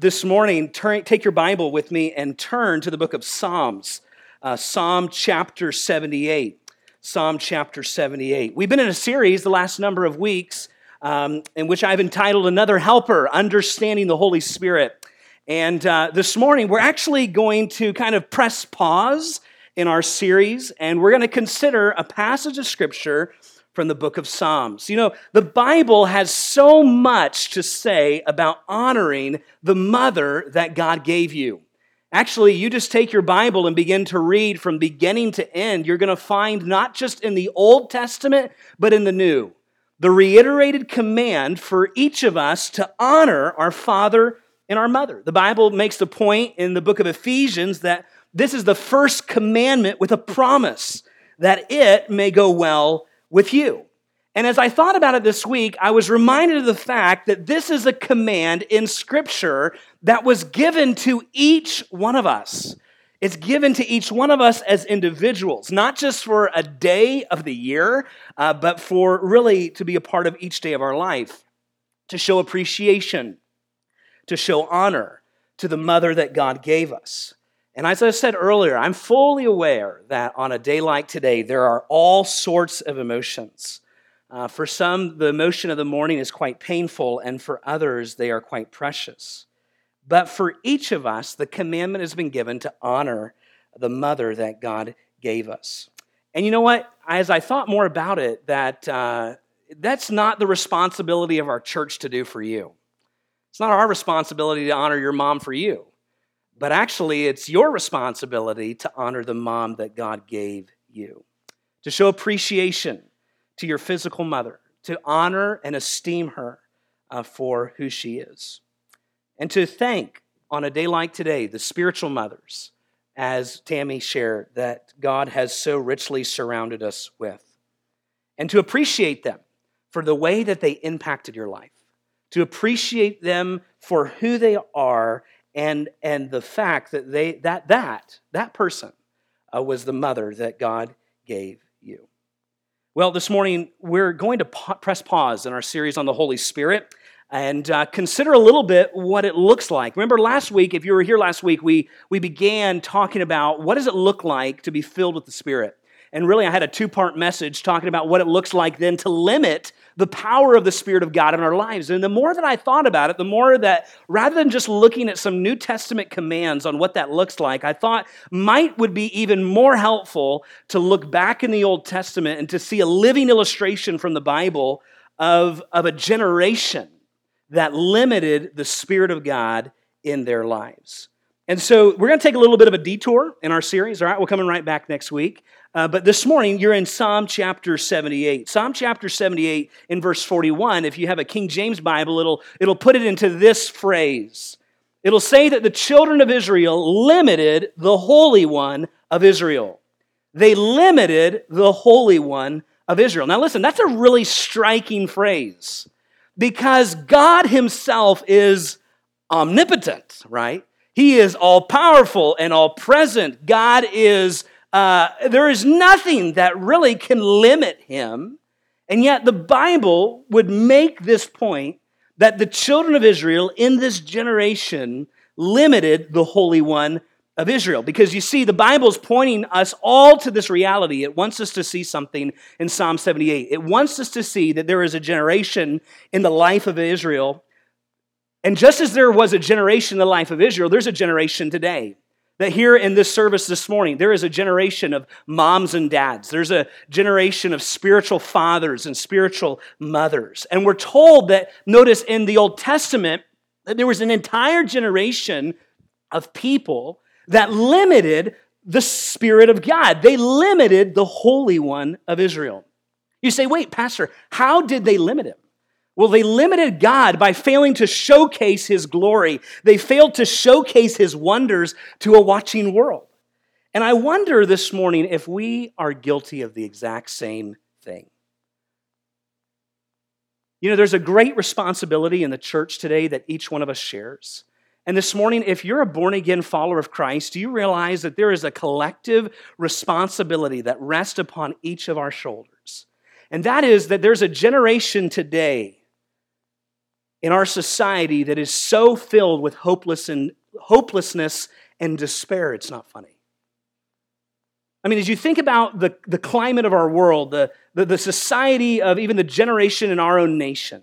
this 0.00 0.24
morning, 0.24 0.70
turn, 0.70 1.04
take 1.04 1.24
your 1.24 1.32
Bible 1.32 1.70
with 1.70 1.90
me 1.90 2.10
and 2.14 2.38
turn 2.38 2.80
to 2.80 2.90
the 2.90 2.96
book 2.96 3.12
of 3.12 3.22
Psalms, 3.22 4.00
uh, 4.42 4.56
Psalm 4.56 5.10
chapter 5.10 5.72
78. 5.72 6.58
Psalm 7.02 7.36
chapter 7.36 7.82
78. 7.82 8.56
We've 8.56 8.68
been 8.70 8.80
in 8.80 8.88
a 8.88 8.94
series 8.94 9.42
the 9.42 9.50
last 9.50 9.78
number 9.78 10.06
of 10.06 10.16
weeks 10.16 10.70
um, 11.02 11.42
in 11.54 11.66
which 11.66 11.84
I've 11.84 12.00
entitled 12.00 12.46
Another 12.46 12.78
Helper 12.78 13.28
Understanding 13.30 14.06
the 14.06 14.16
Holy 14.16 14.40
Spirit. 14.40 15.06
And 15.46 15.84
uh, 15.86 16.12
this 16.14 16.34
morning, 16.34 16.68
we're 16.68 16.78
actually 16.78 17.26
going 17.26 17.68
to 17.70 17.92
kind 17.92 18.14
of 18.14 18.30
press 18.30 18.64
pause 18.64 19.42
in 19.76 19.86
our 19.86 20.00
series, 20.00 20.70
and 20.80 21.02
we're 21.02 21.10
going 21.10 21.20
to 21.20 21.28
consider 21.28 21.90
a 21.90 22.04
passage 22.04 22.56
of 22.56 22.66
Scripture 22.66 23.34
from 23.72 23.88
the 23.88 23.94
book 23.94 24.16
of 24.16 24.26
Psalms. 24.26 24.90
You 24.90 24.96
know, 24.96 25.12
the 25.32 25.42
Bible 25.42 26.06
has 26.06 26.32
so 26.32 26.82
much 26.82 27.50
to 27.50 27.62
say 27.62 28.22
about 28.26 28.60
honoring 28.68 29.40
the 29.62 29.74
mother 29.74 30.50
that 30.52 30.74
God 30.74 31.04
gave 31.04 31.32
you. 31.32 31.60
Actually, 32.12 32.54
you 32.54 32.68
just 32.68 32.90
take 32.90 33.12
your 33.12 33.22
Bible 33.22 33.68
and 33.68 33.76
begin 33.76 34.04
to 34.06 34.18
read 34.18 34.60
from 34.60 34.78
beginning 34.78 35.30
to 35.32 35.56
end. 35.56 35.86
You're 35.86 35.96
going 35.96 36.08
to 36.08 36.16
find 36.16 36.66
not 36.66 36.92
just 36.92 37.22
in 37.22 37.34
the 37.34 37.50
Old 37.54 37.88
Testament, 37.88 38.50
but 38.80 38.92
in 38.92 39.04
the 39.04 39.12
New, 39.12 39.52
the 40.00 40.10
reiterated 40.10 40.88
command 40.88 41.60
for 41.60 41.90
each 41.94 42.24
of 42.24 42.36
us 42.36 42.68
to 42.70 42.90
honor 42.98 43.52
our 43.52 43.70
father 43.70 44.38
and 44.68 44.76
our 44.76 44.88
mother. 44.88 45.22
The 45.24 45.30
Bible 45.30 45.70
makes 45.70 45.98
the 45.98 46.06
point 46.06 46.54
in 46.56 46.74
the 46.74 46.80
book 46.80 46.98
of 46.98 47.06
Ephesians 47.06 47.80
that 47.80 48.06
this 48.34 48.54
is 48.54 48.64
the 48.64 48.74
first 48.74 49.28
commandment 49.28 50.00
with 50.00 50.10
a 50.10 50.18
promise 50.18 51.04
that 51.38 51.70
it 51.70 52.10
may 52.10 52.30
go 52.30 52.50
well 52.50 53.06
with 53.30 53.54
you. 53.54 53.86
And 54.34 54.46
as 54.46 54.58
I 54.58 54.68
thought 54.68 54.96
about 54.96 55.16
it 55.16 55.24
this 55.24 55.44
week, 55.44 55.76
I 55.80 55.90
was 55.90 56.08
reminded 56.08 56.58
of 56.58 56.64
the 56.64 56.74
fact 56.74 57.26
that 57.26 57.46
this 57.46 57.68
is 57.68 57.86
a 57.86 57.92
command 57.92 58.62
in 58.62 58.86
Scripture 58.86 59.74
that 60.02 60.24
was 60.24 60.44
given 60.44 60.94
to 60.96 61.22
each 61.32 61.84
one 61.90 62.14
of 62.14 62.26
us. 62.26 62.76
It's 63.20 63.36
given 63.36 63.74
to 63.74 63.86
each 63.86 64.10
one 64.10 64.30
of 64.30 64.40
us 64.40 64.62
as 64.62 64.84
individuals, 64.86 65.70
not 65.70 65.96
just 65.96 66.24
for 66.24 66.50
a 66.54 66.62
day 66.62 67.24
of 67.24 67.44
the 67.44 67.54
year, 67.54 68.06
uh, 68.36 68.54
but 68.54 68.80
for 68.80 69.20
really 69.22 69.70
to 69.70 69.84
be 69.84 69.96
a 69.96 70.00
part 70.00 70.26
of 70.26 70.36
each 70.40 70.60
day 70.60 70.72
of 70.72 70.80
our 70.80 70.96
life, 70.96 71.44
to 72.08 72.16
show 72.16 72.38
appreciation, 72.38 73.38
to 74.26 74.36
show 74.36 74.66
honor 74.68 75.22
to 75.58 75.68
the 75.68 75.76
mother 75.76 76.14
that 76.14 76.32
God 76.32 76.62
gave 76.62 76.92
us. 76.92 77.34
And 77.80 77.86
as 77.86 78.02
I 78.02 78.10
said 78.10 78.34
earlier, 78.38 78.76
I'm 78.76 78.92
fully 78.92 79.46
aware 79.46 80.02
that 80.08 80.34
on 80.36 80.52
a 80.52 80.58
day 80.58 80.82
like 80.82 81.08
today, 81.08 81.40
there 81.40 81.64
are 81.64 81.86
all 81.88 82.24
sorts 82.24 82.82
of 82.82 82.98
emotions. 82.98 83.80
Uh, 84.30 84.48
for 84.48 84.66
some, 84.66 85.16
the 85.16 85.28
emotion 85.28 85.70
of 85.70 85.78
the 85.78 85.84
morning 85.86 86.18
is 86.18 86.30
quite 86.30 86.60
painful, 86.60 87.20
and 87.20 87.40
for 87.40 87.62
others, 87.64 88.16
they 88.16 88.30
are 88.30 88.42
quite 88.42 88.70
precious. 88.70 89.46
But 90.06 90.28
for 90.28 90.56
each 90.62 90.92
of 90.92 91.06
us, 91.06 91.34
the 91.34 91.46
commandment 91.46 92.02
has 92.02 92.14
been 92.14 92.28
given 92.28 92.58
to 92.58 92.74
honor 92.82 93.32
the 93.74 93.88
mother 93.88 94.34
that 94.34 94.60
God 94.60 94.94
gave 95.22 95.48
us. 95.48 95.88
And 96.34 96.44
you 96.44 96.52
know 96.52 96.60
what? 96.60 96.86
As 97.08 97.30
I 97.30 97.40
thought 97.40 97.66
more 97.66 97.86
about 97.86 98.18
it, 98.18 98.46
that 98.46 98.86
uh, 98.88 99.36
that's 99.78 100.10
not 100.10 100.38
the 100.38 100.46
responsibility 100.46 101.38
of 101.38 101.48
our 101.48 101.60
church 101.60 102.00
to 102.00 102.10
do 102.10 102.26
for 102.26 102.42
you. 102.42 102.72
It's 103.48 103.58
not 103.58 103.70
our 103.70 103.88
responsibility 103.88 104.66
to 104.66 104.72
honor 104.72 104.98
your 104.98 105.12
mom 105.12 105.40
for 105.40 105.54
you. 105.54 105.86
But 106.60 106.72
actually, 106.72 107.26
it's 107.26 107.48
your 107.48 107.70
responsibility 107.70 108.74
to 108.76 108.92
honor 108.94 109.24
the 109.24 109.34
mom 109.34 109.76
that 109.76 109.96
God 109.96 110.26
gave 110.26 110.68
you, 110.90 111.24
to 111.84 111.90
show 111.90 112.08
appreciation 112.08 113.04
to 113.56 113.66
your 113.66 113.78
physical 113.78 114.26
mother, 114.26 114.60
to 114.82 115.00
honor 115.02 115.62
and 115.64 115.74
esteem 115.74 116.28
her 116.28 116.58
uh, 117.10 117.22
for 117.22 117.72
who 117.78 117.88
she 117.88 118.18
is, 118.18 118.60
and 119.38 119.50
to 119.52 119.64
thank 119.64 120.22
on 120.50 120.62
a 120.62 120.70
day 120.70 120.86
like 120.86 121.14
today 121.14 121.46
the 121.46 121.58
spiritual 121.58 122.10
mothers, 122.10 122.72
as 123.16 123.60
Tammy 123.60 123.98
shared, 123.98 124.48
that 124.54 124.92
God 125.00 125.30
has 125.30 125.56
so 125.56 125.78
richly 125.78 126.24
surrounded 126.24 126.82
us 126.82 127.10
with, 127.18 127.56
and 128.36 128.50
to 128.50 128.58
appreciate 128.58 129.22
them 129.22 129.40
for 129.90 130.04
the 130.04 130.14
way 130.14 130.42
that 130.42 130.60
they 130.60 130.72
impacted 130.72 131.34
your 131.34 131.48
life, 131.48 131.72
to 132.32 132.42
appreciate 132.42 133.22
them 133.22 133.62
for 133.78 134.08
who 134.08 134.36
they 134.36 134.58
are 134.74 135.24
and 135.60 135.90
and 136.02 136.30
the 136.30 136.40
fact 136.40 136.90
that 136.92 137.12
they 137.12 137.32
that 137.32 137.68
that 137.68 138.20
that 138.32 138.54
person 138.54 138.92
uh, 139.54 139.62
was 139.62 139.84
the 139.84 139.92
mother 139.92 140.34
that 140.34 140.58
God 140.58 140.94
gave 141.26 141.58
you. 141.82 142.08
Well, 142.94 143.10
this 143.10 143.28
morning 143.28 143.68
we're 143.78 144.14
going 144.14 144.38
to 144.38 144.46
press 144.46 145.02
pause 145.02 145.44
in 145.44 145.52
our 145.52 145.60
series 145.60 145.98
on 145.98 146.06
the 146.06 146.14
Holy 146.14 146.38
Spirit 146.38 146.94
and 147.30 147.70
uh, 147.70 147.84
consider 147.84 148.32
a 148.32 148.38
little 148.38 148.62
bit 148.62 148.90
what 148.94 149.26
it 149.26 149.36
looks 149.36 149.70
like. 149.70 149.96
Remember 149.96 150.18
last 150.18 150.50
week, 150.50 150.72
if 150.72 150.86
you 150.86 150.94
were 150.94 151.02
here 151.02 151.18
last 151.18 151.42
week, 151.42 151.62
we 151.62 151.90
we 152.08 152.18
began 152.18 152.80
talking 152.80 153.20
about 153.20 153.60
what 153.60 153.74
does 153.74 153.86
it 153.86 153.94
look 153.94 154.24
like 154.24 154.62
to 154.62 154.70
be 154.70 154.80
filled 154.80 155.14
with 155.14 155.26
the 155.26 155.32
Spirit. 155.32 155.76
And 156.10 156.26
really, 156.26 156.46
I 156.46 156.50
had 156.50 156.62
a 156.62 156.68
two 156.68 156.88
part 156.88 157.18
message 157.18 157.62
talking 157.62 157.90
about 157.90 158.08
what 158.08 158.22
it 158.22 158.26
looks 158.26 158.54
like 158.54 158.78
then 158.78 158.96
to 158.98 159.10
limit 159.10 159.72
the 160.00 160.06
power 160.06 160.56
of 160.56 160.64
the 160.64 160.72
Spirit 160.72 161.02
of 161.02 161.12
God 161.12 161.34
in 161.34 161.40
our 161.40 161.54
lives. 161.54 161.90
And 161.90 162.02
the 162.02 162.08
more 162.08 162.34
that 162.34 162.42
I 162.42 162.56
thought 162.56 162.86
about 162.86 163.10
it, 163.10 163.18
the 163.18 163.24
more 163.24 163.56
that 163.58 163.86
rather 164.08 164.34
than 164.34 164.50
just 164.50 164.68
looking 164.68 165.08
at 165.08 165.18
some 165.18 165.42
New 165.42 165.54
Testament 165.54 166.10
commands 166.10 166.66
on 166.66 166.78
what 166.78 166.94
that 166.94 167.10
looks 167.10 167.38
like, 167.38 167.62
I 167.62 167.72
thought 167.72 168.06
might 168.30 168.76
would 168.78 168.94
be 168.94 169.06
even 169.18 169.44
more 169.44 169.76
helpful 169.76 170.44
to 170.68 170.78
look 170.78 171.10
back 171.10 171.44
in 171.44 171.50
the 171.50 171.62
Old 171.62 171.84
Testament 171.84 172.38
and 172.38 172.48
to 172.48 172.58
see 172.58 172.80
a 172.80 172.86
living 172.86 173.28
illustration 173.28 173.98
from 173.98 174.14
the 174.14 174.20
Bible 174.20 174.82
of, 175.18 175.62
of 175.70 175.84
a 175.84 175.92
generation 175.92 176.88
that 177.50 177.74
limited 177.74 178.52
the 178.54 178.64
Spirit 178.64 179.10
of 179.10 179.22
God 179.22 179.70
in 180.02 180.24
their 180.24 180.44
lives. 180.44 181.08
And 181.46 181.60
so 181.60 181.96
we're 181.96 182.08
going 182.08 182.20
to 182.20 182.22
take 182.22 182.36
a 182.36 182.38
little 182.38 182.56
bit 182.56 182.68
of 182.68 182.74
a 182.74 182.78
detour 182.78 183.34
in 183.42 183.52
our 183.52 183.60
series. 183.60 184.00
All 184.00 184.08
right, 184.08 184.20
we're 184.20 184.26
coming 184.26 184.46
right 184.46 184.64
back 184.64 184.88
next 184.88 185.12
week. 185.12 185.44
Uh, 185.72 185.86
but 185.86 186.04
this 186.04 186.26
morning, 186.26 186.58
you're 186.58 186.72
in 186.72 186.84
Psalm 186.84 187.28
chapter 187.28 187.78
78. 187.78 188.48
Psalm 188.48 188.72
chapter 188.72 189.08
78 189.08 189.70
in 189.88 190.00
verse 190.00 190.24
41. 190.24 190.84
If 190.84 190.98
you 190.98 191.06
have 191.06 191.20
a 191.20 191.24
King 191.24 191.48
James 191.48 191.78
Bible, 191.78 192.18
it'll, 192.18 192.42
it'll 192.58 192.74
put 192.74 192.96
it 192.96 193.04
into 193.04 193.28
this 193.28 193.68
phrase. 193.68 194.56
It'll 195.04 195.20
say 195.20 195.48
that 195.48 195.62
the 195.62 195.70
children 195.70 196.20
of 196.20 196.28
Israel 196.28 197.06
limited 197.06 197.72
the 197.76 197.96
Holy 197.96 198.46
One 198.46 198.88
of 199.12 199.22
Israel. 199.22 199.80
They 200.34 200.56
limited 200.56 201.44
the 201.48 201.70
Holy 201.70 202.18
One 202.18 202.64
of 202.88 202.98
Israel. 202.98 203.28
Now, 203.28 203.40
listen, 203.40 203.62
that's 203.62 203.78
a 203.78 203.86
really 203.86 204.24
striking 204.24 205.06
phrase 205.06 205.88
because 206.36 206.96
God 206.96 207.46
Himself 207.46 208.24
is 208.26 208.78
omnipotent, 209.30 210.22
right? 210.28 210.66
He 210.94 211.18
is 211.18 211.36
all 211.36 211.62
powerful 211.62 212.36
and 212.40 212.52
all 212.52 212.70
present. 212.70 213.46
God 213.46 213.84
is, 213.92 214.42
uh, 214.72 215.08
there 215.28 215.48
is 215.48 215.64
nothing 215.64 216.34
that 216.34 216.58
really 216.58 216.94
can 216.94 217.20
limit 217.20 217.80
him. 217.86 218.38
And 218.88 219.02
yet 219.02 219.24
the 219.24 219.32
Bible 219.32 220.24
would 220.30 220.50
make 220.50 221.02
this 221.02 221.26
point 221.26 221.78
that 222.18 222.38
the 222.38 222.46
children 222.46 222.94
of 222.94 223.04
Israel 223.04 223.50
in 223.56 223.78
this 223.78 224.00
generation 224.00 225.06
limited 225.36 226.12
the 226.12 226.24
Holy 226.24 226.60
One 226.60 227.00
of 227.36 227.48
Israel. 227.48 227.82
Because 227.82 228.14
you 228.14 228.20
see, 228.20 228.44
the 228.44 228.52
Bible's 228.52 228.98
pointing 228.98 229.44
us 229.46 229.74
all 229.82 230.18
to 230.18 230.30
this 230.30 230.50
reality. 230.50 231.02
It 231.02 231.16
wants 231.16 231.40
us 231.40 231.50
to 231.54 231.64
see 231.64 231.82
something 231.82 232.32
in 232.58 232.68
Psalm 232.68 232.98
78. 232.98 233.48
It 233.50 233.62
wants 233.62 233.98
us 233.98 234.10
to 234.10 234.22
see 234.22 234.52
that 234.52 234.66
there 234.66 234.82
is 234.82 234.94
a 234.94 235.00
generation 235.00 235.80
in 236.12 236.22
the 236.22 236.30
life 236.30 236.66
of 236.66 236.78
Israel 236.78 237.44
and 238.42 238.56
just 238.56 238.80
as 238.80 238.94
there 238.94 239.10
was 239.10 239.32
a 239.32 239.38
generation 239.38 239.96
in 239.96 239.98
the 239.98 240.06
life 240.06 240.30
of 240.30 240.40
Israel, 240.40 240.70
there's 240.70 240.86
a 240.86 240.92
generation 240.92 241.50
today. 241.50 241.96
That 242.40 242.52
here 242.52 242.74
in 242.74 242.94
this 242.94 243.12
service 243.12 243.46
this 243.46 243.68
morning, 243.68 243.98
there 243.98 244.14
is 244.14 244.22
a 244.22 244.28
generation 244.30 244.94
of 244.94 245.06
moms 245.26 245.74
and 245.74 245.90
dads. 245.90 246.30
There's 246.30 246.50
a 246.50 246.66
generation 246.88 247.52
of 247.52 247.62
spiritual 247.62 248.18
fathers 248.18 248.86
and 248.86 248.96
spiritual 248.96 249.60
mothers. 249.78 250.46
And 250.50 250.64
we're 250.64 250.72
told 250.72 251.28
that, 251.28 251.50
notice 251.66 252.02
in 252.02 252.24
the 252.24 252.38
Old 252.38 252.56
Testament, 252.56 253.24
that 253.66 253.76
there 253.76 253.86
was 253.86 254.00
an 254.00 254.10
entire 254.10 254.64
generation 254.64 255.52
of 256.10 256.32
people 256.32 257.00
that 257.28 257.52
limited 257.52 258.36
the 258.64 258.80
Spirit 258.80 259.50
of 259.50 259.60
God. 259.60 260.00
They 260.00 260.16
limited 260.16 260.94
the 260.94 261.04
Holy 261.04 261.58
One 261.58 261.98
of 262.08 262.18
Israel. 262.20 262.64
You 263.20 263.30
say, 263.30 263.44
wait, 263.44 263.70
Pastor, 263.70 264.10
how 264.30 264.62
did 264.62 264.86
they 264.86 264.96
limit 264.96 265.26
him? 265.26 265.36
Well, 266.00 266.08
they 266.08 266.22
limited 266.22 266.80
God 266.80 267.18
by 267.18 267.34
failing 267.34 267.74
to 267.74 267.86
showcase 267.86 268.66
his 268.66 268.86
glory. 268.86 269.38
They 269.64 269.76
failed 269.76 270.14
to 270.14 270.24
showcase 270.24 270.96
his 270.96 271.14
wonders 271.14 271.74
to 271.98 272.14
a 272.14 272.22
watching 272.22 272.72
world. 272.72 273.06
And 273.74 273.84
I 273.84 273.92
wonder 273.92 274.46
this 274.46 274.72
morning 274.72 275.04
if 275.04 275.28
we 275.28 275.74
are 275.76 275.92
guilty 275.92 276.40
of 276.40 276.54
the 276.54 276.64
exact 276.64 277.10
same 277.10 277.56
thing. 277.82 278.08
You 280.62 280.70
know, 280.70 280.76
there's 280.76 280.94
a 280.94 280.98
great 280.98 281.36
responsibility 281.36 282.22
in 282.22 282.30
the 282.30 282.38
church 282.38 282.78
today 282.78 283.06
that 283.08 283.26
each 283.28 283.50
one 283.50 283.60
of 283.60 283.68
us 283.68 283.76
shares. 283.76 284.44
And 284.86 284.96
this 284.96 285.14
morning, 285.14 285.44
if 285.46 285.66
you're 285.66 285.82
a 285.82 285.86
born 285.86 286.14
again 286.14 286.40
follower 286.40 286.78
of 286.78 286.90
Christ, 286.90 287.34
do 287.34 287.40
you 287.40 287.50
realize 287.50 288.00
that 288.00 288.16
there 288.16 288.32
is 288.32 288.42
a 288.42 288.50
collective 288.50 289.28
responsibility 289.58 290.62
that 290.62 290.80
rests 290.80 291.18
upon 291.18 291.56
each 291.60 291.88
of 291.88 291.98
our 291.98 292.10
shoulders? 292.10 292.86
And 293.30 293.44
that 293.44 293.64
is 293.64 293.88
that 293.88 294.00
there's 294.00 294.22
a 294.22 294.28
generation 294.28 295.10
today 295.10 295.76
in 297.22 297.32
our 297.32 297.46
society 297.46 298.22
that 298.24 298.38
is 298.38 298.52
so 298.52 298.96
filled 298.96 299.42
with 299.42 299.54
hopeless 299.54 300.08
and, 300.08 300.32
hopelessness 300.58 301.48
and 301.78 301.98
despair, 301.98 302.54
it's 302.54 302.70
not 302.70 302.90
funny. 302.90 303.16
I 304.82 304.88
mean, 304.88 304.98
as 304.98 305.08
you 305.08 305.16
think 305.16 305.38
about 305.38 305.78
the, 305.78 305.96
the 306.06 306.18
climate 306.18 306.64
of 306.64 306.72
our 306.72 306.88
world, 306.88 307.30
the, 307.30 307.52
the, 307.74 307.84
the 307.84 307.98
society 307.98 308.80
of 308.80 308.98
even 308.98 309.16
the 309.16 309.24
generation 309.24 309.90
in 309.90 309.98
our 309.98 310.18
own 310.18 310.38
nation, 310.38 310.82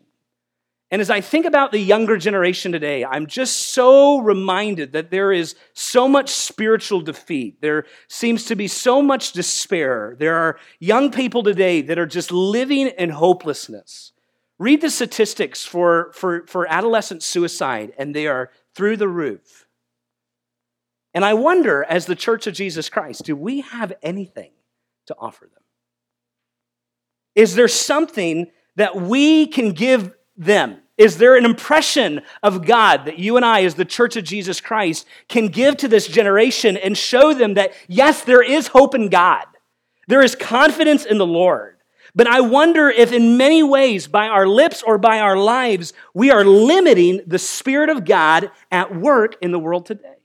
and 0.89 1.01
as 1.01 1.09
I 1.09 1.19
think 1.19 1.45
about 1.45 1.73
the 1.73 1.79
younger 1.79 2.15
generation 2.15 2.71
today, 2.71 3.03
I'm 3.03 3.27
just 3.27 3.71
so 3.71 4.19
reminded 4.19 4.93
that 4.93 5.11
there 5.11 5.33
is 5.33 5.55
so 5.73 6.07
much 6.07 6.29
spiritual 6.29 7.01
defeat. 7.01 7.61
There 7.61 7.85
seems 8.07 8.45
to 8.45 8.55
be 8.55 8.69
so 8.69 9.01
much 9.01 9.33
despair. 9.33 10.15
There 10.17 10.35
are 10.35 10.57
young 10.79 11.11
people 11.11 11.43
today 11.43 11.81
that 11.81 11.99
are 11.99 12.05
just 12.05 12.31
living 12.31 12.87
in 12.87 13.09
hopelessness. 13.09 14.13
Read 14.59 14.81
the 14.81 14.89
statistics 14.89 15.63
for, 15.63 16.11
for, 16.13 16.45
for 16.47 16.67
adolescent 16.67 17.23
suicide, 17.23 17.93
and 17.97 18.15
they 18.15 18.27
are 18.27 18.49
through 18.73 18.97
the 18.97 19.07
roof. 19.07 19.67
And 21.13 21.23
I 21.23 21.33
wonder, 21.33 21.83
as 21.83 22.05
the 22.05 22.15
Church 22.15 22.47
of 22.47 22.53
Jesus 22.53 22.89
Christ, 22.89 23.23
do 23.23 23.35
we 23.35 23.61
have 23.61 23.93
anything 24.01 24.51
to 25.07 25.15
offer 25.17 25.45
them? 25.45 25.63
Is 27.35 27.55
there 27.55 27.67
something 27.67 28.47
that 28.75 28.95
we 28.95 29.47
can 29.47 29.71
give 29.73 30.11
them? 30.35 30.77
Is 30.97 31.17
there 31.17 31.35
an 31.35 31.45
impression 31.45 32.21
of 32.41 32.65
God 32.65 33.05
that 33.05 33.19
you 33.19 33.35
and 33.35 33.45
I, 33.45 33.63
as 33.63 33.75
the 33.75 33.85
church 33.85 34.15
of 34.15 34.23
Jesus 34.23 34.59
Christ, 34.59 35.05
can 35.29 35.47
give 35.47 35.77
to 35.77 35.87
this 35.87 36.07
generation 36.07 36.75
and 36.75 36.97
show 36.97 37.33
them 37.33 37.53
that, 37.53 37.73
yes, 37.87 38.23
there 38.23 38.41
is 38.41 38.67
hope 38.67 38.95
in 38.95 39.09
God? 39.09 39.45
There 40.07 40.23
is 40.23 40.35
confidence 40.35 41.05
in 41.05 41.19
the 41.19 41.25
Lord. 41.27 41.76
But 42.17 42.27
I 42.27 42.41
wonder 42.41 42.89
if, 42.89 43.13
in 43.13 43.37
many 43.37 43.63
ways, 43.63 44.07
by 44.07 44.27
our 44.27 44.47
lips 44.47 44.83
or 44.83 44.97
by 44.97 45.19
our 45.19 45.37
lives, 45.37 45.93
we 46.13 46.31
are 46.31 46.43
limiting 46.43 47.21
the 47.25 47.39
Spirit 47.39 47.89
of 47.89 48.03
God 48.03 48.51
at 48.71 48.93
work 48.93 49.37
in 49.39 49.51
the 49.51 49.59
world 49.59 49.85
today. 49.85 50.15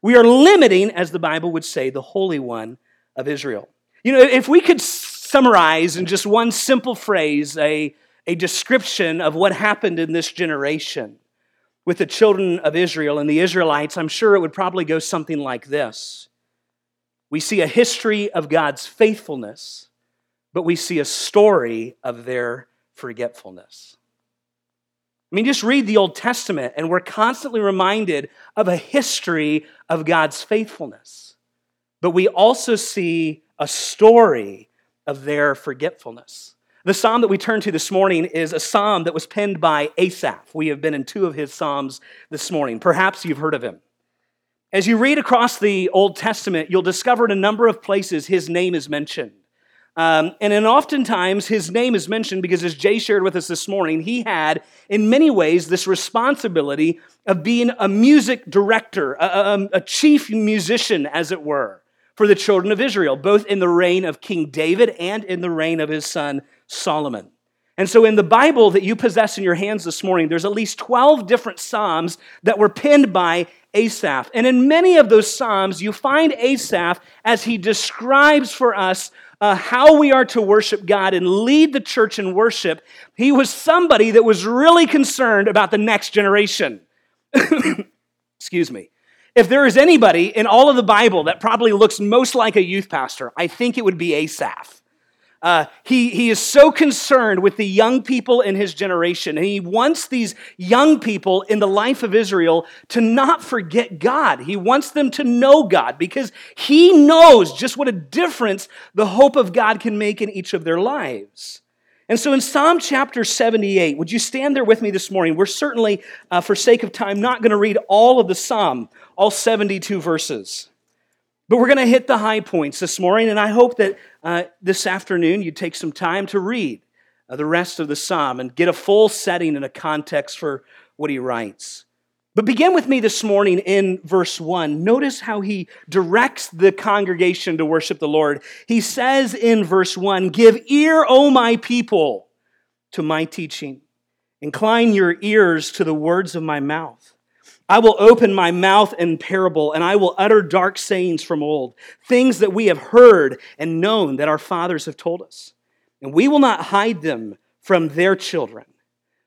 We 0.00 0.16
are 0.16 0.24
limiting, 0.24 0.92
as 0.92 1.10
the 1.10 1.18
Bible 1.18 1.50
would 1.52 1.64
say, 1.64 1.90
the 1.90 2.00
Holy 2.00 2.38
One 2.38 2.78
of 3.16 3.26
Israel. 3.26 3.68
You 4.04 4.12
know, 4.12 4.20
if 4.20 4.46
we 4.46 4.60
could 4.60 4.80
summarize 4.80 5.96
in 5.96 6.06
just 6.06 6.26
one 6.26 6.52
simple 6.52 6.94
phrase 6.94 7.58
a 7.58 7.94
a 8.26 8.34
description 8.34 9.20
of 9.20 9.34
what 9.34 9.52
happened 9.52 9.98
in 9.98 10.12
this 10.12 10.30
generation 10.32 11.16
with 11.84 11.98
the 11.98 12.06
children 12.06 12.58
of 12.60 12.74
Israel 12.74 13.18
and 13.18 13.30
the 13.30 13.38
Israelites, 13.38 13.96
I'm 13.96 14.08
sure 14.08 14.34
it 14.34 14.40
would 14.40 14.52
probably 14.52 14.84
go 14.84 14.98
something 14.98 15.38
like 15.38 15.66
this. 15.66 16.28
We 17.30 17.40
see 17.40 17.60
a 17.60 17.66
history 17.66 18.30
of 18.30 18.48
God's 18.48 18.86
faithfulness, 18.86 19.88
but 20.56 20.62
we 20.62 20.74
see 20.74 21.00
a 21.00 21.04
story 21.04 21.96
of 22.02 22.24
their 22.24 22.66
forgetfulness. 22.94 23.94
I 25.30 25.36
mean, 25.36 25.44
just 25.44 25.62
read 25.62 25.86
the 25.86 25.98
Old 25.98 26.14
Testament, 26.14 26.72
and 26.78 26.88
we're 26.88 27.00
constantly 27.00 27.60
reminded 27.60 28.30
of 28.56 28.66
a 28.66 28.76
history 28.76 29.66
of 29.90 30.06
God's 30.06 30.42
faithfulness. 30.42 31.36
But 32.00 32.12
we 32.12 32.26
also 32.26 32.74
see 32.74 33.42
a 33.58 33.68
story 33.68 34.70
of 35.06 35.24
their 35.24 35.54
forgetfulness. 35.54 36.54
The 36.86 36.94
psalm 36.94 37.20
that 37.20 37.28
we 37.28 37.36
turn 37.36 37.60
to 37.60 37.70
this 37.70 37.90
morning 37.90 38.24
is 38.24 38.54
a 38.54 38.58
psalm 38.58 39.04
that 39.04 39.12
was 39.12 39.26
penned 39.26 39.60
by 39.60 39.90
Asaph. 39.98 40.54
We 40.54 40.68
have 40.68 40.80
been 40.80 40.94
in 40.94 41.04
two 41.04 41.26
of 41.26 41.34
his 41.34 41.52
psalms 41.52 42.00
this 42.30 42.50
morning. 42.50 42.80
Perhaps 42.80 43.26
you've 43.26 43.36
heard 43.36 43.52
of 43.52 43.62
him. 43.62 43.80
As 44.72 44.86
you 44.86 44.96
read 44.96 45.18
across 45.18 45.58
the 45.58 45.90
Old 45.90 46.16
Testament, 46.16 46.70
you'll 46.70 46.80
discover 46.80 47.26
in 47.26 47.30
a 47.30 47.34
number 47.34 47.68
of 47.68 47.82
places 47.82 48.28
his 48.28 48.48
name 48.48 48.74
is 48.74 48.88
mentioned. 48.88 49.32
Um, 49.96 50.32
and 50.42 50.52
then 50.52 50.66
oftentimes 50.66 51.46
his 51.46 51.70
name 51.70 51.94
is 51.94 52.06
mentioned 52.08 52.42
because, 52.42 52.62
as 52.62 52.74
Jay 52.74 52.98
shared 52.98 53.22
with 53.22 53.34
us 53.34 53.46
this 53.46 53.66
morning, 53.66 54.02
he 54.02 54.22
had, 54.24 54.62
in 54.90 55.08
many 55.08 55.30
ways, 55.30 55.68
this 55.68 55.86
responsibility 55.86 57.00
of 57.24 57.42
being 57.42 57.70
a 57.78 57.88
music 57.88 58.48
director, 58.48 59.14
a, 59.14 59.24
a, 59.24 59.68
a 59.74 59.80
chief 59.80 60.30
musician, 60.30 61.06
as 61.06 61.32
it 61.32 61.42
were, 61.42 61.82
for 62.14 62.26
the 62.26 62.34
children 62.34 62.72
of 62.72 62.80
Israel, 62.80 63.16
both 63.16 63.46
in 63.46 63.58
the 63.58 63.68
reign 63.68 64.04
of 64.04 64.20
King 64.20 64.50
David 64.50 64.90
and 64.98 65.24
in 65.24 65.40
the 65.40 65.50
reign 65.50 65.80
of 65.80 65.88
his 65.88 66.04
son 66.04 66.42
Solomon. 66.66 67.30
And 67.78 67.88
so, 67.88 68.04
in 68.04 68.16
the 68.16 68.22
Bible 68.22 68.70
that 68.72 68.82
you 68.82 68.96
possess 68.96 69.38
in 69.38 69.44
your 69.44 69.54
hands 69.54 69.84
this 69.84 70.04
morning, 70.04 70.28
there's 70.28 70.44
at 70.46 70.52
least 70.52 70.78
12 70.78 71.26
different 71.26 71.58
Psalms 71.58 72.18
that 72.42 72.58
were 72.58 72.70
penned 72.70 73.12
by 73.14 73.46
Asaph. 73.74 74.30
And 74.32 74.46
in 74.46 74.68
many 74.68 74.96
of 74.96 75.10
those 75.10 75.34
Psalms, 75.34 75.82
you 75.82 75.92
find 75.92 76.32
Asaph 76.34 77.00
as 77.24 77.44
he 77.44 77.58
describes 77.58 78.50
for 78.50 78.74
us 78.74 79.10
uh, 79.40 79.54
how 79.54 79.98
we 79.98 80.12
are 80.12 80.24
to 80.26 80.40
worship 80.40 80.86
God 80.86 81.14
and 81.14 81.28
lead 81.28 81.72
the 81.72 81.80
church 81.80 82.18
in 82.18 82.34
worship. 82.34 82.80
He 83.14 83.32
was 83.32 83.50
somebody 83.50 84.12
that 84.12 84.24
was 84.24 84.46
really 84.46 84.86
concerned 84.86 85.48
about 85.48 85.70
the 85.70 85.78
next 85.78 86.10
generation. 86.10 86.80
Excuse 88.40 88.70
me. 88.70 88.90
If 89.34 89.50
there 89.50 89.66
is 89.66 89.76
anybody 89.76 90.34
in 90.34 90.46
all 90.46 90.70
of 90.70 90.76
the 90.76 90.82
Bible 90.82 91.24
that 91.24 91.40
probably 91.40 91.72
looks 91.72 92.00
most 92.00 92.34
like 92.34 92.56
a 92.56 92.62
youth 92.62 92.88
pastor, 92.88 93.32
I 93.36 93.48
think 93.48 93.76
it 93.76 93.84
would 93.84 93.98
be 93.98 94.14
Asaph. 94.14 94.80
Uh, 95.42 95.66
he, 95.84 96.10
he 96.10 96.30
is 96.30 96.38
so 96.38 96.72
concerned 96.72 97.42
with 97.42 97.56
the 97.56 97.66
young 97.66 98.02
people 98.02 98.40
in 98.40 98.56
his 98.56 98.74
generation. 98.74 99.36
And 99.36 99.46
he 99.46 99.60
wants 99.60 100.08
these 100.08 100.34
young 100.56 100.98
people 100.98 101.42
in 101.42 101.58
the 101.58 101.68
life 101.68 102.02
of 102.02 102.14
Israel 102.14 102.66
to 102.88 103.00
not 103.00 103.42
forget 103.42 103.98
God. 103.98 104.40
He 104.40 104.56
wants 104.56 104.90
them 104.90 105.10
to 105.12 105.24
know 105.24 105.64
God 105.64 105.98
because 105.98 106.32
he 106.56 106.92
knows 106.92 107.52
just 107.52 107.76
what 107.76 107.88
a 107.88 107.92
difference 107.92 108.68
the 108.94 109.06
hope 109.06 109.36
of 109.36 109.52
God 109.52 109.80
can 109.80 109.98
make 109.98 110.22
in 110.22 110.30
each 110.30 110.54
of 110.54 110.64
their 110.64 110.80
lives. 110.80 111.62
And 112.08 112.20
so 112.20 112.32
in 112.32 112.40
Psalm 112.40 112.78
chapter 112.78 113.24
78, 113.24 113.98
would 113.98 114.12
you 114.12 114.20
stand 114.20 114.54
there 114.54 114.64
with 114.64 114.80
me 114.80 114.92
this 114.92 115.10
morning? 115.10 115.34
We're 115.34 115.46
certainly, 115.46 116.02
uh, 116.30 116.40
for 116.40 116.54
sake 116.54 116.84
of 116.84 116.92
time, 116.92 117.20
not 117.20 117.42
going 117.42 117.50
to 117.50 117.56
read 117.56 117.78
all 117.88 118.20
of 118.20 118.28
the 118.28 118.34
Psalm, 118.34 118.88
all 119.16 119.32
72 119.32 120.00
verses. 120.00 120.68
But 121.48 121.58
we're 121.58 121.66
going 121.66 121.76
to 121.78 121.86
hit 121.86 122.08
the 122.08 122.18
high 122.18 122.40
points 122.40 122.80
this 122.80 122.98
morning, 122.98 123.28
and 123.28 123.38
I 123.38 123.48
hope 123.48 123.76
that 123.76 123.98
uh, 124.22 124.44
this 124.60 124.86
afternoon 124.86 125.42
you 125.42 125.52
take 125.52 125.76
some 125.76 125.92
time 125.92 126.26
to 126.26 126.40
read 126.40 126.82
uh, 127.28 127.36
the 127.36 127.46
rest 127.46 127.78
of 127.78 127.86
the 127.86 127.94
psalm 127.94 128.40
and 128.40 128.54
get 128.54 128.68
a 128.68 128.72
full 128.72 129.08
setting 129.08 129.54
and 129.54 129.64
a 129.64 129.68
context 129.68 130.38
for 130.38 130.64
what 130.96 131.10
he 131.10 131.18
writes. 131.18 131.84
But 132.34 132.44
begin 132.44 132.74
with 132.74 132.88
me 132.88 133.00
this 133.00 133.24
morning 133.24 133.60
in 133.60 134.00
verse 134.02 134.40
1. 134.40 134.82
Notice 134.84 135.20
how 135.20 135.40
he 135.40 135.68
directs 135.88 136.48
the 136.48 136.72
congregation 136.72 137.56
to 137.58 137.64
worship 137.64 137.98
the 137.98 138.08
Lord. 138.08 138.42
He 138.66 138.80
says 138.80 139.32
in 139.32 139.64
verse 139.64 139.96
1 139.96 140.30
Give 140.30 140.60
ear, 140.66 141.06
O 141.08 141.30
my 141.30 141.56
people, 141.56 142.26
to 142.92 143.02
my 143.02 143.24
teaching. 143.24 143.82
Incline 144.42 144.92
your 144.92 145.16
ears 145.22 145.72
to 145.72 145.84
the 145.84 145.94
words 145.94 146.34
of 146.34 146.42
my 146.42 146.60
mouth. 146.60 147.15
I 147.68 147.80
will 147.80 147.96
open 147.98 148.32
my 148.32 148.52
mouth 148.52 148.94
in 148.98 149.18
parable, 149.18 149.72
and 149.72 149.82
I 149.82 149.96
will 149.96 150.14
utter 150.18 150.40
dark 150.40 150.78
sayings 150.78 151.22
from 151.22 151.42
old, 151.42 151.74
things 152.06 152.38
that 152.38 152.52
we 152.52 152.66
have 152.66 152.78
heard 152.78 153.40
and 153.58 153.80
known 153.80 154.16
that 154.16 154.28
our 154.28 154.38
fathers 154.38 154.84
have 154.86 154.96
told 154.96 155.22
us. 155.22 155.52
And 156.00 156.12
we 156.12 156.28
will 156.28 156.38
not 156.38 156.66
hide 156.66 157.02
them 157.02 157.38
from 157.60 157.88
their 157.88 158.14
children, 158.14 158.66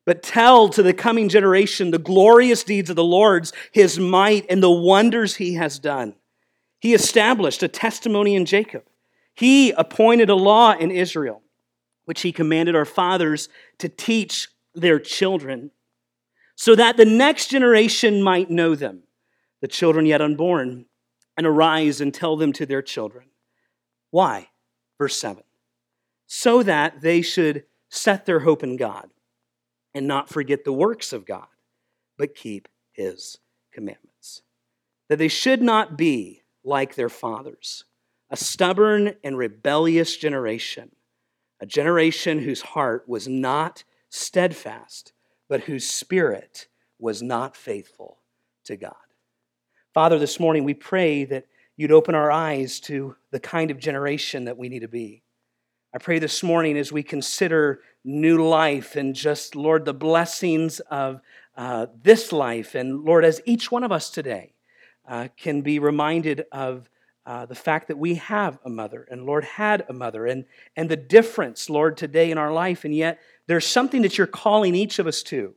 but 0.05 0.23
tell 0.23 0.69
to 0.69 0.81
the 0.81 0.93
coming 0.93 1.27
generation 1.27 1.91
the 1.91 1.97
glorious 1.97 2.63
deeds 2.63 2.89
of 2.89 2.95
the 2.95 3.03
Lord's, 3.03 3.51
his 3.73 3.99
might, 3.99 4.45
and 4.49 4.63
the 4.63 4.71
wonders 4.71 5.35
he 5.35 5.55
has 5.55 5.77
done. 5.77 6.15
He 6.79 6.93
established 6.93 7.61
a 7.61 7.67
testimony 7.67 8.35
in 8.35 8.45
Jacob. 8.45 8.83
He 9.33 9.71
appointed 9.71 10.29
a 10.29 10.35
law 10.35 10.73
in 10.73 10.91
Israel, 10.91 11.41
which 12.05 12.21
he 12.21 12.31
commanded 12.31 12.75
our 12.75 12.85
fathers 12.85 13.49
to 13.79 13.89
teach 13.89 14.47
their 14.73 14.99
children 14.99 15.71
so 16.59 16.75
that 16.75 16.97
the 16.97 17.05
next 17.05 17.47
generation 17.47 18.21
might 18.21 18.49
know 18.49 18.75
them, 18.75 19.03
the 19.61 19.67
children 19.67 20.05
yet 20.05 20.21
unborn, 20.21 20.87
and 21.37 21.47
arise 21.47 22.01
and 22.01 22.13
tell 22.13 22.35
them 22.35 22.51
to 22.51 22.65
their 22.65 22.81
children. 22.81 23.27
Why? 24.11 24.49
Verse 24.97 25.15
7 25.15 25.41
So 26.27 26.61
that 26.63 26.99
they 26.99 27.21
should 27.21 27.63
set 27.87 28.25
their 28.25 28.41
hope 28.41 28.61
in 28.61 28.75
God 28.75 29.09
and 29.93 30.05
not 30.05 30.27
forget 30.27 30.65
the 30.65 30.73
works 30.73 31.13
of 31.13 31.25
God, 31.25 31.47
but 32.17 32.35
keep 32.35 32.67
his 32.91 33.37
commandments. 33.71 34.41
That 35.07 35.17
they 35.17 35.29
should 35.29 35.61
not 35.61 35.97
be 35.97 36.41
like 36.65 36.95
their 36.95 37.07
fathers, 37.07 37.85
a 38.29 38.35
stubborn 38.35 39.13
and 39.23 39.37
rebellious 39.37 40.17
generation, 40.17 40.91
a 41.61 41.65
generation 41.65 42.39
whose 42.39 42.61
heart 42.61 43.05
was 43.07 43.29
not 43.29 43.85
steadfast 44.09 45.13
but 45.49 45.61
whose 45.61 45.89
spirit 45.89 46.67
was 46.99 47.21
not 47.21 47.55
faithful 47.55 48.19
to 48.65 48.77
God. 48.77 48.93
Father, 49.93 50.19
this 50.19 50.39
morning 50.39 50.63
we 50.63 50.75
pray 50.75 51.25
that 51.25 51.47
you'd 51.75 51.91
open 51.91 52.15
our 52.15 52.31
eyes 52.31 52.79
to 52.81 53.15
the 53.31 53.39
kind 53.39 53.71
of 53.71 53.79
generation 53.79 54.45
that 54.45 54.57
we 54.57 54.69
need 54.69 54.81
to 54.81 54.87
be. 54.87 55.23
I 55.93 55.97
pray 55.97 56.19
this 56.19 56.43
morning 56.43 56.77
as 56.77 56.91
we 56.91 57.01
consider 57.01 57.81
new 58.03 58.47
life 58.47 58.95
and 58.95 59.15
just, 59.15 59.55
Lord, 59.55 59.85
the 59.85 59.93
blessings 59.93 60.79
of 60.81 61.19
uh, 61.57 61.87
this 62.03 62.31
life. 62.31 62.75
And 62.75 63.03
Lord, 63.03 63.25
as 63.25 63.41
each 63.43 63.71
one 63.71 63.83
of 63.83 63.91
us 63.91 64.11
today 64.11 64.53
uh, 65.07 65.29
can 65.35 65.61
be 65.61 65.79
reminded 65.79 66.45
of 66.51 66.89
uh, 67.25 67.45
the 67.45 67.55
fact 67.55 67.87
that 67.87 67.97
we 67.97 68.15
have 68.15 68.59
a 68.65 68.69
mother 68.69 69.07
and 69.09 69.25
Lord 69.25 69.43
had 69.43 69.85
a 69.89 69.93
mother 69.93 70.25
and, 70.25 70.45
and 70.75 70.89
the 70.89 70.95
difference, 70.95 71.69
Lord, 71.69 71.97
today 71.97 72.29
in 72.29 72.37
our 72.37 72.51
life. 72.51 72.85
And 72.85 72.95
yet 72.95 73.19
there's 73.49 73.65
something 73.65 74.03
that 74.03 74.15
you're 74.15 74.27
calling 74.27 74.75
each 74.75 74.99
of 74.99 75.07
us 75.07 75.23
to. 75.23 75.55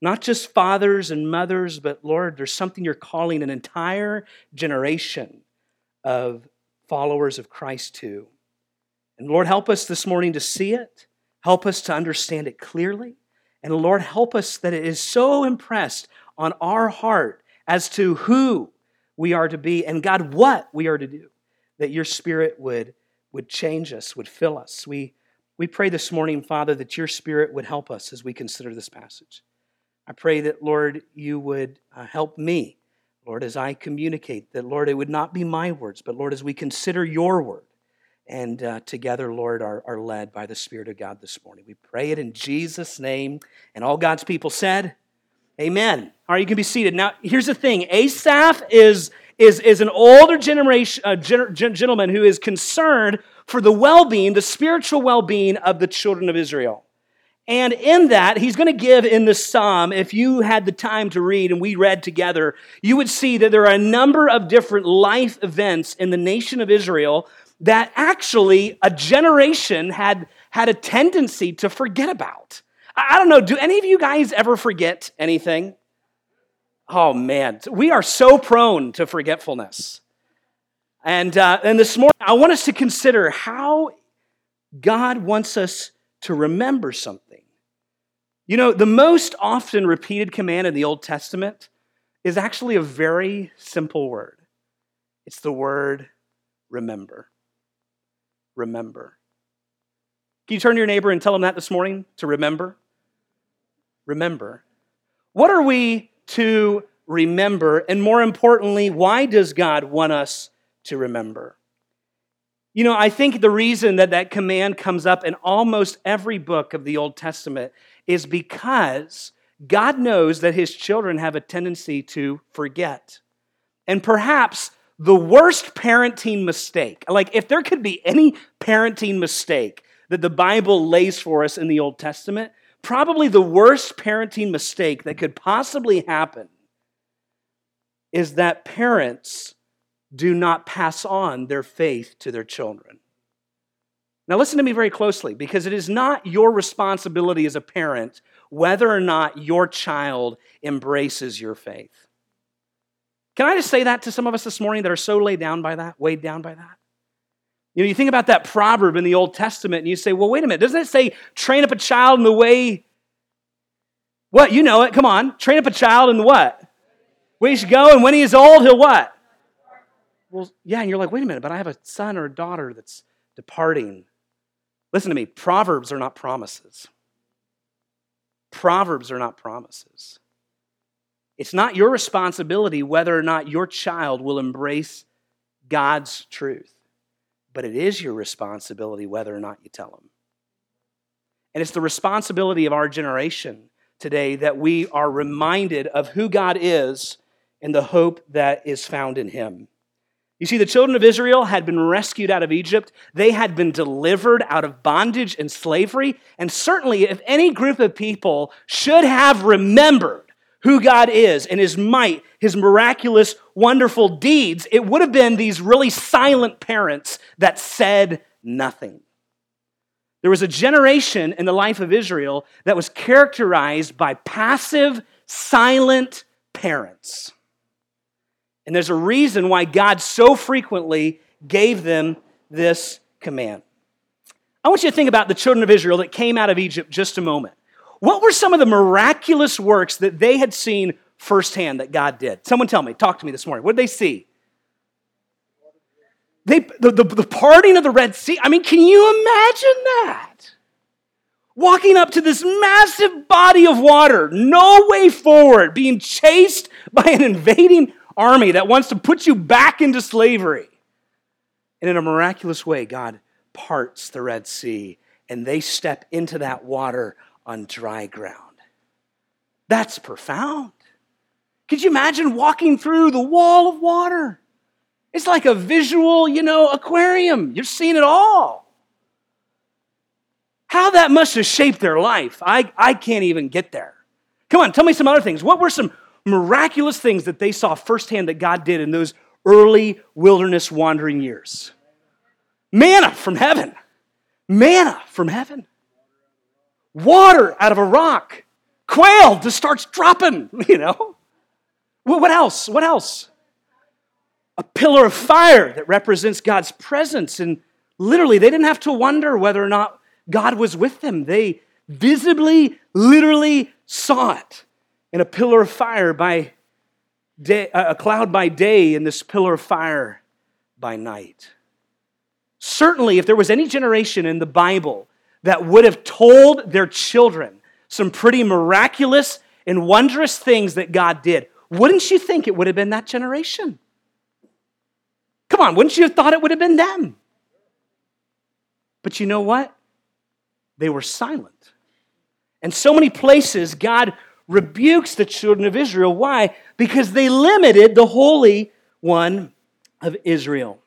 Not 0.00 0.20
just 0.20 0.52
fathers 0.52 1.12
and 1.12 1.30
mothers, 1.30 1.78
but 1.78 2.04
Lord, 2.04 2.36
there's 2.36 2.52
something 2.52 2.84
you're 2.84 2.94
calling 2.94 3.44
an 3.44 3.48
entire 3.48 4.24
generation 4.54 5.42
of 6.02 6.48
followers 6.88 7.38
of 7.38 7.48
Christ 7.48 7.94
to. 7.96 8.26
And 9.20 9.28
Lord, 9.28 9.46
help 9.46 9.68
us 9.68 9.84
this 9.84 10.04
morning 10.04 10.32
to 10.32 10.40
see 10.40 10.74
it. 10.74 11.06
Help 11.42 11.64
us 11.64 11.80
to 11.82 11.94
understand 11.94 12.48
it 12.48 12.58
clearly. 12.58 13.14
And 13.62 13.72
Lord, 13.72 14.02
help 14.02 14.34
us 14.34 14.56
that 14.56 14.74
it 14.74 14.84
is 14.84 14.98
so 14.98 15.44
impressed 15.44 16.08
on 16.36 16.54
our 16.60 16.88
heart 16.88 17.44
as 17.68 17.88
to 17.90 18.16
who 18.16 18.72
we 19.16 19.32
are 19.32 19.46
to 19.46 19.58
be 19.58 19.86
and 19.86 20.02
God, 20.02 20.34
what 20.34 20.68
we 20.72 20.88
are 20.88 20.98
to 20.98 21.06
do, 21.06 21.28
that 21.78 21.90
your 21.90 22.04
spirit 22.04 22.58
would, 22.58 22.94
would 23.30 23.48
change 23.48 23.92
us, 23.92 24.16
would 24.16 24.28
fill 24.28 24.58
us. 24.58 24.88
We, 24.88 25.14
we 25.58 25.66
pray 25.66 25.88
this 25.88 26.12
morning, 26.12 26.40
Father, 26.40 26.74
that 26.76 26.96
your 26.96 27.08
spirit 27.08 27.52
would 27.52 27.64
help 27.64 27.90
us 27.90 28.12
as 28.12 28.22
we 28.22 28.32
consider 28.32 28.72
this 28.72 28.88
passage. 28.88 29.42
I 30.06 30.12
pray 30.12 30.40
that, 30.42 30.62
Lord, 30.62 31.02
you 31.14 31.40
would 31.40 31.80
uh, 31.94 32.06
help 32.06 32.38
me, 32.38 32.78
Lord, 33.26 33.42
as 33.42 33.56
I 33.56 33.74
communicate, 33.74 34.52
that, 34.52 34.64
Lord, 34.64 34.88
it 34.88 34.94
would 34.94 35.10
not 35.10 35.34
be 35.34 35.42
my 35.42 35.72
words, 35.72 36.00
but, 36.00 36.14
Lord, 36.14 36.32
as 36.32 36.44
we 36.44 36.54
consider 36.54 37.04
your 37.04 37.42
word 37.42 37.64
and 38.28 38.62
uh, 38.62 38.80
together, 38.86 39.34
Lord, 39.34 39.60
are, 39.60 39.82
are 39.84 40.00
led 40.00 40.32
by 40.32 40.46
the 40.46 40.54
Spirit 40.54 40.86
of 40.86 40.96
God 40.96 41.20
this 41.20 41.38
morning. 41.44 41.64
We 41.66 41.74
pray 41.74 42.12
it 42.12 42.20
in 42.20 42.32
Jesus' 42.32 43.00
name. 43.00 43.40
And 43.74 43.82
all 43.82 43.96
God's 43.96 44.22
people 44.22 44.50
said, 44.50 44.94
Amen. 45.60 46.12
All 46.28 46.34
right, 46.34 46.40
you 46.40 46.46
can 46.46 46.56
be 46.56 46.62
seated. 46.62 46.94
Now, 46.94 47.12
here's 47.20 47.46
the 47.46 47.54
thing 47.54 47.86
Asaph 47.90 48.62
is, 48.70 49.10
is, 49.38 49.60
is 49.60 49.80
an 49.80 49.88
older 49.88 50.36
generation, 50.36 51.02
uh, 51.06 51.16
gen- 51.16 51.54
gentleman 51.54 52.10
who 52.10 52.24
is 52.24 52.38
concerned 52.38 53.20
for 53.46 53.60
the 53.60 53.72
well 53.72 54.04
being, 54.04 54.34
the 54.34 54.42
spiritual 54.42 55.00
well 55.00 55.22
being 55.22 55.56
of 55.58 55.78
the 55.78 55.86
children 55.86 56.28
of 56.28 56.36
Israel. 56.36 56.84
And 57.46 57.72
in 57.72 58.08
that, 58.08 58.36
he's 58.36 58.56
going 58.56 58.66
to 58.66 58.74
give 58.74 59.06
in 59.06 59.24
the 59.24 59.34
psalm, 59.34 59.90
if 59.90 60.12
you 60.12 60.40
had 60.40 60.66
the 60.66 60.72
time 60.72 61.08
to 61.10 61.22
read 61.22 61.50
and 61.50 61.62
we 61.62 61.76
read 61.76 62.02
together, 62.02 62.54
you 62.82 62.98
would 62.98 63.08
see 63.08 63.38
that 63.38 63.50
there 63.50 63.62
are 63.62 63.72
a 63.72 63.78
number 63.78 64.28
of 64.28 64.48
different 64.48 64.84
life 64.84 65.38
events 65.42 65.94
in 65.94 66.10
the 66.10 66.18
nation 66.18 66.60
of 66.60 66.70
Israel 66.70 67.26
that 67.60 67.90
actually 67.96 68.78
a 68.82 68.90
generation 68.90 69.88
had, 69.88 70.28
had 70.50 70.68
a 70.68 70.74
tendency 70.74 71.54
to 71.54 71.70
forget 71.70 72.10
about. 72.10 72.60
I 72.94 73.18
don't 73.18 73.30
know, 73.30 73.40
do 73.40 73.56
any 73.56 73.78
of 73.78 73.84
you 73.86 73.98
guys 73.98 74.32
ever 74.32 74.56
forget 74.56 75.10
anything? 75.18 75.74
Oh 76.88 77.12
man, 77.12 77.60
we 77.70 77.90
are 77.90 78.02
so 78.02 78.38
prone 78.38 78.92
to 78.92 79.06
forgetfulness. 79.06 80.00
And, 81.04 81.36
uh, 81.36 81.60
and 81.62 81.78
this 81.78 81.96
morning, 81.96 82.12
I 82.20 82.32
want 82.32 82.52
us 82.52 82.64
to 82.64 82.72
consider 82.72 83.30
how 83.30 83.90
God 84.80 85.18
wants 85.18 85.56
us 85.56 85.92
to 86.22 86.34
remember 86.34 86.92
something. 86.92 87.42
You 88.46 88.56
know, 88.56 88.72
the 88.72 88.86
most 88.86 89.34
often 89.38 89.86
repeated 89.86 90.32
command 90.32 90.66
in 90.66 90.74
the 90.74 90.84
Old 90.84 91.02
Testament 91.02 91.68
is 92.24 92.36
actually 92.36 92.76
a 92.76 92.82
very 92.82 93.52
simple 93.56 94.08
word 94.08 94.38
it's 95.28 95.40
the 95.40 95.52
word 95.52 96.08
remember. 96.70 97.28
Remember. 98.56 99.18
Can 100.46 100.54
you 100.54 100.60
turn 100.60 100.74
to 100.74 100.78
your 100.78 100.86
neighbor 100.86 101.10
and 101.10 101.20
tell 101.20 101.34
them 101.34 101.42
that 101.42 101.54
this 101.54 101.70
morning? 101.70 102.06
To 102.16 102.26
remember? 102.26 102.78
Remember. 104.06 104.64
What 105.34 105.50
are 105.50 105.60
we 105.60 106.10
to 106.28 106.84
remember? 107.06 107.78
And 107.88 108.02
more 108.02 108.22
importantly, 108.22 108.90
why 108.90 109.26
does 109.26 109.52
God 109.52 109.84
want 109.84 110.12
us 110.12 110.50
to 110.84 110.96
remember? 110.96 111.56
You 112.74 112.84
know, 112.84 112.96
I 112.96 113.08
think 113.08 113.40
the 113.40 113.50
reason 113.50 113.96
that 113.96 114.10
that 114.10 114.30
command 114.30 114.76
comes 114.76 115.06
up 115.06 115.24
in 115.24 115.34
almost 115.36 115.98
every 116.04 116.38
book 116.38 116.74
of 116.74 116.84
the 116.84 116.96
Old 116.96 117.16
Testament 117.16 117.72
is 118.06 118.24
because 118.26 119.32
God 119.66 119.98
knows 119.98 120.40
that 120.40 120.54
his 120.54 120.74
children 120.74 121.18
have 121.18 121.34
a 121.34 121.40
tendency 121.40 122.02
to 122.04 122.40
forget. 122.52 123.20
And 123.86 124.02
perhaps 124.02 124.70
the 124.98 125.14
worst 125.14 125.74
parenting 125.74 126.44
mistake, 126.44 127.04
like 127.08 127.30
if 127.32 127.48
there 127.48 127.62
could 127.62 127.82
be 127.82 128.04
any 128.06 128.34
parenting 128.60 129.18
mistake 129.18 129.82
that 130.10 130.20
the 130.20 130.30
Bible 130.30 130.88
lays 130.88 131.18
for 131.18 131.44
us 131.44 131.58
in 131.58 131.68
the 131.68 131.80
Old 131.80 131.98
Testament, 131.98 132.52
probably 132.82 133.28
the 133.28 133.42
worst 133.42 133.96
parenting 133.96 134.50
mistake 134.50 135.04
that 135.04 135.18
could 135.18 135.36
possibly 135.36 136.04
happen 136.06 136.48
is 138.12 138.34
that 138.34 138.64
parents 138.64 139.54
do 140.14 140.34
not 140.34 140.66
pass 140.66 141.04
on 141.04 141.46
their 141.46 141.62
faith 141.62 142.16
to 142.20 142.32
their 142.32 142.44
children. 142.44 142.98
Now, 144.26 144.36
listen 144.36 144.58
to 144.58 144.62
me 144.62 144.72
very 144.72 144.90
closely 144.90 145.34
because 145.34 145.66
it 145.66 145.72
is 145.72 145.88
not 145.88 146.26
your 146.26 146.52
responsibility 146.52 147.46
as 147.46 147.56
a 147.56 147.60
parent 147.60 148.20
whether 148.50 148.90
or 148.90 149.00
not 149.00 149.38
your 149.38 149.66
child 149.66 150.38
embraces 150.62 151.40
your 151.40 151.54
faith. 151.54 152.06
Can 153.36 153.46
I 153.46 153.54
just 153.54 153.70
say 153.70 153.84
that 153.84 154.02
to 154.02 154.12
some 154.12 154.26
of 154.26 154.34
us 154.34 154.44
this 154.44 154.60
morning 154.60 154.82
that 154.82 154.92
are 154.92 154.96
so 154.96 155.18
laid 155.18 155.40
down 155.40 155.62
by 155.62 155.76
that, 155.76 155.94
weighed 155.98 156.22
down 156.22 156.42
by 156.42 156.54
that? 156.54 156.77
You 157.74 157.84
know, 157.84 157.88
you 157.88 157.94
think 157.94 158.08
about 158.08 158.26
that 158.26 158.44
proverb 158.44 158.96
in 158.96 159.04
the 159.04 159.14
Old 159.14 159.34
Testament 159.34 159.80
and 159.80 159.88
you 159.88 159.96
say, 159.96 160.12
well, 160.12 160.28
wait 160.28 160.42
a 160.42 160.46
minute, 160.46 160.60
doesn't 160.60 160.80
it 160.80 160.88
say 160.88 161.14
train 161.34 161.62
up 161.64 161.70
a 161.70 161.76
child 161.76 162.18
in 162.18 162.24
the 162.24 162.32
way? 162.32 162.84
What? 164.30 164.52
You 164.52 164.62
know 164.62 164.82
it. 164.82 164.92
Come 164.92 165.04
on. 165.04 165.38
Train 165.38 165.58
up 165.58 165.66
a 165.66 165.70
child 165.70 166.10
in 166.10 166.18
the 166.18 166.24
what? 166.24 166.60
Where 167.38 167.50
he 167.50 167.56
should 167.56 167.70
go, 167.70 167.92
and 167.92 168.02
when 168.02 168.14
he 168.14 168.22
is 168.22 168.34
old, 168.34 168.62
he'll 168.62 168.76
what? 168.76 169.14
Well, 170.30 170.50
yeah, 170.64 170.80
and 170.80 170.90
you're 170.90 170.98
like, 170.98 171.12
wait 171.12 171.22
a 171.22 171.26
minute, 171.26 171.40
but 171.40 171.52
I 171.52 171.56
have 171.56 171.68
a 171.68 171.76
son 171.82 172.18
or 172.18 172.24
a 172.24 172.34
daughter 172.34 172.74
that's 172.74 173.04
departing. 173.36 174.04
Listen 174.92 175.10
to 175.10 175.14
me, 175.14 175.24
proverbs 175.24 175.92
are 175.92 175.98
not 175.98 176.14
promises. 176.14 176.88
Proverbs 178.50 179.12
are 179.12 179.18
not 179.18 179.36
promises. 179.36 180.18
It's 181.36 181.54
not 181.54 181.76
your 181.76 181.90
responsibility 181.90 182.82
whether 182.82 183.16
or 183.16 183.22
not 183.22 183.48
your 183.48 183.66
child 183.66 184.20
will 184.20 184.38
embrace 184.38 185.04
God's 185.68 186.24
truth, 186.26 186.74
but 187.58 187.64
it 187.64 187.74
is 187.74 188.00
your 188.00 188.14
responsibility 188.14 189.04
whether 189.04 189.34
or 189.34 189.40
not 189.40 189.58
you 189.64 189.68
tell 189.68 189.90
them. 189.90 190.10
And 191.56 191.60
it's 191.60 191.72
the 191.72 191.80
responsibility 191.80 192.66
of 192.66 192.72
our 192.72 192.88
generation 192.88 193.70
today 193.98 194.36
that 194.36 194.56
we 194.56 194.86
are 194.90 195.10
reminded 195.10 195.88
of 195.88 196.10
who 196.10 196.28
God 196.28 196.56
is 196.60 197.18
and 197.60 197.74
the 197.74 197.82
hope 197.82 198.20
that 198.28 198.64
is 198.64 198.86
found 198.86 199.18
in 199.18 199.30
Him. 199.30 199.66
You 200.38 200.46
see, 200.46 200.56
the 200.56 200.66
children 200.66 200.94
of 200.94 201.02
Israel 201.02 201.46
had 201.46 201.66
been 201.66 201.80
rescued 201.80 202.30
out 202.30 202.44
of 202.44 202.52
Egypt. 202.52 202.92
They 203.12 203.32
had 203.32 203.56
been 203.56 203.72
delivered 203.72 204.44
out 204.48 204.62
of 204.62 204.84
bondage 204.84 205.34
and 205.36 205.50
slavery. 205.50 206.16
And 206.38 206.52
certainly, 206.52 207.08
if 207.08 207.20
any 207.26 207.50
group 207.50 207.80
of 207.80 207.92
people 207.92 208.52
should 208.66 209.02
have 209.02 209.42
remembered 209.42 210.27
who 210.62 210.80
God 210.80 211.08
is 211.08 211.46
and 211.46 211.60
his 211.60 211.76
might, 211.76 212.22
his 212.40 212.56
miraculous, 212.56 213.34
wonderful 213.54 214.16
deeds, 214.16 214.66
it 214.72 214.84
would 214.84 215.00
have 215.00 215.12
been 215.12 215.36
these 215.36 215.60
really 215.60 215.90
silent 215.90 216.60
parents 216.60 217.18
that 217.38 217.58
said 217.58 218.22
nothing. 218.42 219.00
There 220.22 220.30
was 220.30 220.42
a 220.42 220.48
generation 220.48 221.32
in 221.38 221.46
the 221.46 221.52
life 221.52 221.80
of 221.80 221.92
Israel 221.92 222.44
that 222.64 222.76
was 222.76 222.88
characterized 222.88 223.96
by 223.96 224.14
passive, 224.14 225.00
silent 225.26 226.24
parents. 226.52 227.32
And 228.66 228.74
there's 228.74 228.90
a 228.90 228.94
reason 228.94 229.48
why 229.48 229.64
God 229.64 230.00
so 230.02 230.34
frequently 230.34 231.20
gave 231.46 231.84
them 231.84 232.16
this 232.50 233.00
command. 233.20 233.62
I 234.64 234.68
want 234.68 234.82
you 234.82 234.90
to 234.90 234.94
think 234.94 235.08
about 235.08 235.28
the 235.28 235.34
children 235.34 235.62
of 235.62 235.70
Israel 235.70 235.98
that 235.98 236.12
came 236.12 236.36
out 236.36 236.50
of 236.50 236.58
Egypt 236.58 236.90
just 236.90 237.16
a 237.16 237.20
moment. 237.20 237.54
What 238.00 238.22
were 238.22 238.32
some 238.32 238.52
of 238.52 238.60
the 238.60 238.66
miraculous 238.66 239.58
works 239.58 239.96
that 239.96 240.18
they 240.18 240.38
had 240.38 240.54
seen 240.54 240.94
firsthand 241.16 241.80
that 241.80 241.92
God 241.92 242.18
did? 242.18 242.46
Someone 242.46 242.68
tell 242.68 242.82
me, 242.82 242.94
talk 242.94 243.18
to 243.20 243.26
me 243.26 243.32
this 243.32 243.46
morning. 243.46 243.64
What 243.64 243.76
did 243.76 243.82
they 243.82 243.88
see? 243.88 244.26
They, 246.44 246.60
the, 246.80 246.92
the, 246.92 247.04
the 247.04 247.26
parting 247.26 247.76
of 247.76 247.82
the 247.82 247.90
Red 247.90 248.14
Sea. 248.14 248.38
I 248.42 248.48
mean, 248.48 248.62
can 248.62 248.80
you 248.80 249.10
imagine 249.10 249.84
that? 249.84 250.36
Walking 251.54 251.96
up 251.96 252.10
to 252.12 252.20
this 252.20 252.42
massive 252.42 253.26
body 253.26 253.66
of 253.66 253.78
water, 253.78 254.30
no 254.30 254.86
way 254.88 255.08
forward, 255.08 255.74
being 255.74 255.98
chased 255.98 256.68
by 256.92 257.02
an 257.04 257.22
invading 257.22 257.92
army 258.16 258.52
that 258.52 258.68
wants 258.68 258.88
to 258.88 258.96
put 258.96 259.26
you 259.26 259.34
back 259.34 259.80
into 259.80 260.00
slavery. 260.00 260.68
And 261.82 261.90
in 261.90 261.96
a 261.96 262.02
miraculous 262.02 262.64
way, 262.64 262.86
God 262.86 263.20
parts 263.52 264.10
the 264.10 264.22
Red 264.22 264.46
Sea 264.46 264.98
and 265.28 265.44
they 265.44 265.60
step 265.60 266.04
into 266.10 266.38
that 266.38 266.64
water 266.64 267.16
on 267.48 267.64
dry 267.64 268.06
ground. 268.06 268.36
That's 269.66 269.98
profound. 269.98 270.70
Could 271.66 271.82
you 271.82 271.90
imagine 271.90 272.36
walking 272.36 272.78
through 272.78 273.10
the 273.10 273.20
wall 273.20 273.68
of 273.68 273.80
water? 273.80 274.40
It's 275.12 275.26
like 275.26 275.46
a 275.46 275.54
visual, 275.54 276.28
you 276.28 276.44
know, 276.44 276.68
aquarium. 276.68 277.52
You're 277.52 277.64
seeing 277.64 277.96
it 277.96 278.04
all. 278.04 278.72
How 280.68 280.90
that 280.90 281.10
must 281.10 281.34
have 281.34 281.46
shaped 281.46 281.80
their 281.80 281.98
life. 281.98 282.40
I, 282.46 282.70
I 282.76 282.94
can't 282.94 283.24
even 283.24 283.48
get 283.48 283.72
there. 283.72 283.94
Come 284.48 284.60
on, 284.60 284.72
tell 284.72 284.84
me 284.84 284.92
some 284.92 285.08
other 285.08 285.20
things. 285.20 285.42
What 285.42 285.58
were 285.58 285.70
some 285.70 285.92
miraculous 286.28 287.00
things 287.00 287.24
that 287.24 287.38
they 287.38 287.52
saw 287.52 287.74
firsthand 287.74 288.28
that 288.28 288.34
God 288.34 288.64
did 288.64 288.80
in 288.80 288.90
those 288.90 289.14
early 289.44 290.00
wilderness 290.14 290.70
wandering 290.70 291.20
years. 291.20 291.72
Manna 292.70 293.12
from 293.12 293.34
heaven. 293.34 293.74
Manna 294.48 295.00
from 295.06 295.28
heaven. 295.28 295.66
Water 296.94 297.56
out 297.60 297.72
of 297.72 297.78
a 297.78 297.84
rock. 297.84 298.44
quail 298.86 299.38
just 299.38 299.56
starts 299.56 299.84
dropping, 299.86 300.50
you 300.68 300.78
know. 300.78 301.16
What 302.04 302.30
else? 302.30 302.68
What 302.68 302.84
else? 302.84 303.28
A 304.56 304.62
pillar 304.62 305.06
of 305.06 305.14
fire 305.14 305.72
that 305.74 305.86
represents 305.86 306.40
God's 306.40 306.72
presence. 306.72 307.38
And 307.38 307.60
literally, 307.98 308.38
they 308.38 308.50
didn't 308.50 308.66
have 308.66 308.80
to 308.80 308.92
wonder 308.92 309.36
whether 309.36 309.62
or 309.62 309.68
not 309.68 310.00
God 310.30 310.54
was 310.54 310.76
with 310.76 311.00
them. 311.00 311.26
They 311.26 311.60
visibly, 311.88 312.78
literally 312.94 313.70
saw 313.86 314.38
it 314.38 314.64
in 315.12 315.20
a 315.20 315.24
pillar 315.24 315.62
of 315.62 315.70
fire 315.70 316.12
by 316.12 316.52
day, 317.40 317.68
a 317.72 317.94
cloud 317.94 318.32
by 318.32 318.48
day, 318.48 318.94
and 318.94 319.06
this 319.06 319.22
pillar 319.22 319.54
of 319.54 319.60
fire 319.60 320.22
by 320.78 320.96
night. 320.96 321.50
Certainly, 322.58 323.18
if 323.18 323.26
there 323.26 323.36
was 323.36 323.50
any 323.50 323.68
generation 323.68 324.26
in 324.26 324.38
the 324.38 324.46
Bible 324.46 325.07
that 325.42 325.64
would 325.64 325.84
have 325.84 326.04
told 326.04 326.72
their 326.72 326.86
children 326.86 327.60
some 327.88 328.10
pretty 328.10 328.44
miraculous 328.44 329.40
and 329.66 329.86
wondrous 329.86 330.38
things 330.38 330.74
that 330.74 330.92
God 330.92 331.22
did, 331.22 331.48
wouldn't 331.70 332.10
you 332.10 332.18
think 332.18 332.46
it 332.46 332.56
would 332.56 332.66
have 332.66 332.76
been 332.76 332.90
that 332.90 333.06
generation? 333.06 333.78
Come 335.48 335.60
on, 335.60 335.74
wouldn't 335.74 335.96
you 335.96 336.04
have 336.04 336.14
thought 336.14 336.32
it 336.32 336.42
would 336.42 336.50
have 336.50 336.60
been 336.60 336.76
them? 336.76 337.16
But 339.02 339.20
you 339.20 339.26
know 339.26 339.40
what? 339.40 339.74
They 340.76 340.88
were 340.88 341.02
silent. 341.02 341.72
And 342.62 342.74
so 342.74 342.92
many 342.92 343.10
places, 343.10 343.74
God 343.74 344.12
rebukes 344.48 345.14
the 345.14 345.24
children 345.24 345.66
of 345.66 345.76
Israel. 345.76 346.14
Why? 346.14 346.56
Because 346.76 347.12
they 347.12 347.28
limited 347.28 347.94
the 347.94 348.06
Holy 348.06 348.72
One 349.00 349.52
of 350.00 350.16
Israel. 350.24 350.80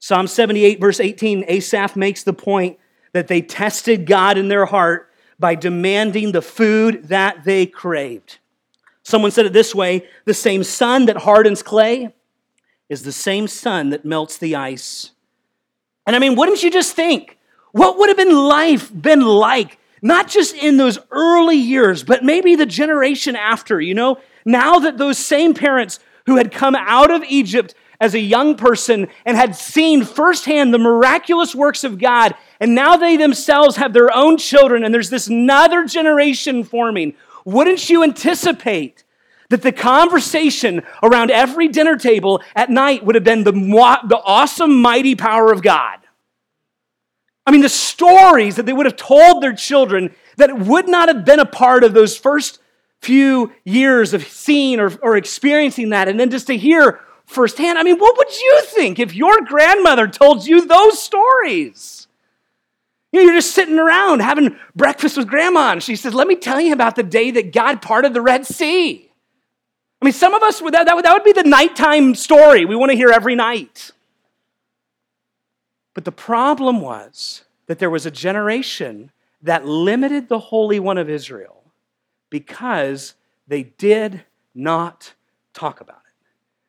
Psalm 0.00 0.26
78, 0.26 0.80
verse 0.80 1.00
18, 1.00 1.44
Asaph 1.48 1.96
makes 1.96 2.22
the 2.22 2.32
point 2.32 2.78
that 3.12 3.28
they 3.28 3.40
tested 3.42 4.06
God 4.06 4.38
in 4.38 4.48
their 4.48 4.66
heart 4.66 5.10
by 5.38 5.54
demanding 5.54 6.32
the 6.32 6.42
food 6.42 7.04
that 7.08 7.44
they 7.44 7.66
craved. 7.66 8.38
Someone 9.02 9.30
said 9.30 9.46
it 9.46 9.52
this 9.52 9.74
way 9.74 10.06
the 10.24 10.34
same 10.34 10.64
sun 10.64 11.06
that 11.06 11.18
hardens 11.18 11.62
clay 11.62 12.12
is 12.88 13.02
the 13.02 13.12
same 13.12 13.46
sun 13.48 13.90
that 13.90 14.04
melts 14.04 14.38
the 14.38 14.56
ice. 14.56 15.12
And 16.06 16.16
I 16.16 16.18
mean, 16.18 16.36
wouldn't 16.36 16.62
you 16.62 16.70
just 16.70 16.94
think, 16.94 17.38
what 17.72 17.98
would 17.98 18.08
have 18.08 18.16
been 18.16 18.34
life 18.34 18.90
been 18.92 19.20
like, 19.20 19.78
not 20.00 20.28
just 20.28 20.54
in 20.54 20.76
those 20.76 20.98
early 21.10 21.56
years, 21.56 22.02
but 22.02 22.24
maybe 22.24 22.56
the 22.56 22.66
generation 22.66 23.36
after, 23.36 23.80
you 23.80 23.94
know? 23.94 24.18
Now 24.44 24.78
that 24.78 24.96
those 24.96 25.18
same 25.18 25.54
parents 25.54 26.00
who 26.26 26.36
had 26.36 26.52
come 26.52 26.74
out 26.74 27.10
of 27.10 27.24
Egypt 27.24 27.74
as 28.00 28.14
a 28.14 28.20
young 28.20 28.56
person 28.56 29.08
and 29.24 29.36
had 29.36 29.56
seen 29.56 30.04
firsthand 30.04 30.72
the 30.72 30.78
miraculous 30.78 31.54
works 31.54 31.84
of 31.84 31.98
God. 31.98 32.34
And 32.60 32.74
now 32.74 32.96
they 32.96 33.16
themselves 33.16 33.76
have 33.76 33.92
their 33.92 34.14
own 34.14 34.36
children, 34.36 34.84
and 34.84 34.92
there's 34.92 35.10
this 35.10 35.28
another 35.28 35.84
generation 35.84 36.64
forming. 36.64 37.14
Wouldn't 37.44 37.88
you 37.88 38.02
anticipate 38.02 39.04
that 39.48 39.62
the 39.62 39.72
conversation 39.72 40.82
around 41.02 41.30
every 41.30 41.68
dinner 41.68 41.96
table 41.96 42.42
at 42.54 42.68
night 42.68 43.04
would 43.04 43.14
have 43.14 43.24
been 43.24 43.44
the, 43.44 43.52
the 43.52 44.20
awesome, 44.24 44.82
mighty 44.82 45.14
power 45.14 45.52
of 45.52 45.62
God? 45.62 45.98
I 47.46 47.50
mean, 47.50 47.62
the 47.62 47.68
stories 47.68 48.56
that 48.56 48.66
they 48.66 48.74
would 48.74 48.86
have 48.86 48.96
told 48.96 49.42
their 49.42 49.54
children 49.54 50.14
that 50.36 50.58
would 50.58 50.86
not 50.86 51.08
have 51.08 51.24
been 51.24 51.40
a 51.40 51.46
part 51.46 51.82
of 51.82 51.94
those 51.94 52.16
first 52.16 52.60
few 53.00 53.52
years 53.64 54.12
of 54.12 54.24
seeing 54.24 54.80
or, 54.80 54.92
or 55.02 55.16
experiencing 55.16 55.90
that, 55.90 56.08
and 56.08 56.20
then 56.20 56.30
just 56.30 56.48
to 56.48 56.56
hear 56.56 57.00
firsthand. 57.24 57.78
I 57.78 57.84
mean, 57.84 57.98
what 57.98 58.18
would 58.18 58.38
you 58.38 58.62
think 58.66 58.98
if 58.98 59.14
your 59.14 59.40
grandmother 59.42 60.08
told 60.08 60.46
you 60.46 60.66
those 60.66 61.02
stories? 61.02 61.97
You 63.12 63.20
know, 63.20 63.24
you're 63.26 63.40
just 63.40 63.54
sitting 63.54 63.78
around 63.78 64.20
having 64.20 64.56
breakfast 64.76 65.16
with 65.16 65.28
grandma, 65.28 65.72
and 65.72 65.82
she 65.82 65.96
says, 65.96 66.14
Let 66.14 66.26
me 66.26 66.36
tell 66.36 66.60
you 66.60 66.72
about 66.72 66.96
the 66.96 67.02
day 67.02 67.30
that 67.32 67.52
God 67.52 67.80
parted 67.80 68.12
the 68.12 68.20
Red 68.20 68.46
Sea. 68.46 69.10
I 70.00 70.04
mean, 70.04 70.12
some 70.12 70.34
of 70.34 70.42
us, 70.42 70.60
that, 70.60 70.86
that, 70.86 70.94
would, 70.94 71.04
that 71.04 71.12
would 71.12 71.24
be 71.24 71.32
the 71.32 71.48
nighttime 71.48 72.14
story 72.14 72.64
we 72.64 72.76
want 72.76 72.90
to 72.90 72.96
hear 72.96 73.10
every 73.10 73.34
night. 73.34 73.90
But 75.94 76.04
the 76.04 76.12
problem 76.12 76.80
was 76.80 77.42
that 77.66 77.80
there 77.80 77.90
was 77.90 78.06
a 78.06 78.10
generation 78.10 79.10
that 79.42 79.66
limited 79.66 80.28
the 80.28 80.38
Holy 80.38 80.78
One 80.78 80.98
of 80.98 81.10
Israel 81.10 81.64
because 82.30 83.14
they 83.48 83.64
did 83.64 84.24
not 84.54 85.14
talk 85.54 85.80
about 85.80 85.96
it. 85.96 86.26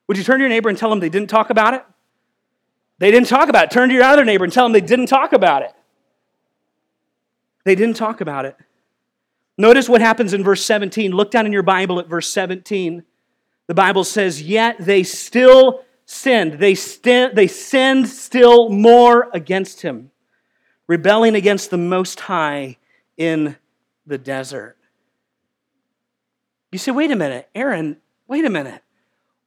Would 0.08 0.18
you 0.18 0.24
turn 0.24 0.40
to 0.40 0.44
your 0.44 0.50
neighbor 0.50 0.70
and 0.70 0.78
tell 0.78 0.90
them 0.90 1.00
they 1.00 1.10
didn't 1.10 1.30
talk 1.30 1.50
about 1.50 1.74
it? 1.74 1.86
They 2.98 3.12
didn't 3.12 3.28
talk 3.28 3.50
about 3.50 3.66
it. 3.66 3.72
Turn 3.72 3.90
to 3.90 3.96
your 3.96 4.04
other 4.04 4.26
neighbor 4.26 4.44
and 4.44 4.52
tell 4.52 4.66
them 4.66 4.74
they 4.74 4.82
didn't 4.82 5.08
talk 5.08 5.34
about 5.34 5.62
it. 5.62 5.74
They 7.66 7.76
didn't 7.76 7.96
talk 7.96 8.22
about 8.22 8.46
it. 8.46 8.56
Notice 9.58 9.90
what 9.90 10.02
happens 10.02 10.34
in 10.34 10.44
verse 10.44 10.64
17. 10.64 11.12
Look 11.12 11.32
down 11.32 11.46
in 11.46 11.52
your 11.52 11.64
Bible 11.64 12.00
at 12.00 12.08
verse 12.08 12.30
17. 12.30 13.04
The 13.68 13.74
Bible 13.74 14.04
says, 14.04 14.42
Yet 14.42 14.78
they 14.80 15.04
still 15.04 15.84
sinned. 16.06 16.54
They, 16.54 16.76
st- 16.76 17.36
they 17.36 17.48
sinned 17.48 18.08
still 18.08 18.70
more 18.70 19.30
against 19.34 19.82
him, 19.82 20.12
rebelling 20.88 21.36
against 21.36 21.70
the 21.70 21.78
Most 21.78 22.22
High 22.22 22.78
in 23.18 23.58
the 24.06 24.18
desert. 24.18 24.78
You 26.72 26.80
say, 26.80 26.92
Wait 26.92 27.12
a 27.12 27.16
minute, 27.16 27.50
Aaron, 27.54 27.98
wait 28.28 28.46
a 28.46 28.50
minute. 28.50 28.82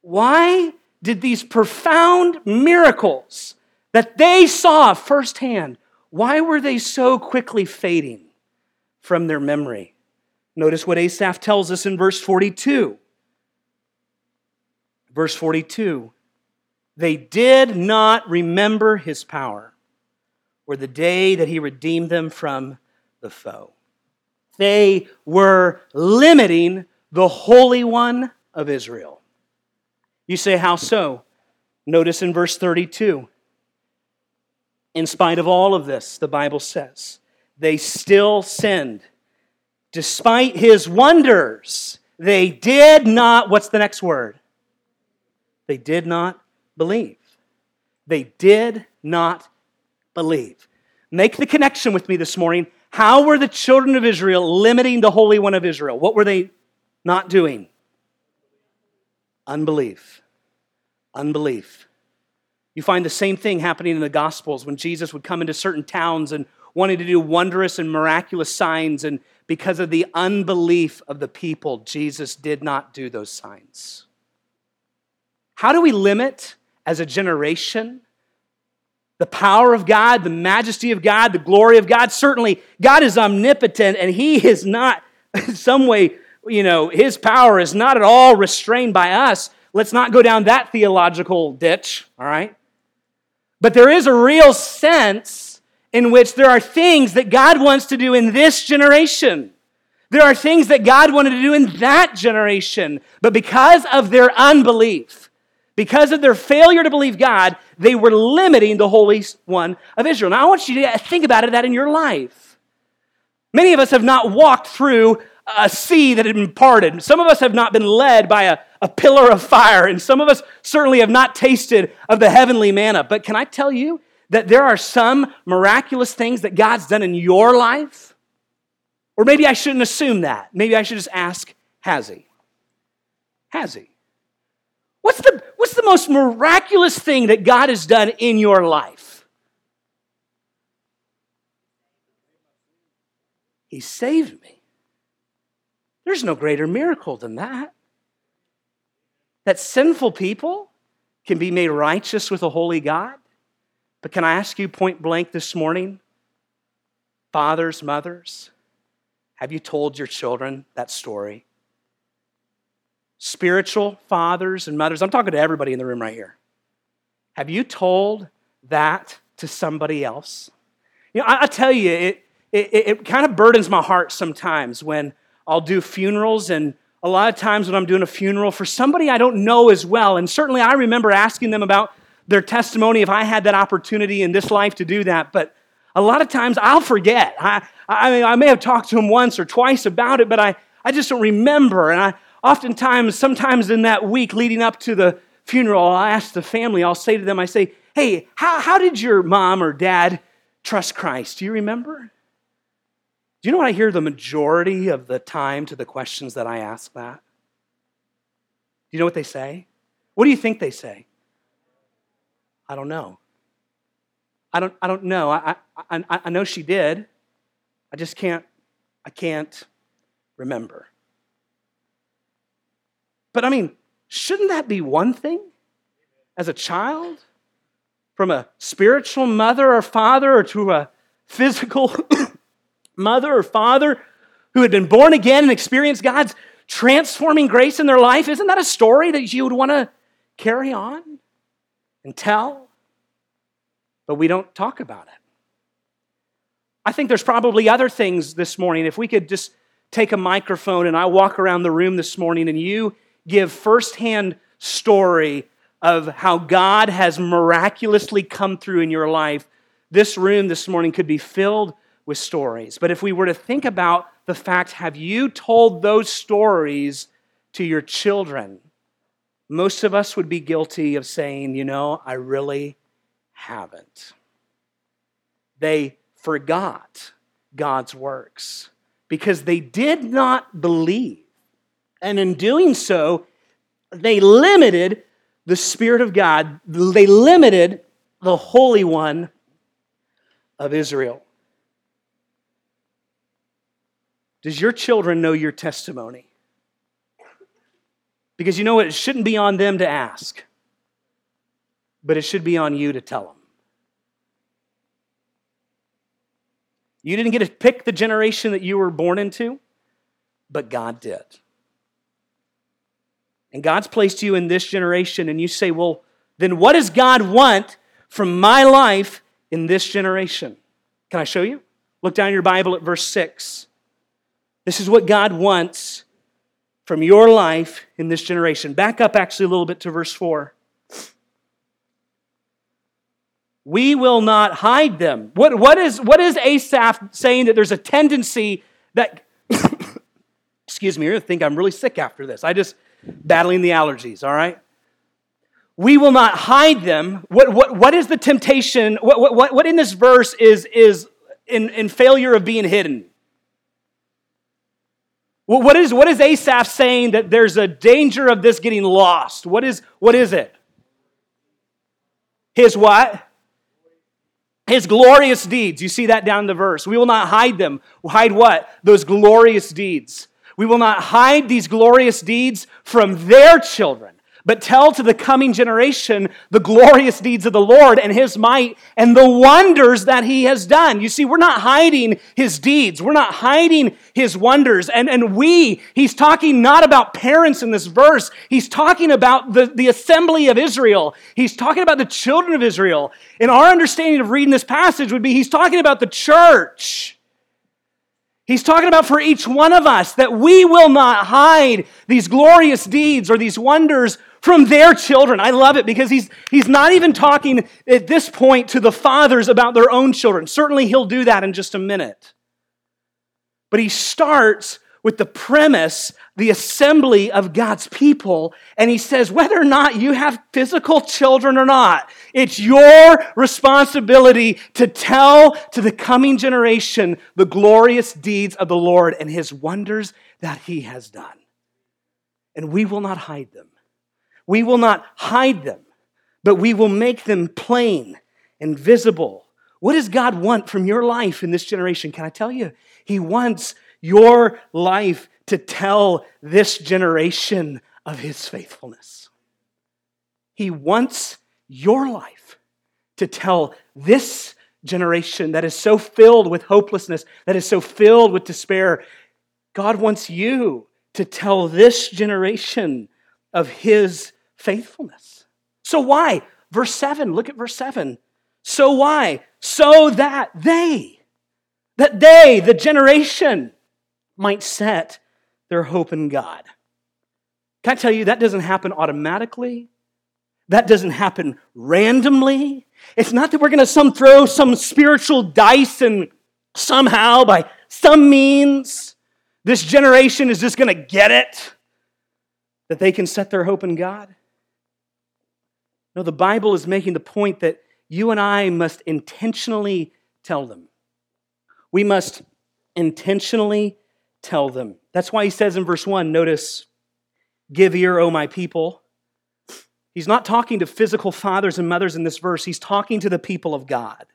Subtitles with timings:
[0.02, 0.72] Why
[1.02, 3.54] did these profound miracles
[3.92, 5.78] that they saw firsthand,
[6.12, 8.26] why were they so quickly fading
[9.00, 9.94] from their memory?
[10.54, 12.98] Notice what Asaph tells us in verse 42.
[15.14, 16.12] Verse 42
[16.98, 19.72] They did not remember his power
[20.66, 22.76] or the day that he redeemed them from
[23.22, 23.72] the foe.
[24.58, 29.22] They were limiting the Holy One of Israel.
[30.26, 31.22] You say, How so?
[31.86, 33.30] Notice in verse 32.
[34.94, 37.18] In spite of all of this, the Bible says,
[37.58, 39.02] they still sinned.
[39.90, 44.38] Despite his wonders, they did not, what's the next word?
[45.66, 46.40] They did not
[46.76, 47.16] believe.
[48.06, 49.48] They did not
[50.14, 50.68] believe.
[51.10, 52.66] Make the connection with me this morning.
[52.90, 55.98] How were the children of Israel limiting the Holy One of Israel?
[55.98, 56.50] What were they
[57.04, 57.68] not doing?
[59.46, 60.22] Unbelief.
[61.14, 61.88] Unbelief.
[62.74, 65.84] You find the same thing happening in the Gospels when Jesus would come into certain
[65.84, 71.20] towns and wanted to do wondrous and miraculous signs, and because of the unbelief of
[71.20, 74.06] the people, Jesus did not do those signs.
[75.56, 76.54] How do we limit
[76.86, 78.00] as a generation
[79.18, 82.10] the power of God, the majesty of God, the glory of God?
[82.10, 85.02] Certainly, God is omnipotent and He is not,
[85.34, 89.50] in some way, you know, his power is not at all restrained by us.
[89.72, 92.56] Let's not go down that theological ditch, all right?
[93.62, 95.60] But there is a real sense
[95.92, 99.52] in which there are things that God wants to do in this generation.
[100.10, 103.00] There are things that God wanted to do in that generation.
[103.20, 105.30] But because of their unbelief,
[105.76, 110.30] because of their failure to believe God, they were limiting the Holy One of Israel.
[110.30, 112.58] Now, I want you to think about it that in your life.
[113.54, 115.18] Many of us have not walked through
[115.56, 117.00] a sea that had been parted.
[117.02, 120.20] Some of us have not been led by a, a pillar of fire, and some
[120.20, 123.04] of us certainly have not tasted of the heavenly manna.
[123.04, 127.14] But can I tell you that there are some miraculous things that God's done in
[127.14, 128.14] your life?
[129.16, 130.50] Or maybe I shouldn't assume that.
[130.52, 132.26] Maybe I should just ask, has he?
[133.50, 133.88] Has he?
[135.00, 139.26] What's the, what's the most miraculous thing that God has done in your life?
[143.68, 144.60] He saved me.
[146.04, 147.74] There's no greater miracle than that.
[149.44, 150.70] That sinful people
[151.26, 153.14] can be made righteous with a holy God.
[154.00, 156.00] But can I ask you point blank this morning,
[157.32, 158.50] fathers, mothers,
[159.36, 161.46] have you told your children that story?
[163.18, 166.36] Spiritual fathers and mothers, I'm talking to everybody in the room right here.
[167.34, 168.28] Have you told
[168.68, 170.50] that to somebody else?
[171.14, 174.82] You know, I, I tell you, it, it, it kind of burdens my heart sometimes
[174.82, 175.12] when
[175.46, 179.10] I'll do funerals and a lot of times when I'm doing a funeral for somebody
[179.10, 181.92] I don't know as well, and certainly I remember asking them about
[182.28, 185.54] their testimony if I had that opportunity in this life to do that, but
[185.94, 187.34] a lot of times I'll forget.
[187.38, 190.54] I, I, I may have talked to them once or twice about it, but I,
[190.84, 191.90] I just don't remember.
[191.90, 196.42] And I oftentimes, sometimes in that week leading up to the funeral, I'll ask the
[196.42, 200.20] family, I'll say to them, I say, hey, how, how did your mom or dad
[200.62, 201.38] trust Christ?
[201.38, 202.11] Do you remember?
[203.42, 206.46] Do you know what I hear the majority of the time to the questions that
[206.46, 207.22] I ask that?
[208.90, 209.66] Do you know what they say?
[210.14, 211.06] What do you think they say?
[212.68, 213.18] I don't know.
[214.52, 215.30] I don't, I don't know.
[215.30, 215.56] I,
[215.90, 217.06] I, I know she did.
[217.92, 218.44] I just can't,
[219.04, 219.64] I can't
[220.36, 220.86] remember.
[223.32, 223.72] But I mean,
[224.06, 225.40] shouldn't that be one thing
[226.36, 227.18] as a child?
[228.14, 230.90] From a spiritual mother or father or to a
[231.26, 231.88] physical
[232.96, 234.00] mother or father
[234.54, 236.34] who had been born again and experienced God's
[236.66, 239.88] transforming grace in their life, isn't that a story that you would want to
[240.36, 241.02] carry on
[242.04, 242.68] and tell?
[244.06, 245.14] But we don't talk about it.
[246.84, 248.86] I think there's probably other things this morning.
[248.86, 249.52] If we could just
[249.90, 252.96] take a microphone and I walk around the room this morning and you
[253.28, 255.48] give firsthand story
[255.80, 259.46] of how God has miraculously come through in your life,
[259.90, 261.74] this room this morning could be filled
[262.06, 262.78] with stories.
[262.78, 267.08] But if we were to think about the fact, have you told those stories
[267.54, 268.60] to your children?
[269.48, 272.76] Most of us would be guilty of saying, you know, I really
[273.32, 274.12] haven't.
[275.58, 277.12] They forgot
[277.54, 278.70] God's works
[279.08, 281.18] because they did not believe.
[282.00, 283.26] And in doing so,
[283.90, 285.02] they limited
[285.44, 287.80] the Spirit of God, they limited
[288.22, 289.28] the Holy One
[290.58, 291.22] of Israel.
[294.42, 296.26] Does your children know your testimony?
[298.36, 298.86] Because you know what?
[298.86, 300.44] It shouldn't be on them to ask,
[302.02, 303.36] but it should be on you to tell them.
[307.04, 309.58] You didn't get to pick the generation that you were born into,
[310.50, 311.22] but God did.
[313.52, 316.02] And God's placed you in this generation, and you say, Well,
[316.38, 317.76] then what does God want
[318.08, 320.56] from my life in this generation?
[321.10, 321.62] Can I show you?
[322.02, 323.66] Look down your Bible at verse 6.
[324.64, 326.04] This is what God wants
[326.86, 328.74] from your life in this generation.
[328.74, 330.54] Back up actually a little bit to verse 4.
[333.64, 335.30] We will not hide them.
[335.34, 339.24] What, what, is, what is Asaph saying that there's a tendency that,
[340.66, 342.42] excuse me, you're going to think I'm really sick after this.
[342.42, 344.58] I just, battling the allergies, all right?
[345.76, 347.24] We will not hide them.
[347.28, 348.98] What, what, what is the temptation?
[349.00, 351.08] What, what, what in this verse is, is
[351.46, 353.06] in, in failure of being hidden?
[355.58, 359.44] What is, what is Asaph saying that there's a danger of this getting lost?
[359.44, 360.54] What is, what is it?
[362.54, 363.28] His what?
[364.66, 365.82] His glorious deeds.
[365.82, 366.86] You see that down in the verse.
[366.86, 367.80] We will not hide them.
[368.06, 368.68] Hide what?
[368.82, 370.28] Those glorious deeds.
[370.56, 374.11] We will not hide these glorious deeds from their children
[374.44, 378.76] but tell to the coming generation the glorious deeds of the Lord and his might
[378.96, 381.00] and the wonders that he has done.
[381.00, 384.88] You see, we're not hiding his deeds, we're not hiding his wonders.
[384.88, 389.66] And, and we, he's talking not about parents in this verse, he's talking about the,
[389.66, 393.12] the assembly of Israel, he's talking about the children of Israel.
[393.40, 397.18] And our understanding of reading this passage would be he's talking about the church.
[398.44, 402.84] He's talking about for each one of us that we will not hide these glorious
[402.84, 405.40] deeds or these wonders from their children.
[405.40, 409.48] I love it because he's, he's not even talking at this point to the fathers
[409.48, 410.46] about their own children.
[410.46, 412.34] Certainly, he'll do that in just a minute.
[413.70, 418.54] But he starts with the premise, the assembly of God's people.
[418.76, 424.60] And he says, whether or not you have physical children or not, it's your responsibility
[424.74, 430.12] to tell to the coming generation the glorious deeds of the Lord and his wonders
[430.40, 431.26] that he has done.
[432.54, 433.71] And we will not hide them.
[434.46, 435.80] We will not hide them,
[436.44, 438.18] but we will make them plain
[438.60, 439.46] and visible.
[439.80, 442.12] What does God want from your life in this generation?
[442.12, 442.72] Can I tell you?
[443.04, 449.28] He wants your life to tell this generation of his faithfulness.
[450.54, 452.58] He wants your life
[453.16, 458.44] to tell this generation that is so filled with hopelessness, that is so filled with
[458.44, 459.04] despair.
[459.74, 463.08] God wants you to tell this generation
[463.52, 465.46] of his faithfulness.
[465.84, 466.42] So, why?
[466.70, 468.18] Verse 7, look at verse 7.
[468.62, 469.44] So, why?
[469.60, 471.20] So that they,
[471.96, 473.72] that they, the generation,
[474.36, 475.18] might set
[475.68, 476.64] their hope in God.
[477.82, 479.88] Can I tell you, that doesn't happen automatically.
[480.68, 482.86] That doesn't happen randomly.
[483.16, 486.28] It's not that we're going to some throw some spiritual dice and
[486.74, 489.16] somehow, by some means,
[489.64, 491.74] this generation is just going to get it
[492.92, 494.34] that they can set their hope in God.
[496.14, 500.12] No, the Bible is making the point that you and I must intentionally
[500.44, 500.88] tell them.
[501.90, 502.42] We must
[502.94, 503.96] intentionally
[504.42, 504.96] tell them.
[505.14, 506.84] That's why he says in verse 1 notice,
[507.72, 509.00] give ear, O my people.
[510.14, 513.38] He's not talking to physical fathers and mothers in this verse, he's talking to the
[513.38, 514.26] people of God.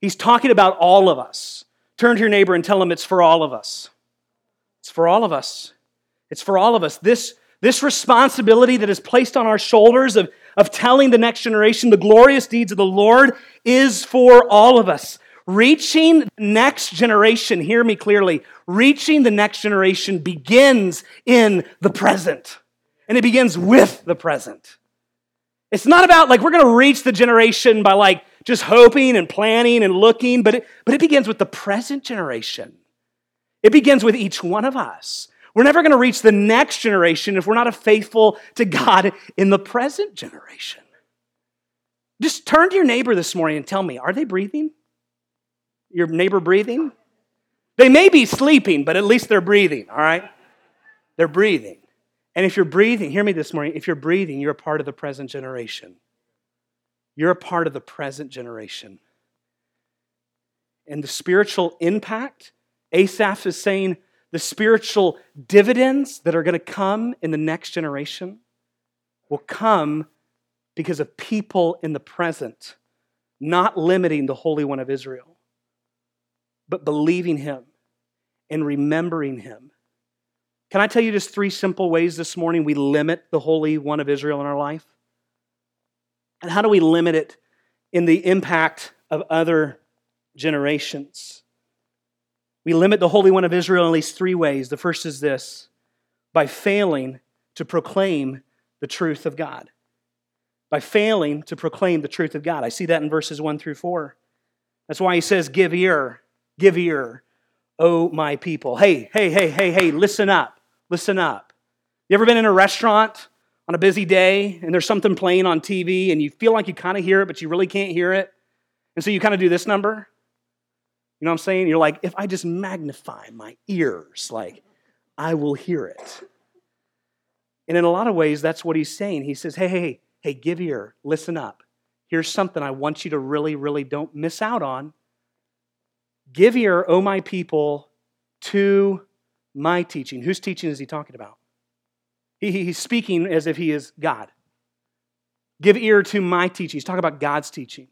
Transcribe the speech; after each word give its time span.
He's 0.00 0.14
talking 0.14 0.52
about 0.52 0.76
all 0.76 1.08
of 1.08 1.18
us. 1.18 1.64
Turn 1.98 2.14
to 2.14 2.20
your 2.20 2.28
neighbor 2.28 2.54
and 2.54 2.64
tell 2.64 2.80
him 2.80 2.92
it's 2.92 3.04
for 3.04 3.20
all 3.20 3.42
of 3.42 3.52
us. 3.52 3.90
It's 4.80 4.90
for 4.92 5.08
all 5.08 5.24
of 5.24 5.32
us. 5.32 5.72
It's 6.32 6.42
for 6.42 6.56
all 6.56 6.74
of 6.74 6.82
us. 6.82 6.96
This, 6.96 7.34
this 7.60 7.82
responsibility 7.82 8.78
that 8.78 8.88
is 8.88 8.98
placed 8.98 9.36
on 9.36 9.46
our 9.46 9.58
shoulders 9.58 10.16
of, 10.16 10.30
of 10.56 10.70
telling 10.70 11.10
the 11.10 11.18
next 11.18 11.42
generation 11.42 11.90
the 11.90 11.98
glorious 11.98 12.46
deeds 12.46 12.72
of 12.72 12.78
the 12.78 12.86
Lord 12.86 13.34
is 13.66 14.02
for 14.02 14.48
all 14.48 14.78
of 14.78 14.88
us. 14.88 15.18
Reaching 15.46 16.20
the 16.20 16.30
next 16.38 16.94
generation, 16.94 17.60
hear 17.60 17.84
me 17.84 17.96
clearly, 17.96 18.42
reaching 18.66 19.24
the 19.24 19.30
next 19.30 19.60
generation 19.60 20.20
begins 20.20 21.04
in 21.26 21.66
the 21.80 21.90
present. 21.90 22.60
And 23.08 23.18
it 23.18 23.22
begins 23.22 23.58
with 23.58 24.02
the 24.06 24.14
present. 24.14 24.78
It's 25.70 25.86
not 25.86 26.02
about 26.02 26.30
like 26.30 26.40
we're 26.40 26.50
going 26.50 26.64
to 26.64 26.74
reach 26.74 27.02
the 27.02 27.12
generation 27.12 27.82
by 27.82 27.92
like 27.92 28.24
just 28.44 28.62
hoping 28.62 29.18
and 29.18 29.28
planning 29.28 29.84
and 29.84 29.94
looking, 29.94 30.42
but 30.42 30.54
it, 30.54 30.66
but 30.86 30.94
it 30.94 31.00
begins 31.00 31.28
with 31.28 31.38
the 31.38 31.44
present 31.44 32.04
generation. 32.04 32.78
It 33.62 33.70
begins 33.70 34.02
with 34.02 34.16
each 34.16 34.42
one 34.42 34.64
of 34.64 34.76
us. 34.76 35.28
We're 35.54 35.64
never 35.64 35.82
going 35.82 35.92
to 35.92 35.98
reach 35.98 36.22
the 36.22 36.32
next 36.32 36.78
generation 36.78 37.36
if 37.36 37.46
we're 37.46 37.54
not 37.54 37.74
faithful 37.74 38.38
to 38.54 38.64
God 38.64 39.12
in 39.36 39.50
the 39.50 39.58
present 39.58 40.14
generation. 40.14 40.82
Just 42.20 42.46
turn 42.46 42.70
to 42.70 42.76
your 42.76 42.84
neighbor 42.84 43.14
this 43.14 43.34
morning 43.34 43.58
and 43.58 43.66
tell 43.66 43.82
me, 43.82 43.98
are 43.98 44.12
they 44.12 44.24
breathing? 44.24 44.70
Your 45.90 46.06
neighbor 46.06 46.40
breathing? 46.40 46.92
They 47.76 47.88
may 47.88 48.08
be 48.08 48.26
sleeping, 48.26 48.84
but 48.84 48.96
at 48.96 49.04
least 49.04 49.28
they're 49.28 49.40
breathing, 49.40 49.88
all 49.90 49.98
right? 49.98 50.24
They're 51.16 51.28
breathing. 51.28 51.78
And 52.34 52.46
if 52.46 52.56
you're 52.56 52.64
breathing, 52.64 53.10
hear 53.10 53.24
me 53.24 53.32
this 53.32 53.52
morning, 53.52 53.72
if 53.74 53.86
you're 53.86 53.96
breathing, 53.96 54.40
you're 54.40 54.52
a 54.52 54.54
part 54.54 54.80
of 54.80 54.86
the 54.86 54.92
present 54.92 55.30
generation. 55.30 55.96
You're 57.14 57.30
a 57.30 57.36
part 57.36 57.66
of 57.66 57.72
the 57.72 57.80
present 57.80 58.30
generation. 58.30 59.00
And 60.86 61.04
the 61.04 61.08
spiritual 61.08 61.76
impact, 61.80 62.52
Asaph 62.92 63.46
is 63.46 63.60
saying, 63.60 63.98
the 64.32 64.38
spiritual 64.38 65.18
dividends 65.46 66.20
that 66.20 66.34
are 66.34 66.42
going 66.42 66.54
to 66.54 66.58
come 66.58 67.14
in 67.22 67.30
the 67.30 67.38
next 67.38 67.70
generation 67.70 68.40
will 69.28 69.38
come 69.38 70.06
because 70.74 71.00
of 71.00 71.16
people 71.16 71.78
in 71.82 71.92
the 71.92 72.00
present, 72.00 72.76
not 73.40 73.76
limiting 73.76 74.26
the 74.26 74.34
Holy 74.34 74.64
One 74.64 74.80
of 74.80 74.88
Israel, 74.88 75.36
but 76.68 76.84
believing 76.84 77.36
Him 77.36 77.64
and 78.48 78.64
remembering 78.64 79.38
Him. 79.38 79.70
Can 80.70 80.80
I 80.80 80.86
tell 80.86 81.02
you 81.02 81.12
just 81.12 81.30
three 81.30 81.50
simple 81.50 81.90
ways 81.90 82.16
this 82.16 82.34
morning 82.34 82.64
we 82.64 82.72
limit 82.72 83.24
the 83.30 83.40
Holy 83.40 83.76
One 83.76 84.00
of 84.00 84.08
Israel 84.08 84.40
in 84.40 84.46
our 84.46 84.56
life? 84.56 84.86
And 86.40 86.50
how 86.50 86.62
do 86.62 86.70
we 86.70 86.80
limit 86.80 87.14
it 87.14 87.36
in 87.92 88.06
the 88.06 88.24
impact 88.26 88.94
of 89.10 89.22
other 89.28 89.78
generations? 90.34 91.41
We 92.64 92.74
limit 92.74 93.00
the 93.00 93.08
Holy 93.08 93.30
One 93.30 93.44
of 93.44 93.52
Israel 93.52 93.84
in 93.84 93.88
at 93.88 93.92
least 93.92 94.16
three 94.16 94.34
ways. 94.34 94.68
The 94.68 94.76
first 94.76 95.04
is 95.06 95.20
this 95.20 95.68
by 96.32 96.46
failing 96.46 97.20
to 97.56 97.64
proclaim 97.64 98.42
the 98.80 98.86
truth 98.86 99.26
of 99.26 99.36
God. 99.36 99.70
By 100.70 100.80
failing 100.80 101.42
to 101.44 101.56
proclaim 101.56 102.00
the 102.00 102.08
truth 102.08 102.34
of 102.34 102.42
God. 102.42 102.64
I 102.64 102.68
see 102.68 102.86
that 102.86 103.02
in 103.02 103.10
verses 103.10 103.40
1 103.40 103.58
through 103.58 103.74
4. 103.74 104.16
That's 104.88 105.00
why 105.00 105.14
he 105.14 105.20
says, 105.20 105.48
Give 105.48 105.74
ear, 105.74 106.20
give 106.58 106.78
ear, 106.78 107.22
O 107.78 108.08
my 108.10 108.36
people. 108.36 108.76
Hey, 108.76 109.10
hey, 109.12 109.30
hey, 109.30 109.50
hey, 109.50 109.70
hey, 109.72 109.90
listen 109.90 110.28
up, 110.28 110.60
listen 110.88 111.18
up. 111.18 111.52
You 112.08 112.14
ever 112.14 112.26
been 112.26 112.36
in 112.36 112.44
a 112.44 112.52
restaurant 112.52 113.28
on 113.68 113.74
a 113.74 113.78
busy 113.78 114.04
day 114.04 114.60
and 114.62 114.72
there's 114.72 114.86
something 114.86 115.14
playing 115.14 115.46
on 115.46 115.60
TV 115.60 116.12
and 116.12 116.20
you 116.20 116.30
feel 116.30 116.52
like 116.52 116.68
you 116.68 116.74
kind 116.74 116.96
of 116.98 117.04
hear 117.04 117.22
it, 117.22 117.26
but 117.26 117.40
you 117.42 117.48
really 117.48 117.66
can't 117.66 117.92
hear 117.92 118.12
it? 118.12 118.32
And 118.96 119.04
so 119.04 119.10
you 119.10 119.20
kind 119.20 119.34
of 119.34 119.40
do 119.40 119.48
this 119.48 119.66
number? 119.66 120.08
You 121.22 121.26
know 121.26 121.30
what 121.30 121.34
I'm 121.34 121.44
saying? 121.44 121.68
You're 121.68 121.78
like, 121.78 122.00
if 122.02 122.14
I 122.16 122.26
just 122.26 122.44
magnify 122.44 123.28
my 123.32 123.56
ears, 123.68 124.32
like, 124.32 124.64
I 125.16 125.34
will 125.34 125.54
hear 125.54 125.86
it. 125.86 126.28
And 127.68 127.78
in 127.78 127.84
a 127.84 127.90
lot 127.92 128.08
of 128.08 128.16
ways, 128.16 128.42
that's 128.42 128.64
what 128.64 128.74
he's 128.74 128.94
saying. 128.94 129.22
He 129.22 129.34
says, 129.34 129.54
hey, 129.54 129.68
hey, 129.68 130.00
hey, 130.22 130.34
give 130.34 130.60
ear, 130.60 130.96
listen 131.04 131.36
up. 131.36 131.62
Here's 132.08 132.28
something 132.28 132.60
I 132.60 132.72
want 132.72 133.04
you 133.04 133.12
to 133.12 133.20
really, 133.20 133.54
really 133.54 133.84
don't 133.84 134.12
miss 134.12 134.42
out 134.42 134.62
on. 134.62 134.94
Give 136.32 136.56
ear, 136.56 136.84
O 136.88 137.00
my 137.00 137.20
people, 137.20 137.90
to 138.40 139.02
my 139.54 139.84
teaching. 139.84 140.22
Whose 140.22 140.40
teaching 140.40 140.70
is 140.70 140.80
he 140.80 140.86
talking 140.86 141.14
about? 141.14 141.38
He, 142.38 142.50
he's 142.50 142.78
speaking 142.78 143.28
as 143.28 143.46
if 143.46 143.56
he 143.56 143.70
is 143.70 143.92
God. 144.00 144.32
Give 145.60 145.76
ear 145.76 146.02
to 146.02 146.20
my 146.20 146.48
teaching. 146.48 146.78
He's 146.78 146.84
talking 146.84 146.98
about 146.98 147.20
God's 147.20 147.48
teaching. 147.48 147.86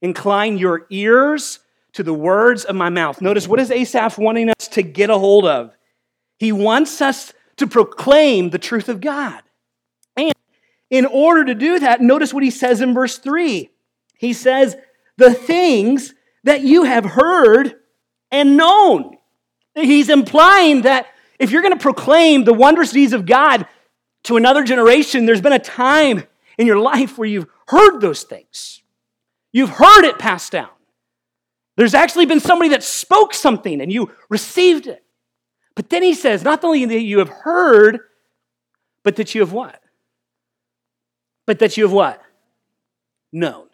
Incline 0.00 0.56
your 0.56 0.86
ears 0.88 1.58
to 1.94 2.02
the 2.02 2.14
words 2.14 2.64
of 2.64 2.74
my 2.74 2.88
mouth. 2.88 3.20
Notice 3.20 3.46
what 3.46 3.60
is 3.60 3.70
Asaph 3.70 4.18
wanting 4.18 4.50
us 4.50 4.68
to 4.68 4.82
get 4.82 5.10
a 5.10 5.18
hold 5.18 5.44
of? 5.44 5.76
He 6.38 6.52
wants 6.52 7.00
us 7.00 7.32
to 7.56 7.66
proclaim 7.66 8.50
the 8.50 8.58
truth 8.58 8.88
of 8.88 9.00
God. 9.00 9.42
And 10.16 10.32
in 10.90 11.06
order 11.06 11.44
to 11.44 11.54
do 11.54 11.78
that, 11.78 12.00
notice 12.00 12.34
what 12.34 12.42
he 12.42 12.50
says 12.50 12.80
in 12.80 12.94
verse 12.94 13.18
3. 13.18 13.70
He 14.16 14.32
says, 14.32 14.76
The 15.16 15.32
things 15.32 16.14
that 16.44 16.62
you 16.62 16.84
have 16.84 17.04
heard 17.04 17.74
and 18.30 18.56
known. 18.56 19.16
He's 19.74 20.08
implying 20.08 20.82
that 20.82 21.06
if 21.38 21.50
you're 21.50 21.62
going 21.62 21.76
to 21.76 21.80
proclaim 21.80 22.44
the 22.44 22.52
wondrous 22.52 22.92
deeds 22.92 23.12
of 23.12 23.26
God 23.26 23.66
to 24.24 24.36
another 24.36 24.64
generation, 24.64 25.26
there's 25.26 25.40
been 25.40 25.52
a 25.52 25.58
time 25.58 26.24
in 26.58 26.66
your 26.66 26.78
life 26.78 27.18
where 27.18 27.28
you've 27.28 27.48
heard 27.68 28.00
those 28.00 28.22
things. 28.22 28.82
You've 29.52 29.70
heard 29.70 30.04
it 30.04 30.18
passed 30.18 30.52
down. 30.52 30.68
There's 31.76 31.94
actually 31.94 32.26
been 32.26 32.40
somebody 32.40 32.70
that 32.70 32.82
spoke 32.82 33.32
something 33.34 33.80
and 33.80 33.92
you 33.92 34.10
received 34.28 34.86
it. 34.86 35.04
But 35.74 35.88
then 35.88 36.02
he 36.02 36.14
says, 36.14 36.44
not 36.44 36.62
only 36.64 36.84
that 36.84 37.00
you 37.00 37.18
have 37.18 37.30
heard, 37.30 38.00
but 39.02 39.16
that 39.16 39.34
you 39.34 39.40
have 39.40 39.52
what? 39.52 39.80
But 41.46 41.58
that 41.60 41.76
you 41.76 41.84
have 41.84 41.92
what? 41.92 42.22
Known. 43.32 43.68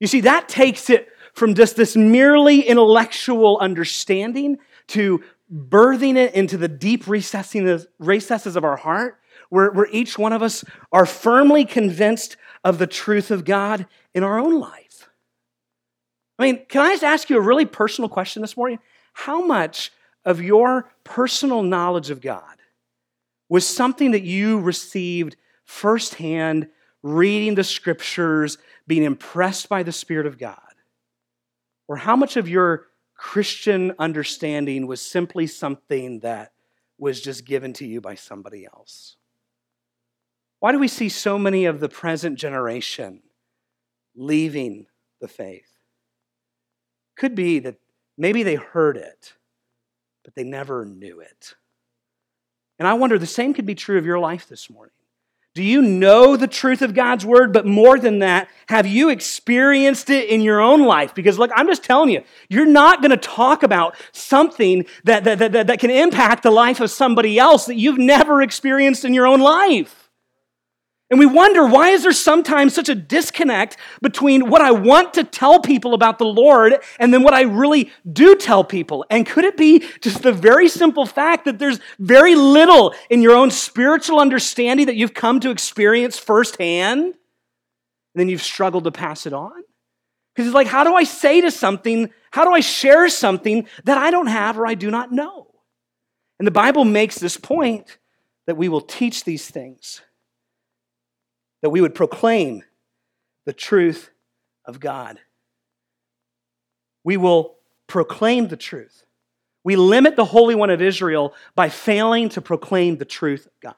You 0.00 0.06
see, 0.06 0.20
that 0.20 0.48
takes 0.48 0.90
it 0.90 1.08
from 1.32 1.54
just 1.54 1.76
this 1.76 1.96
merely 1.96 2.60
intellectual 2.60 3.58
understanding 3.58 4.58
to 4.88 5.22
birthing 5.52 6.16
it 6.16 6.34
into 6.34 6.58
the 6.58 6.68
deep 6.68 7.06
recesses 7.06 8.56
of 8.56 8.64
our 8.64 8.76
heart, 8.76 9.18
where, 9.48 9.70
where 9.70 9.88
each 9.90 10.18
one 10.18 10.32
of 10.32 10.42
us 10.42 10.64
are 10.92 11.06
firmly 11.06 11.64
convinced 11.64 12.36
of 12.64 12.78
the 12.78 12.86
truth 12.86 13.30
of 13.30 13.44
God 13.44 13.86
in 14.14 14.22
our 14.22 14.38
own 14.38 14.60
life. 14.60 14.87
I 16.38 16.44
mean, 16.44 16.64
can 16.68 16.82
I 16.82 16.92
just 16.92 17.04
ask 17.04 17.30
you 17.30 17.36
a 17.36 17.40
really 17.40 17.66
personal 17.66 18.08
question 18.08 18.42
this 18.42 18.56
morning? 18.56 18.78
How 19.12 19.44
much 19.44 19.92
of 20.24 20.40
your 20.40 20.90
personal 21.04 21.62
knowledge 21.62 22.10
of 22.10 22.20
God 22.20 22.56
was 23.48 23.66
something 23.66 24.12
that 24.12 24.22
you 24.22 24.60
received 24.60 25.36
firsthand, 25.64 26.68
reading 27.02 27.54
the 27.54 27.64
scriptures, 27.64 28.58
being 28.86 29.02
impressed 29.02 29.68
by 29.68 29.82
the 29.82 29.92
Spirit 29.92 30.26
of 30.26 30.38
God? 30.38 30.60
Or 31.88 31.96
how 31.96 32.14
much 32.14 32.36
of 32.36 32.48
your 32.48 32.86
Christian 33.14 33.92
understanding 33.98 34.86
was 34.86 35.00
simply 35.00 35.46
something 35.46 36.20
that 36.20 36.52
was 36.98 37.20
just 37.20 37.44
given 37.44 37.72
to 37.74 37.86
you 37.86 38.00
by 38.00 38.14
somebody 38.14 38.64
else? 38.64 39.16
Why 40.60 40.72
do 40.72 40.78
we 40.78 40.88
see 40.88 41.08
so 41.08 41.38
many 41.38 41.64
of 41.64 41.80
the 41.80 41.88
present 41.88 42.38
generation 42.38 43.22
leaving 44.14 44.86
the 45.20 45.28
faith? 45.28 45.77
Could 47.18 47.34
be 47.34 47.58
that 47.58 47.74
maybe 48.16 48.42
they 48.42 48.54
heard 48.54 48.96
it, 48.96 49.34
but 50.24 50.34
they 50.34 50.44
never 50.44 50.84
knew 50.84 51.20
it. 51.20 51.54
And 52.78 52.86
I 52.86 52.94
wonder 52.94 53.18
the 53.18 53.26
same 53.26 53.52
could 53.52 53.66
be 53.66 53.74
true 53.74 53.98
of 53.98 54.06
your 54.06 54.20
life 54.20 54.48
this 54.48 54.70
morning. 54.70 54.92
Do 55.54 55.64
you 55.64 55.82
know 55.82 56.36
the 56.36 56.46
truth 56.46 56.82
of 56.82 56.94
God's 56.94 57.26
word? 57.26 57.52
But 57.52 57.66
more 57.66 57.98
than 57.98 58.20
that, 58.20 58.48
have 58.68 58.86
you 58.86 59.08
experienced 59.08 60.08
it 60.08 60.28
in 60.28 60.40
your 60.40 60.60
own 60.60 60.84
life? 60.84 61.12
Because, 61.12 61.36
look, 61.36 61.50
I'm 61.56 61.66
just 61.66 61.82
telling 61.82 62.10
you, 62.10 62.22
you're 62.48 62.64
not 62.64 63.02
going 63.02 63.10
to 63.10 63.16
talk 63.16 63.64
about 63.64 63.96
something 64.12 64.86
that, 65.02 65.24
that, 65.24 65.40
that, 65.40 65.66
that 65.66 65.80
can 65.80 65.90
impact 65.90 66.44
the 66.44 66.52
life 66.52 66.78
of 66.78 66.92
somebody 66.92 67.40
else 67.40 67.66
that 67.66 67.74
you've 67.74 67.98
never 67.98 68.40
experienced 68.40 69.04
in 69.04 69.12
your 69.12 69.26
own 69.26 69.40
life. 69.40 69.97
And 71.10 71.18
we 71.18 71.24
wonder 71.24 71.66
why 71.66 71.90
is 71.90 72.02
there 72.02 72.12
sometimes 72.12 72.74
such 72.74 72.90
a 72.90 72.94
disconnect 72.94 73.78
between 74.02 74.50
what 74.50 74.60
I 74.60 74.72
want 74.72 75.14
to 75.14 75.24
tell 75.24 75.60
people 75.60 75.94
about 75.94 76.18
the 76.18 76.26
Lord 76.26 76.74
and 76.98 77.14
then 77.14 77.22
what 77.22 77.32
I 77.32 77.42
really 77.42 77.90
do 78.10 78.36
tell 78.36 78.62
people? 78.62 79.06
And 79.08 79.26
could 79.26 79.44
it 79.44 79.56
be 79.56 79.86
just 80.02 80.22
the 80.22 80.32
very 80.32 80.68
simple 80.68 81.06
fact 81.06 81.46
that 81.46 81.58
there's 81.58 81.80
very 81.98 82.34
little 82.34 82.94
in 83.08 83.22
your 83.22 83.34
own 83.34 83.50
spiritual 83.50 84.20
understanding 84.20 84.84
that 84.86 84.96
you've 84.96 85.14
come 85.14 85.40
to 85.40 85.50
experience 85.50 86.18
firsthand 86.18 87.00
and 87.00 87.14
then 88.14 88.28
you've 88.28 88.42
struggled 88.42 88.84
to 88.84 88.92
pass 88.92 89.24
it 89.24 89.32
on? 89.32 89.62
Because 90.34 90.48
it's 90.48 90.54
like, 90.54 90.66
how 90.66 90.84
do 90.84 90.94
I 90.94 91.04
say 91.04 91.40
to 91.40 91.50
something, 91.50 92.10
how 92.32 92.44
do 92.44 92.52
I 92.52 92.60
share 92.60 93.08
something 93.08 93.66
that 93.84 93.96
I 93.96 94.10
don't 94.10 94.26
have 94.26 94.58
or 94.58 94.66
I 94.66 94.74
do 94.74 94.90
not 94.90 95.10
know? 95.10 95.46
And 96.38 96.46
the 96.46 96.52
Bible 96.52 96.84
makes 96.84 97.18
this 97.18 97.38
point 97.38 97.96
that 98.46 98.58
we 98.58 98.68
will 98.68 98.82
teach 98.82 99.24
these 99.24 99.50
things 99.50 100.02
that 101.62 101.70
we 101.70 101.80
would 101.80 101.94
proclaim 101.94 102.62
the 103.46 103.52
truth 103.52 104.10
of 104.64 104.80
God. 104.80 105.18
We 107.04 107.16
will 107.16 107.56
proclaim 107.86 108.48
the 108.48 108.56
truth. 108.56 109.04
We 109.64 109.76
limit 109.76 110.16
the 110.16 110.24
Holy 110.24 110.54
One 110.54 110.70
of 110.70 110.80
Israel 110.82 111.34
by 111.54 111.68
failing 111.68 112.28
to 112.30 112.40
proclaim 112.40 112.96
the 112.96 113.04
truth 113.04 113.46
of 113.46 113.52
God. 113.60 113.74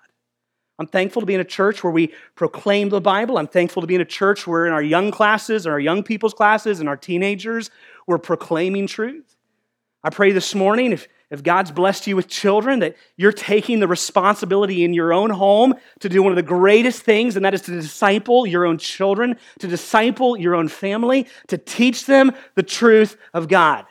I'm 0.78 0.86
thankful 0.86 1.20
to 1.20 1.26
be 1.26 1.34
in 1.34 1.40
a 1.40 1.44
church 1.44 1.84
where 1.84 1.92
we 1.92 2.14
proclaim 2.34 2.88
the 2.88 3.00
Bible. 3.00 3.36
I'm 3.36 3.46
thankful 3.46 3.82
to 3.82 3.86
be 3.86 3.94
in 3.94 4.00
a 4.00 4.06
church 4.06 4.46
where 4.46 4.66
in 4.66 4.72
our 4.72 4.82
young 4.82 5.10
classes, 5.10 5.66
and 5.66 5.72
our 5.72 5.80
young 5.80 6.02
people's 6.02 6.32
classes, 6.32 6.80
and 6.80 6.88
our 6.88 6.96
teenagers, 6.96 7.70
we're 8.06 8.18
proclaiming 8.18 8.86
truth. 8.86 9.36
I 10.02 10.08
pray 10.08 10.32
this 10.32 10.54
morning 10.54 10.92
if 10.92 11.06
if 11.30 11.42
God's 11.44 11.70
blessed 11.70 12.08
you 12.08 12.16
with 12.16 12.26
children, 12.26 12.80
that 12.80 12.96
you're 13.16 13.32
taking 13.32 13.78
the 13.78 13.86
responsibility 13.86 14.84
in 14.84 14.92
your 14.92 15.12
own 15.12 15.30
home 15.30 15.74
to 16.00 16.08
do 16.08 16.22
one 16.22 16.32
of 16.32 16.36
the 16.36 16.42
greatest 16.42 17.02
things, 17.02 17.36
and 17.36 17.44
that 17.44 17.54
is 17.54 17.62
to 17.62 17.70
disciple 17.70 18.46
your 18.46 18.66
own 18.66 18.78
children, 18.78 19.36
to 19.60 19.68
disciple 19.68 20.36
your 20.36 20.56
own 20.56 20.66
family, 20.66 21.28
to 21.46 21.56
teach 21.56 22.06
them 22.06 22.32
the 22.56 22.62
truth 22.64 23.16
of 23.32 23.46
God. 23.46 23.84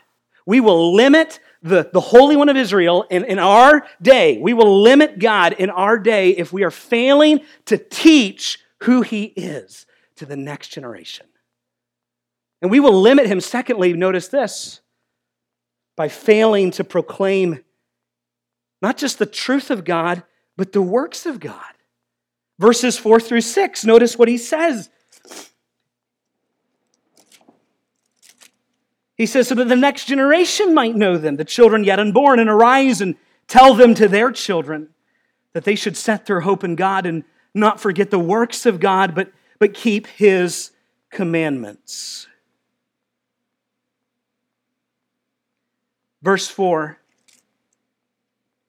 We 0.46 0.60
will 0.60 0.94
limit 0.94 1.40
the, 1.62 1.90
the 1.94 2.02
Holy 2.02 2.36
One 2.36 2.50
of 2.50 2.58
Israel 2.58 3.06
in, 3.10 3.24
in 3.24 3.40
our 3.40 3.86
day. 4.02 4.38
We 4.38 4.54
will 4.54 4.82
limit 4.82 5.20
God 5.20 5.54
in 5.54 5.70
our 5.70 5.98
day 5.98 6.32
if 6.32 6.52
we 6.52 6.64
are 6.64 6.72
failing 6.72 7.42
to 7.66 7.78
teach 7.78 8.60
who 8.84 9.02
He 9.02 9.26
is 9.26 9.86
to 10.18 10.26
the 10.26 10.38
next 10.38 10.70
generation. 10.70 11.26
And 12.62 12.70
we 12.70 12.82
will 12.82 13.00
limit 13.00 13.28
Him, 13.28 13.40
secondly, 13.40 13.94
notice 13.94 14.28
this 14.28 14.82
by 16.00 16.08
failing 16.08 16.72
to 16.72 16.82
proclaim 16.82 17.60
not 18.82 18.96
just 18.96 19.20
the 19.20 19.26
truth 19.26 19.70
of 19.70 19.84
God, 19.84 20.24
but 20.56 20.72
the 20.72 20.82
works 20.82 21.26
of 21.26 21.42
God. 21.42 21.74
Verses 22.58 22.98
4 22.98 23.20
through 23.20 23.42
6, 23.42 23.84
notice 23.84 24.18
what 24.18 24.30
he 24.30 24.38
says. 24.38 24.90
He 29.18 29.26
says, 29.26 29.50
so 29.50 29.56
that 29.56 29.68
the 29.68 29.76
next 29.76 30.06
generation 30.06 30.74
might 30.74 30.96
know 30.96 31.18
them, 31.18 31.36
the 31.36 31.44
children 31.44 31.84
yet 31.84 32.00
unborn, 32.00 32.40
and 32.40 32.50
arise 32.50 33.02
and 33.02 33.18
tell 33.48 33.74
them 33.74 33.94
to 33.96 34.08
their 34.08 34.32
children 34.32 34.92
that 35.52 35.66
they 35.66 35.76
should 35.76 35.98
set 35.98 36.28
their 36.28 36.40
hope 36.40 36.64
in 36.64 36.78
God 36.78 37.06
and 37.06 37.26
not 37.54 37.82
forget 37.82 38.10
the 38.10 38.20
works 38.20 38.66
of 38.66 38.80
God, 38.80 39.14
but, 39.14 39.34
but 39.60 39.74
keep 39.74 40.08
his 40.08 40.72
commandments. 41.10 42.29
Verse 46.22 46.48
4 46.48 46.98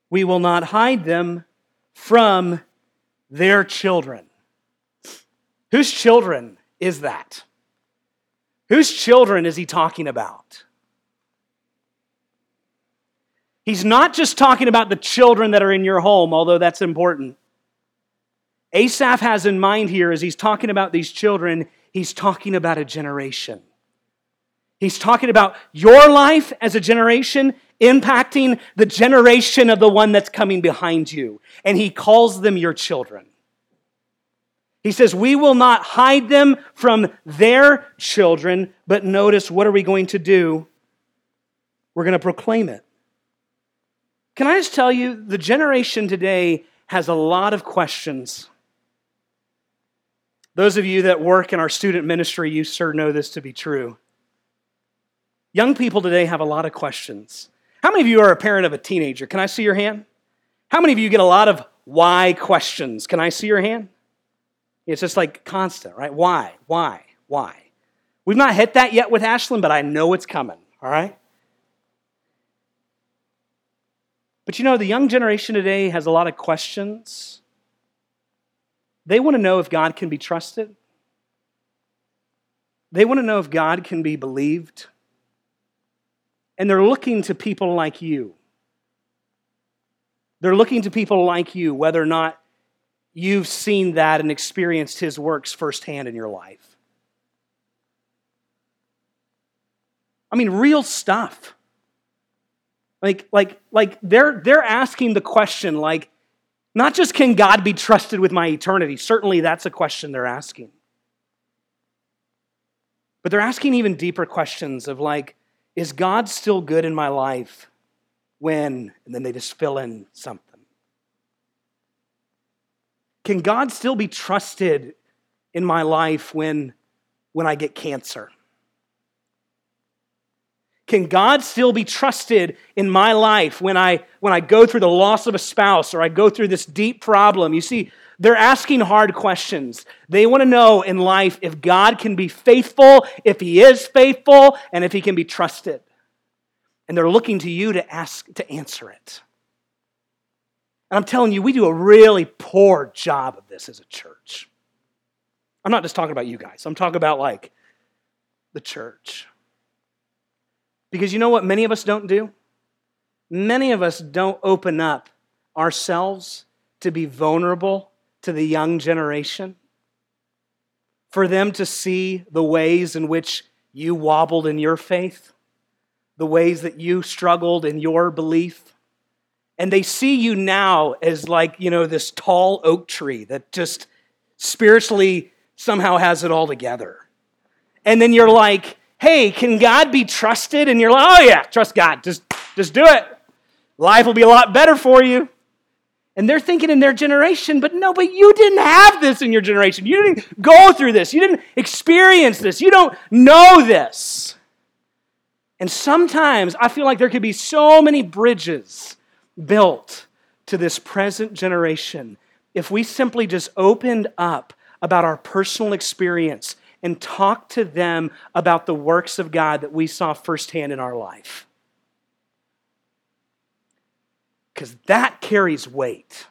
We 0.08 0.24
will 0.24 0.40
not 0.40 0.64
hide 0.64 1.04
them 1.04 1.44
from 1.94 2.60
their 3.30 3.64
children. 3.64 4.26
Whose 5.70 5.90
children 5.90 6.58
is 6.80 7.00
that? 7.00 7.44
Whose 8.68 8.92
children 8.92 9.46
is 9.46 9.56
he 9.56 9.66
talking 9.66 10.08
about? 10.08 10.64
He's 13.64 13.84
not 13.84 14.14
just 14.14 14.38
talking 14.38 14.68
about 14.68 14.88
the 14.88 14.96
children 14.96 15.52
that 15.52 15.62
are 15.62 15.72
in 15.72 15.84
your 15.84 16.00
home, 16.00 16.32
although 16.32 16.58
that's 16.58 16.82
important. 16.82 17.36
Asaph 18.72 19.20
has 19.20 19.46
in 19.46 19.60
mind 19.60 19.90
here, 19.90 20.12
as 20.12 20.20
he's 20.20 20.36
talking 20.36 20.70
about 20.70 20.92
these 20.92 21.10
children, 21.10 21.68
he's 21.92 22.12
talking 22.12 22.54
about 22.54 22.78
a 22.78 22.84
generation. 22.84 23.60
He's 24.80 24.98
talking 24.98 25.30
about 25.30 25.54
your 25.72 26.08
life 26.08 26.52
as 26.60 26.74
a 26.74 26.80
generation 26.80 27.54
impacting 27.80 28.60
the 28.76 28.86
generation 28.86 29.70
of 29.70 29.78
the 29.78 29.88
one 29.88 30.12
that's 30.12 30.28
coming 30.28 30.60
behind 30.60 31.12
you. 31.12 31.40
And 31.64 31.76
he 31.76 31.90
calls 31.90 32.40
them 32.40 32.56
your 32.56 32.74
children. 32.74 33.26
He 34.82 34.92
says, 34.92 35.14
We 35.14 35.36
will 35.36 35.54
not 35.54 35.82
hide 35.82 36.28
them 36.28 36.56
from 36.74 37.08
their 37.24 37.86
children, 37.98 38.72
but 38.86 39.04
notice 39.04 39.50
what 39.50 39.66
are 39.66 39.72
we 39.72 39.82
going 39.82 40.06
to 40.06 40.18
do? 40.18 40.66
We're 41.94 42.04
going 42.04 42.12
to 42.12 42.18
proclaim 42.18 42.68
it. 42.68 42.84
Can 44.36 44.46
I 44.46 44.58
just 44.58 44.74
tell 44.74 44.92
you, 44.92 45.22
the 45.22 45.38
generation 45.38 46.08
today 46.08 46.64
has 46.86 47.08
a 47.08 47.14
lot 47.14 47.52
of 47.52 47.64
questions. 47.64 48.48
Those 50.54 50.76
of 50.76 50.86
you 50.86 51.02
that 51.02 51.20
work 51.20 51.52
in 51.52 51.60
our 51.60 51.68
student 51.68 52.06
ministry, 52.06 52.50
you 52.50 52.64
sure 52.64 52.92
know 52.92 53.12
this 53.12 53.30
to 53.30 53.40
be 53.40 53.52
true. 53.52 53.98
Young 55.52 55.74
people 55.74 56.00
today 56.00 56.26
have 56.26 56.40
a 56.40 56.44
lot 56.44 56.64
of 56.64 56.72
questions. 56.72 57.48
How 57.82 57.90
many 57.90 58.02
of 58.02 58.06
you 58.06 58.20
are 58.20 58.30
a 58.30 58.36
parent 58.36 58.66
of 58.66 58.72
a 58.72 58.78
teenager? 58.78 59.26
Can 59.26 59.40
I 59.40 59.46
see 59.46 59.62
your 59.62 59.74
hand? 59.74 60.04
How 60.68 60.80
many 60.80 60.92
of 60.92 60.98
you 60.98 61.08
get 61.08 61.20
a 61.20 61.24
lot 61.24 61.48
of 61.48 61.64
why 61.84 62.34
questions? 62.38 63.06
Can 63.06 63.18
I 63.18 63.30
see 63.30 63.48
your 63.48 63.60
hand? 63.60 63.88
It's 64.86 65.00
just 65.00 65.16
like 65.16 65.44
constant, 65.44 65.96
right? 65.96 66.12
Why? 66.12 66.54
Why? 66.66 67.04
Why? 67.26 67.56
We've 68.24 68.36
not 68.36 68.54
hit 68.54 68.74
that 68.74 68.92
yet 68.92 69.10
with 69.10 69.22
Ashlyn, 69.22 69.60
but 69.60 69.72
I 69.72 69.82
know 69.82 70.12
it's 70.12 70.26
coming, 70.26 70.58
all 70.80 70.90
right? 70.90 71.16
But 74.44 74.58
you 74.58 74.64
know, 74.64 74.76
the 74.76 74.84
young 74.84 75.08
generation 75.08 75.54
today 75.54 75.88
has 75.88 76.06
a 76.06 76.10
lot 76.10 76.26
of 76.26 76.36
questions. 76.36 77.42
They 79.06 79.18
want 79.18 79.34
to 79.34 79.42
know 79.42 79.58
if 79.58 79.70
God 79.70 79.96
can 79.96 80.08
be 80.08 80.18
trusted. 80.18 80.76
They 82.92 83.04
want 83.04 83.18
to 83.18 83.22
know 83.22 83.38
if 83.38 83.50
God 83.50 83.84
can 83.84 84.02
be 84.02 84.16
believed. 84.16 84.86
And 86.60 86.68
they're 86.68 86.84
looking 86.84 87.22
to 87.22 87.34
people 87.34 87.72
like 87.72 88.02
you. 88.02 88.34
They're 90.42 90.54
looking 90.54 90.82
to 90.82 90.90
people 90.90 91.24
like 91.24 91.54
you, 91.54 91.74
whether 91.74 92.02
or 92.02 92.04
not 92.04 92.38
you've 93.14 93.48
seen 93.48 93.94
that 93.94 94.20
and 94.20 94.30
experienced 94.30 95.00
his 95.00 95.18
works 95.18 95.54
firsthand 95.54 96.06
in 96.06 96.14
your 96.14 96.28
life. 96.28 96.76
I 100.30 100.36
mean, 100.36 100.50
real 100.50 100.82
stuff. 100.82 101.54
Like, 103.00 103.26
like, 103.32 103.58
like 103.72 103.96
they're, 104.02 104.42
they're 104.44 104.62
asking 104.62 105.14
the 105.14 105.22
question, 105.22 105.78
like, 105.78 106.10
not 106.74 106.92
just 106.92 107.14
can 107.14 107.36
God 107.36 107.64
be 107.64 107.72
trusted 107.72 108.20
with 108.20 108.32
my 108.32 108.48
eternity? 108.48 108.98
Certainly 108.98 109.40
that's 109.40 109.64
a 109.64 109.70
question 109.70 110.12
they're 110.12 110.26
asking. 110.26 110.72
But 113.22 113.32
they're 113.32 113.40
asking 113.40 113.72
even 113.72 113.94
deeper 113.94 114.26
questions 114.26 114.88
of 114.88 115.00
like, 115.00 115.36
is 115.76 115.92
God 115.92 116.28
still 116.28 116.60
good 116.60 116.84
in 116.84 116.94
my 116.94 117.08
life 117.08 117.70
when, 118.38 118.92
and 119.04 119.14
then 119.14 119.22
they 119.22 119.32
just 119.32 119.58
fill 119.58 119.78
in 119.78 120.06
something. 120.12 120.60
Can 123.24 123.38
God 123.38 123.70
still 123.70 123.96
be 123.96 124.08
trusted 124.08 124.94
in 125.52 125.64
my 125.64 125.82
life 125.82 126.34
when, 126.34 126.74
when 127.32 127.46
I 127.46 127.54
get 127.54 127.74
cancer? 127.74 128.30
Can 130.90 131.06
God 131.06 131.44
still 131.44 131.72
be 131.72 131.84
trusted 131.84 132.56
in 132.74 132.90
my 132.90 133.12
life 133.12 133.60
when 133.60 133.76
I, 133.76 134.02
when 134.18 134.32
I 134.32 134.40
go 134.40 134.66
through 134.66 134.80
the 134.80 134.88
loss 134.88 135.28
of 135.28 135.36
a 135.36 135.38
spouse 135.38 135.94
or 135.94 136.02
I 136.02 136.08
go 136.08 136.28
through 136.28 136.48
this 136.48 136.66
deep 136.66 137.00
problem? 137.00 137.54
You 137.54 137.60
see, 137.60 137.92
they're 138.18 138.34
asking 138.34 138.80
hard 138.80 139.14
questions. 139.14 139.86
They 140.08 140.26
want 140.26 140.40
to 140.40 140.46
know 140.46 140.82
in 140.82 140.98
life 140.98 141.38
if 141.42 141.60
God 141.60 142.00
can 142.00 142.16
be 142.16 142.26
faithful, 142.26 143.06
if 143.24 143.38
He 143.38 143.60
is 143.60 143.86
faithful, 143.86 144.58
and 144.72 144.82
if 144.82 144.90
He 144.90 145.00
can 145.00 145.14
be 145.14 145.24
trusted. 145.24 145.80
And 146.88 146.98
they're 146.98 147.08
looking 147.08 147.38
to 147.38 147.50
you 147.50 147.72
to 147.72 147.94
ask 147.94 148.26
to 148.34 148.50
answer 148.50 148.90
it. 148.90 149.22
And 150.90 150.96
I'm 150.96 151.04
telling 151.04 151.30
you, 151.30 151.40
we 151.40 151.52
do 151.52 151.66
a 151.66 151.72
really 151.72 152.24
poor 152.24 152.90
job 152.96 153.38
of 153.38 153.46
this 153.46 153.68
as 153.68 153.78
a 153.78 153.84
church. 153.84 154.50
I'm 155.64 155.70
not 155.70 155.84
just 155.84 155.94
talking 155.94 156.10
about 156.10 156.26
you 156.26 156.36
guys, 156.36 156.66
I'm 156.66 156.74
talking 156.74 156.96
about 156.96 157.20
like 157.20 157.52
the 158.54 158.60
church. 158.60 159.28
Because 160.90 161.12
you 161.12 161.18
know 161.18 161.28
what 161.28 161.44
many 161.44 161.64
of 161.64 161.72
us 161.72 161.84
don't 161.84 162.06
do? 162.06 162.30
Many 163.30 163.72
of 163.72 163.82
us 163.82 164.00
don't 164.00 164.38
open 164.42 164.80
up 164.80 165.08
ourselves 165.56 166.46
to 166.80 166.90
be 166.90 167.06
vulnerable 167.06 167.90
to 168.22 168.32
the 168.32 168.46
young 168.46 168.78
generation, 168.78 169.56
for 171.10 171.26
them 171.26 171.52
to 171.52 171.64
see 171.64 172.24
the 172.30 172.42
ways 172.42 172.96
in 172.96 173.08
which 173.08 173.44
you 173.72 173.94
wobbled 173.94 174.46
in 174.46 174.58
your 174.58 174.76
faith, 174.76 175.32
the 176.16 176.26
ways 176.26 176.62
that 176.62 176.80
you 176.80 177.02
struggled 177.02 177.64
in 177.64 177.78
your 177.78 178.10
belief. 178.10 178.74
And 179.58 179.72
they 179.72 179.82
see 179.82 180.16
you 180.16 180.34
now 180.34 180.92
as 181.02 181.28
like, 181.28 181.54
you 181.58 181.70
know, 181.70 181.86
this 181.86 182.10
tall 182.10 182.60
oak 182.64 182.88
tree 182.88 183.24
that 183.24 183.52
just 183.52 183.86
spiritually 184.36 185.32
somehow 185.56 185.98
has 185.98 186.24
it 186.24 186.30
all 186.30 186.46
together. 186.46 186.98
And 187.84 188.00
then 188.00 188.12
you're 188.12 188.30
like, 188.30 188.76
hey, 189.00 189.30
can 189.30 189.58
God 189.58 189.90
be 189.90 190.04
trusted? 190.04 190.68
And 190.68 190.80
you're 190.80 190.92
like, 190.92 191.20
oh 191.20 191.22
yeah, 191.22 191.42
trust 191.42 191.74
God. 191.74 192.02
Just, 192.02 192.22
just 192.54 192.74
do 192.74 192.84
it. 192.84 193.04
Life 193.78 194.06
will 194.06 194.14
be 194.14 194.22
a 194.22 194.28
lot 194.28 194.52
better 194.52 194.76
for 194.76 195.02
you. 195.02 195.28
And 196.16 196.28
they're 196.28 196.40
thinking 196.40 196.68
in 196.68 196.80
their 196.80 196.92
generation, 196.92 197.60
but 197.60 197.74
no, 197.74 197.94
but 197.94 198.12
you 198.12 198.34
didn't 198.34 198.58
have 198.58 199.00
this 199.00 199.22
in 199.22 199.32
your 199.32 199.40
generation. 199.40 199.86
You 199.86 200.02
didn't 200.02 200.42
go 200.42 200.72
through 200.72 200.92
this. 200.92 201.14
You 201.14 201.20
didn't 201.20 201.40
experience 201.56 202.38
this. 202.40 202.60
You 202.60 202.70
don't 202.70 202.96
know 203.10 203.64
this. 203.64 204.34
And 205.58 205.70
sometimes 205.70 206.54
I 206.60 206.68
feel 206.68 206.84
like 206.84 206.98
there 206.98 207.08
could 207.08 207.22
be 207.22 207.32
so 207.32 207.80
many 207.80 208.02
bridges 208.02 208.96
built 209.42 210.06
to 210.46 210.58
this 210.58 210.78
present 210.78 211.32
generation 211.32 212.18
if 212.52 212.70
we 212.70 212.82
simply 212.82 213.26
just 213.26 213.48
opened 213.56 214.08
up 214.18 214.52
about 214.82 215.04
our 215.04 215.16
personal 215.16 215.72
experience 215.72 216.56
and 216.82 217.00
talk 217.00 217.48
to 217.50 217.64
them 217.64 218.10
about 218.34 218.66
the 218.66 218.74
works 218.74 219.18
of 219.18 219.30
God 219.30 219.60
that 219.60 219.72
we 219.72 219.86
saw 219.86 220.12
firsthand 220.12 220.72
in 220.72 220.80
our 220.80 220.96
life. 220.96 221.46
Because 224.54 224.76
that 224.86 225.20
carries 225.20 225.68
weight. 225.68 226.26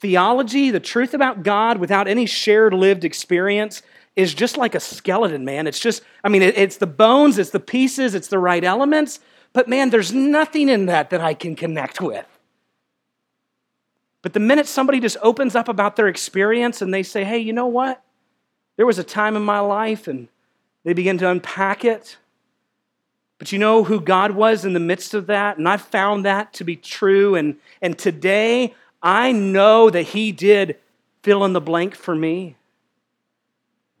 Theology, 0.00 0.70
the 0.70 0.80
truth 0.80 1.14
about 1.14 1.42
God 1.42 1.78
without 1.78 2.06
any 2.06 2.26
shared 2.26 2.74
lived 2.74 3.04
experience, 3.04 3.82
is 4.14 4.32
just 4.32 4.56
like 4.56 4.74
a 4.74 4.80
skeleton, 4.80 5.44
man. 5.44 5.66
It's 5.66 5.78
just, 5.78 6.02
I 6.24 6.28
mean, 6.28 6.42
it's 6.42 6.78
the 6.78 6.86
bones, 6.86 7.38
it's 7.38 7.50
the 7.50 7.60
pieces, 7.60 8.14
it's 8.14 8.28
the 8.28 8.38
right 8.38 8.64
elements, 8.64 9.20
but 9.52 9.68
man, 9.68 9.90
there's 9.90 10.12
nothing 10.12 10.68
in 10.68 10.86
that 10.86 11.10
that 11.10 11.20
I 11.20 11.34
can 11.34 11.56
connect 11.56 12.00
with. 12.00 12.26
But 14.22 14.32
the 14.32 14.40
minute 14.40 14.66
somebody 14.66 15.00
just 15.00 15.18
opens 15.22 15.54
up 15.54 15.68
about 15.68 15.96
their 15.96 16.08
experience 16.08 16.82
and 16.82 16.92
they 16.92 17.02
say, 17.02 17.24
hey, 17.24 17.38
you 17.38 17.52
know 17.52 17.66
what? 17.66 18.02
There 18.76 18.86
was 18.86 18.98
a 18.98 19.04
time 19.04 19.36
in 19.36 19.42
my 19.42 19.60
life, 19.60 20.06
and 20.06 20.28
they 20.84 20.92
begin 20.92 21.18
to 21.18 21.28
unpack 21.28 21.84
it. 21.84 22.16
But 23.38 23.52
you 23.52 23.58
know 23.58 23.84
who 23.84 24.00
God 24.00 24.32
was 24.32 24.64
in 24.64 24.72
the 24.72 24.80
midst 24.80 25.14
of 25.14 25.26
that? 25.26 25.58
And 25.58 25.68
I 25.68 25.76
found 25.76 26.24
that 26.24 26.52
to 26.54 26.64
be 26.64 26.76
true. 26.76 27.34
And, 27.34 27.56
and 27.82 27.98
today, 27.98 28.74
I 29.02 29.32
know 29.32 29.90
that 29.90 30.02
He 30.02 30.32
did 30.32 30.76
fill 31.22 31.44
in 31.44 31.52
the 31.52 31.60
blank 31.60 31.94
for 31.94 32.14
me. 32.14 32.56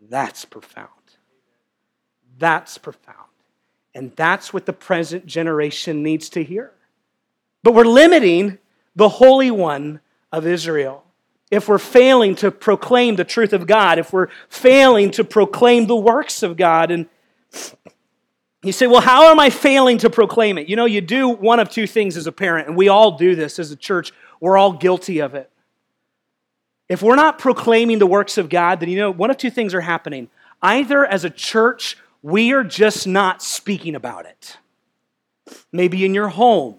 That's 0.08 0.44
profound. 0.44 0.90
That's 2.38 2.78
profound. 2.78 3.16
And 3.94 4.14
that's 4.14 4.52
what 4.52 4.66
the 4.66 4.72
present 4.72 5.26
generation 5.26 6.02
needs 6.02 6.28
to 6.30 6.44
hear. 6.44 6.70
But 7.62 7.74
we're 7.74 7.84
limiting 7.84 8.58
the 8.94 9.08
Holy 9.08 9.50
One 9.50 10.00
of 10.30 10.46
Israel 10.46 11.05
if 11.50 11.68
we're 11.68 11.78
failing 11.78 12.34
to 12.36 12.50
proclaim 12.50 13.16
the 13.16 13.24
truth 13.24 13.52
of 13.52 13.66
God, 13.66 13.98
if 13.98 14.12
we're 14.12 14.28
failing 14.48 15.10
to 15.12 15.24
proclaim 15.24 15.86
the 15.86 15.96
works 15.96 16.42
of 16.42 16.56
God. 16.56 16.90
And 16.90 17.06
you 18.62 18.72
say, 18.72 18.86
well, 18.86 19.00
how 19.00 19.30
am 19.30 19.38
I 19.38 19.50
failing 19.50 19.98
to 19.98 20.10
proclaim 20.10 20.58
it? 20.58 20.68
You 20.68 20.76
know, 20.76 20.86
you 20.86 21.00
do 21.00 21.28
one 21.28 21.60
of 21.60 21.70
two 21.70 21.86
things 21.86 22.16
as 22.16 22.26
a 22.26 22.32
parent, 22.32 22.68
and 22.68 22.76
we 22.76 22.88
all 22.88 23.16
do 23.16 23.36
this 23.36 23.58
as 23.58 23.70
a 23.70 23.76
church. 23.76 24.12
We're 24.40 24.56
all 24.56 24.72
guilty 24.72 25.20
of 25.20 25.34
it. 25.34 25.50
If 26.88 27.02
we're 27.02 27.16
not 27.16 27.38
proclaiming 27.38 27.98
the 27.98 28.06
works 28.06 28.38
of 28.38 28.48
God, 28.48 28.80
then 28.80 28.88
you 28.88 28.96
know, 28.96 29.10
one 29.10 29.30
of 29.30 29.36
two 29.36 29.50
things 29.50 29.74
are 29.74 29.80
happening. 29.80 30.28
Either 30.62 31.04
as 31.04 31.24
a 31.24 31.30
church, 31.30 31.96
we 32.22 32.52
are 32.52 32.64
just 32.64 33.06
not 33.06 33.42
speaking 33.42 33.94
about 33.94 34.26
it. 34.26 34.58
Maybe 35.72 36.04
in 36.04 36.14
your 36.14 36.28
home, 36.28 36.76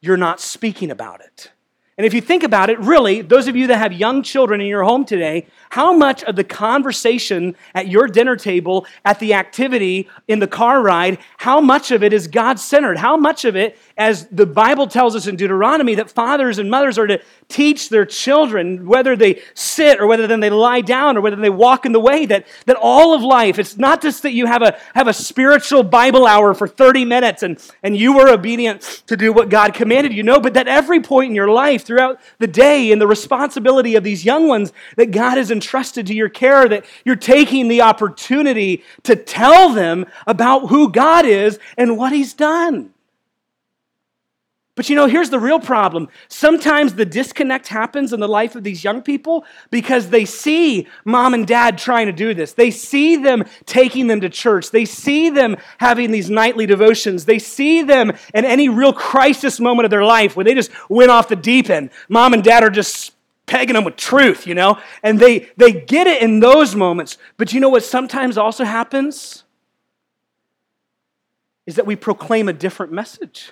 you're 0.00 0.16
not 0.16 0.40
speaking 0.40 0.90
about 0.90 1.20
it. 1.20 1.52
And 1.98 2.06
if 2.06 2.14
you 2.14 2.20
think 2.20 2.44
about 2.44 2.70
it, 2.70 2.78
really, 2.78 3.22
those 3.22 3.48
of 3.48 3.56
you 3.56 3.66
that 3.66 3.78
have 3.78 3.92
young 3.92 4.22
children 4.22 4.60
in 4.60 4.68
your 4.68 4.84
home 4.84 5.04
today, 5.04 5.48
how 5.70 5.92
much 5.92 6.22
of 6.22 6.36
the 6.36 6.44
conversation 6.44 7.56
at 7.74 7.88
your 7.88 8.06
dinner 8.06 8.36
table, 8.36 8.86
at 9.04 9.18
the 9.18 9.34
activity, 9.34 10.08
in 10.28 10.38
the 10.38 10.46
car 10.46 10.80
ride, 10.80 11.18
how 11.38 11.60
much 11.60 11.90
of 11.90 12.04
it 12.04 12.12
is 12.12 12.28
God 12.28 12.60
centered? 12.60 12.98
How 12.98 13.16
much 13.16 13.44
of 13.44 13.56
it, 13.56 13.76
as 13.98 14.28
the 14.28 14.46
Bible 14.46 14.86
tells 14.86 15.16
us 15.16 15.26
in 15.26 15.34
Deuteronomy, 15.34 15.96
that 15.96 16.08
fathers 16.08 16.58
and 16.58 16.70
mothers 16.70 16.98
are 16.98 17.08
to 17.08 17.20
teach 17.48 17.88
their 17.88 18.06
children, 18.06 18.86
whether 18.86 19.16
they 19.16 19.42
sit 19.54 20.00
or 20.00 20.06
whether 20.06 20.28
then 20.28 20.38
they 20.38 20.50
lie 20.50 20.80
down 20.80 21.16
or 21.16 21.20
whether 21.20 21.34
they 21.34 21.50
walk 21.50 21.84
in 21.84 21.90
the 21.90 21.98
way, 21.98 22.24
that, 22.24 22.46
that 22.66 22.76
all 22.80 23.12
of 23.12 23.22
life, 23.22 23.58
it's 23.58 23.76
not 23.76 24.00
just 24.00 24.22
that 24.22 24.32
you 24.32 24.46
have 24.46 24.62
a, 24.62 24.78
have 24.94 25.08
a 25.08 25.12
spiritual 25.12 25.82
Bible 25.82 26.26
hour 26.26 26.54
for 26.54 26.68
30 26.68 27.04
minutes 27.06 27.42
and, 27.42 27.60
and 27.82 27.96
you 27.96 28.16
were 28.16 28.28
obedient 28.28 29.02
to 29.08 29.16
do 29.16 29.32
what 29.32 29.48
God 29.48 29.74
commanded 29.74 30.12
you, 30.12 30.22
know, 30.22 30.38
but 30.38 30.54
that 30.54 30.68
every 30.68 31.00
point 31.00 31.30
in 31.30 31.34
your 31.34 31.48
life, 31.48 31.84
throughout 31.84 32.20
the 32.38 32.46
day 32.46 32.92
and 32.92 33.00
the 33.00 33.06
responsibility 33.06 33.96
of 33.96 34.04
these 34.04 34.24
young 34.24 34.46
ones 34.46 34.72
that 34.96 35.10
God 35.10 35.38
has 35.38 35.50
entrusted 35.50 36.06
to 36.06 36.14
your 36.14 36.28
care, 36.28 36.68
that 36.68 36.84
you're 37.04 37.16
taking 37.16 37.66
the 37.66 37.82
opportunity 37.82 38.84
to 39.02 39.16
tell 39.16 39.70
them 39.70 40.06
about 40.24 40.68
who 40.68 40.92
God 40.92 41.26
is 41.26 41.58
and 41.76 41.98
what 41.98 42.12
He's 42.12 42.32
done. 42.32 42.92
But 44.78 44.88
you 44.88 44.94
know, 44.94 45.06
here's 45.06 45.30
the 45.30 45.40
real 45.40 45.58
problem. 45.58 46.08
Sometimes 46.28 46.94
the 46.94 47.04
disconnect 47.04 47.66
happens 47.66 48.12
in 48.12 48.20
the 48.20 48.28
life 48.28 48.54
of 48.54 48.62
these 48.62 48.84
young 48.84 49.02
people 49.02 49.44
because 49.72 50.10
they 50.10 50.24
see 50.24 50.86
mom 51.04 51.34
and 51.34 51.44
dad 51.44 51.78
trying 51.78 52.06
to 52.06 52.12
do 52.12 52.32
this. 52.32 52.52
They 52.52 52.70
see 52.70 53.16
them 53.16 53.42
taking 53.66 54.06
them 54.06 54.20
to 54.20 54.28
church. 54.28 54.70
They 54.70 54.84
see 54.84 55.30
them 55.30 55.56
having 55.78 56.12
these 56.12 56.30
nightly 56.30 56.64
devotions. 56.64 57.24
They 57.24 57.40
see 57.40 57.82
them 57.82 58.12
in 58.32 58.44
any 58.44 58.68
real 58.68 58.92
crisis 58.92 59.58
moment 59.58 59.86
of 59.86 59.90
their 59.90 60.04
life 60.04 60.36
where 60.36 60.44
they 60.44 60.54
just 60.54 60.70
went 60.88 61.10
off 61.10 61.26
the 61.26 61.34
deep 61.34 61.70
end. 61.70 61.90
Mom 62.08 62.32
and 62.32 62.44
dad 62.44 62.62
are 62.62 62.70
just 62.70 63.10
pegging 63.46 63.74
them 63.74 63.82
with 63.82 63.96
truth, 63.96 64.46
you 64.46 64.54
know? 64.54 64.78
And 65.02 65.18
they, 65.18 65.48
they 65.56 65.72
get 65.72 66.06
it 66.06 66.22
in 66.22 66.38
those 66.38 66.76
moments. 66.76 67.18
But 67.36 67.52
you 67.52 67.58
know 67.58 67.68
what 67.68 67.82
sometimes 67.82 68.38
also 68.38 68.62
happens? 68.62 69.42
Is 71.66 71.74
that 71.74 71.84
we 71.84 71.96
proclaim 71.96 72.48
a 72.48 72.52
different 72.52 72.92
message. 72.92 73.50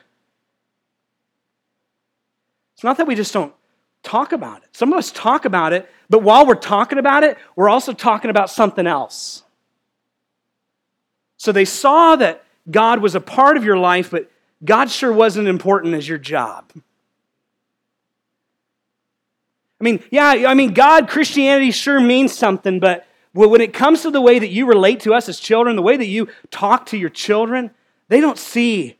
It's 2.76 2.84
not 2.84 2.98
that 2.98 3.06
we 3.06 3.14
just 3.14 3.32
don't 3.32 3.54
talk 4.02 4.32
about 4.32 4.62
it. 4.62 4.68
Some 4.72 4.92
of 4.92 4.98
us 4.98 5.10
talk 5.10 5.46
about 5.46 5.72
it, 5.72 5.90
but 6.10 6.22
while 6.22 6.46
we're 6.46 6.56
talking 6.56 6.98
about 6.98 7.24
it, 7.24 7.38
we're 7.56 7.70
also 7.70 7.94
talking 7.94 8.28
about 8.28 8.50
something 8.50 8.86
else. 8.86 9.42
So 11.38 11.52
they 11.52 11.64
saw 11.64 12.16
that 12.16 12.44
God 12.70 13.00
was 13.00 13.14
a 13.14 13.20
part 13.20 13.56
of 13.56 13.64
your 13.64 13.78
life, 13.78 14.10
but 14.10 14.30
God 14.62 14.90
sure 14.90 15.12
wasn't 15.12 15.48
important 15.48 15.94
as 15.94 16.06
your 16.06 16.18
job. 16.18 16.70
I 19.80 19.84
mean, 19.84 20.04
yeah, 20.10 20.44
I 20.46 20.52
mean, 20.52 20.74
God, 20.74 21.08
Christianity 21.08 21.70
sure 21.70 21.98
means 21.98 22.32
something, 22.32 22.78
but 22.78 23.06
when 23.32 23.60
it 23.62 23.72
comes 23.72 24.02
to 24.02 24.10
the 24.10 24.20
way 24.20 24.38
that 24.38 24.48
you 24.48 24.66
relate 24.66 25.00
to 25.00 25.14
us 25.14 25.28
as 25.30 25.40
children, 25.40 25.76
the 25.76 25.82
way 25.82 25.96
that 25.96 26.06
you 26.06 26.28
talk 26.50 26.86
to 26.86 26.98
your 26.98 27.10
children, 27.10 27.70
they 28.08 28.20
don't 28.20 28.38
see 28.38 28.98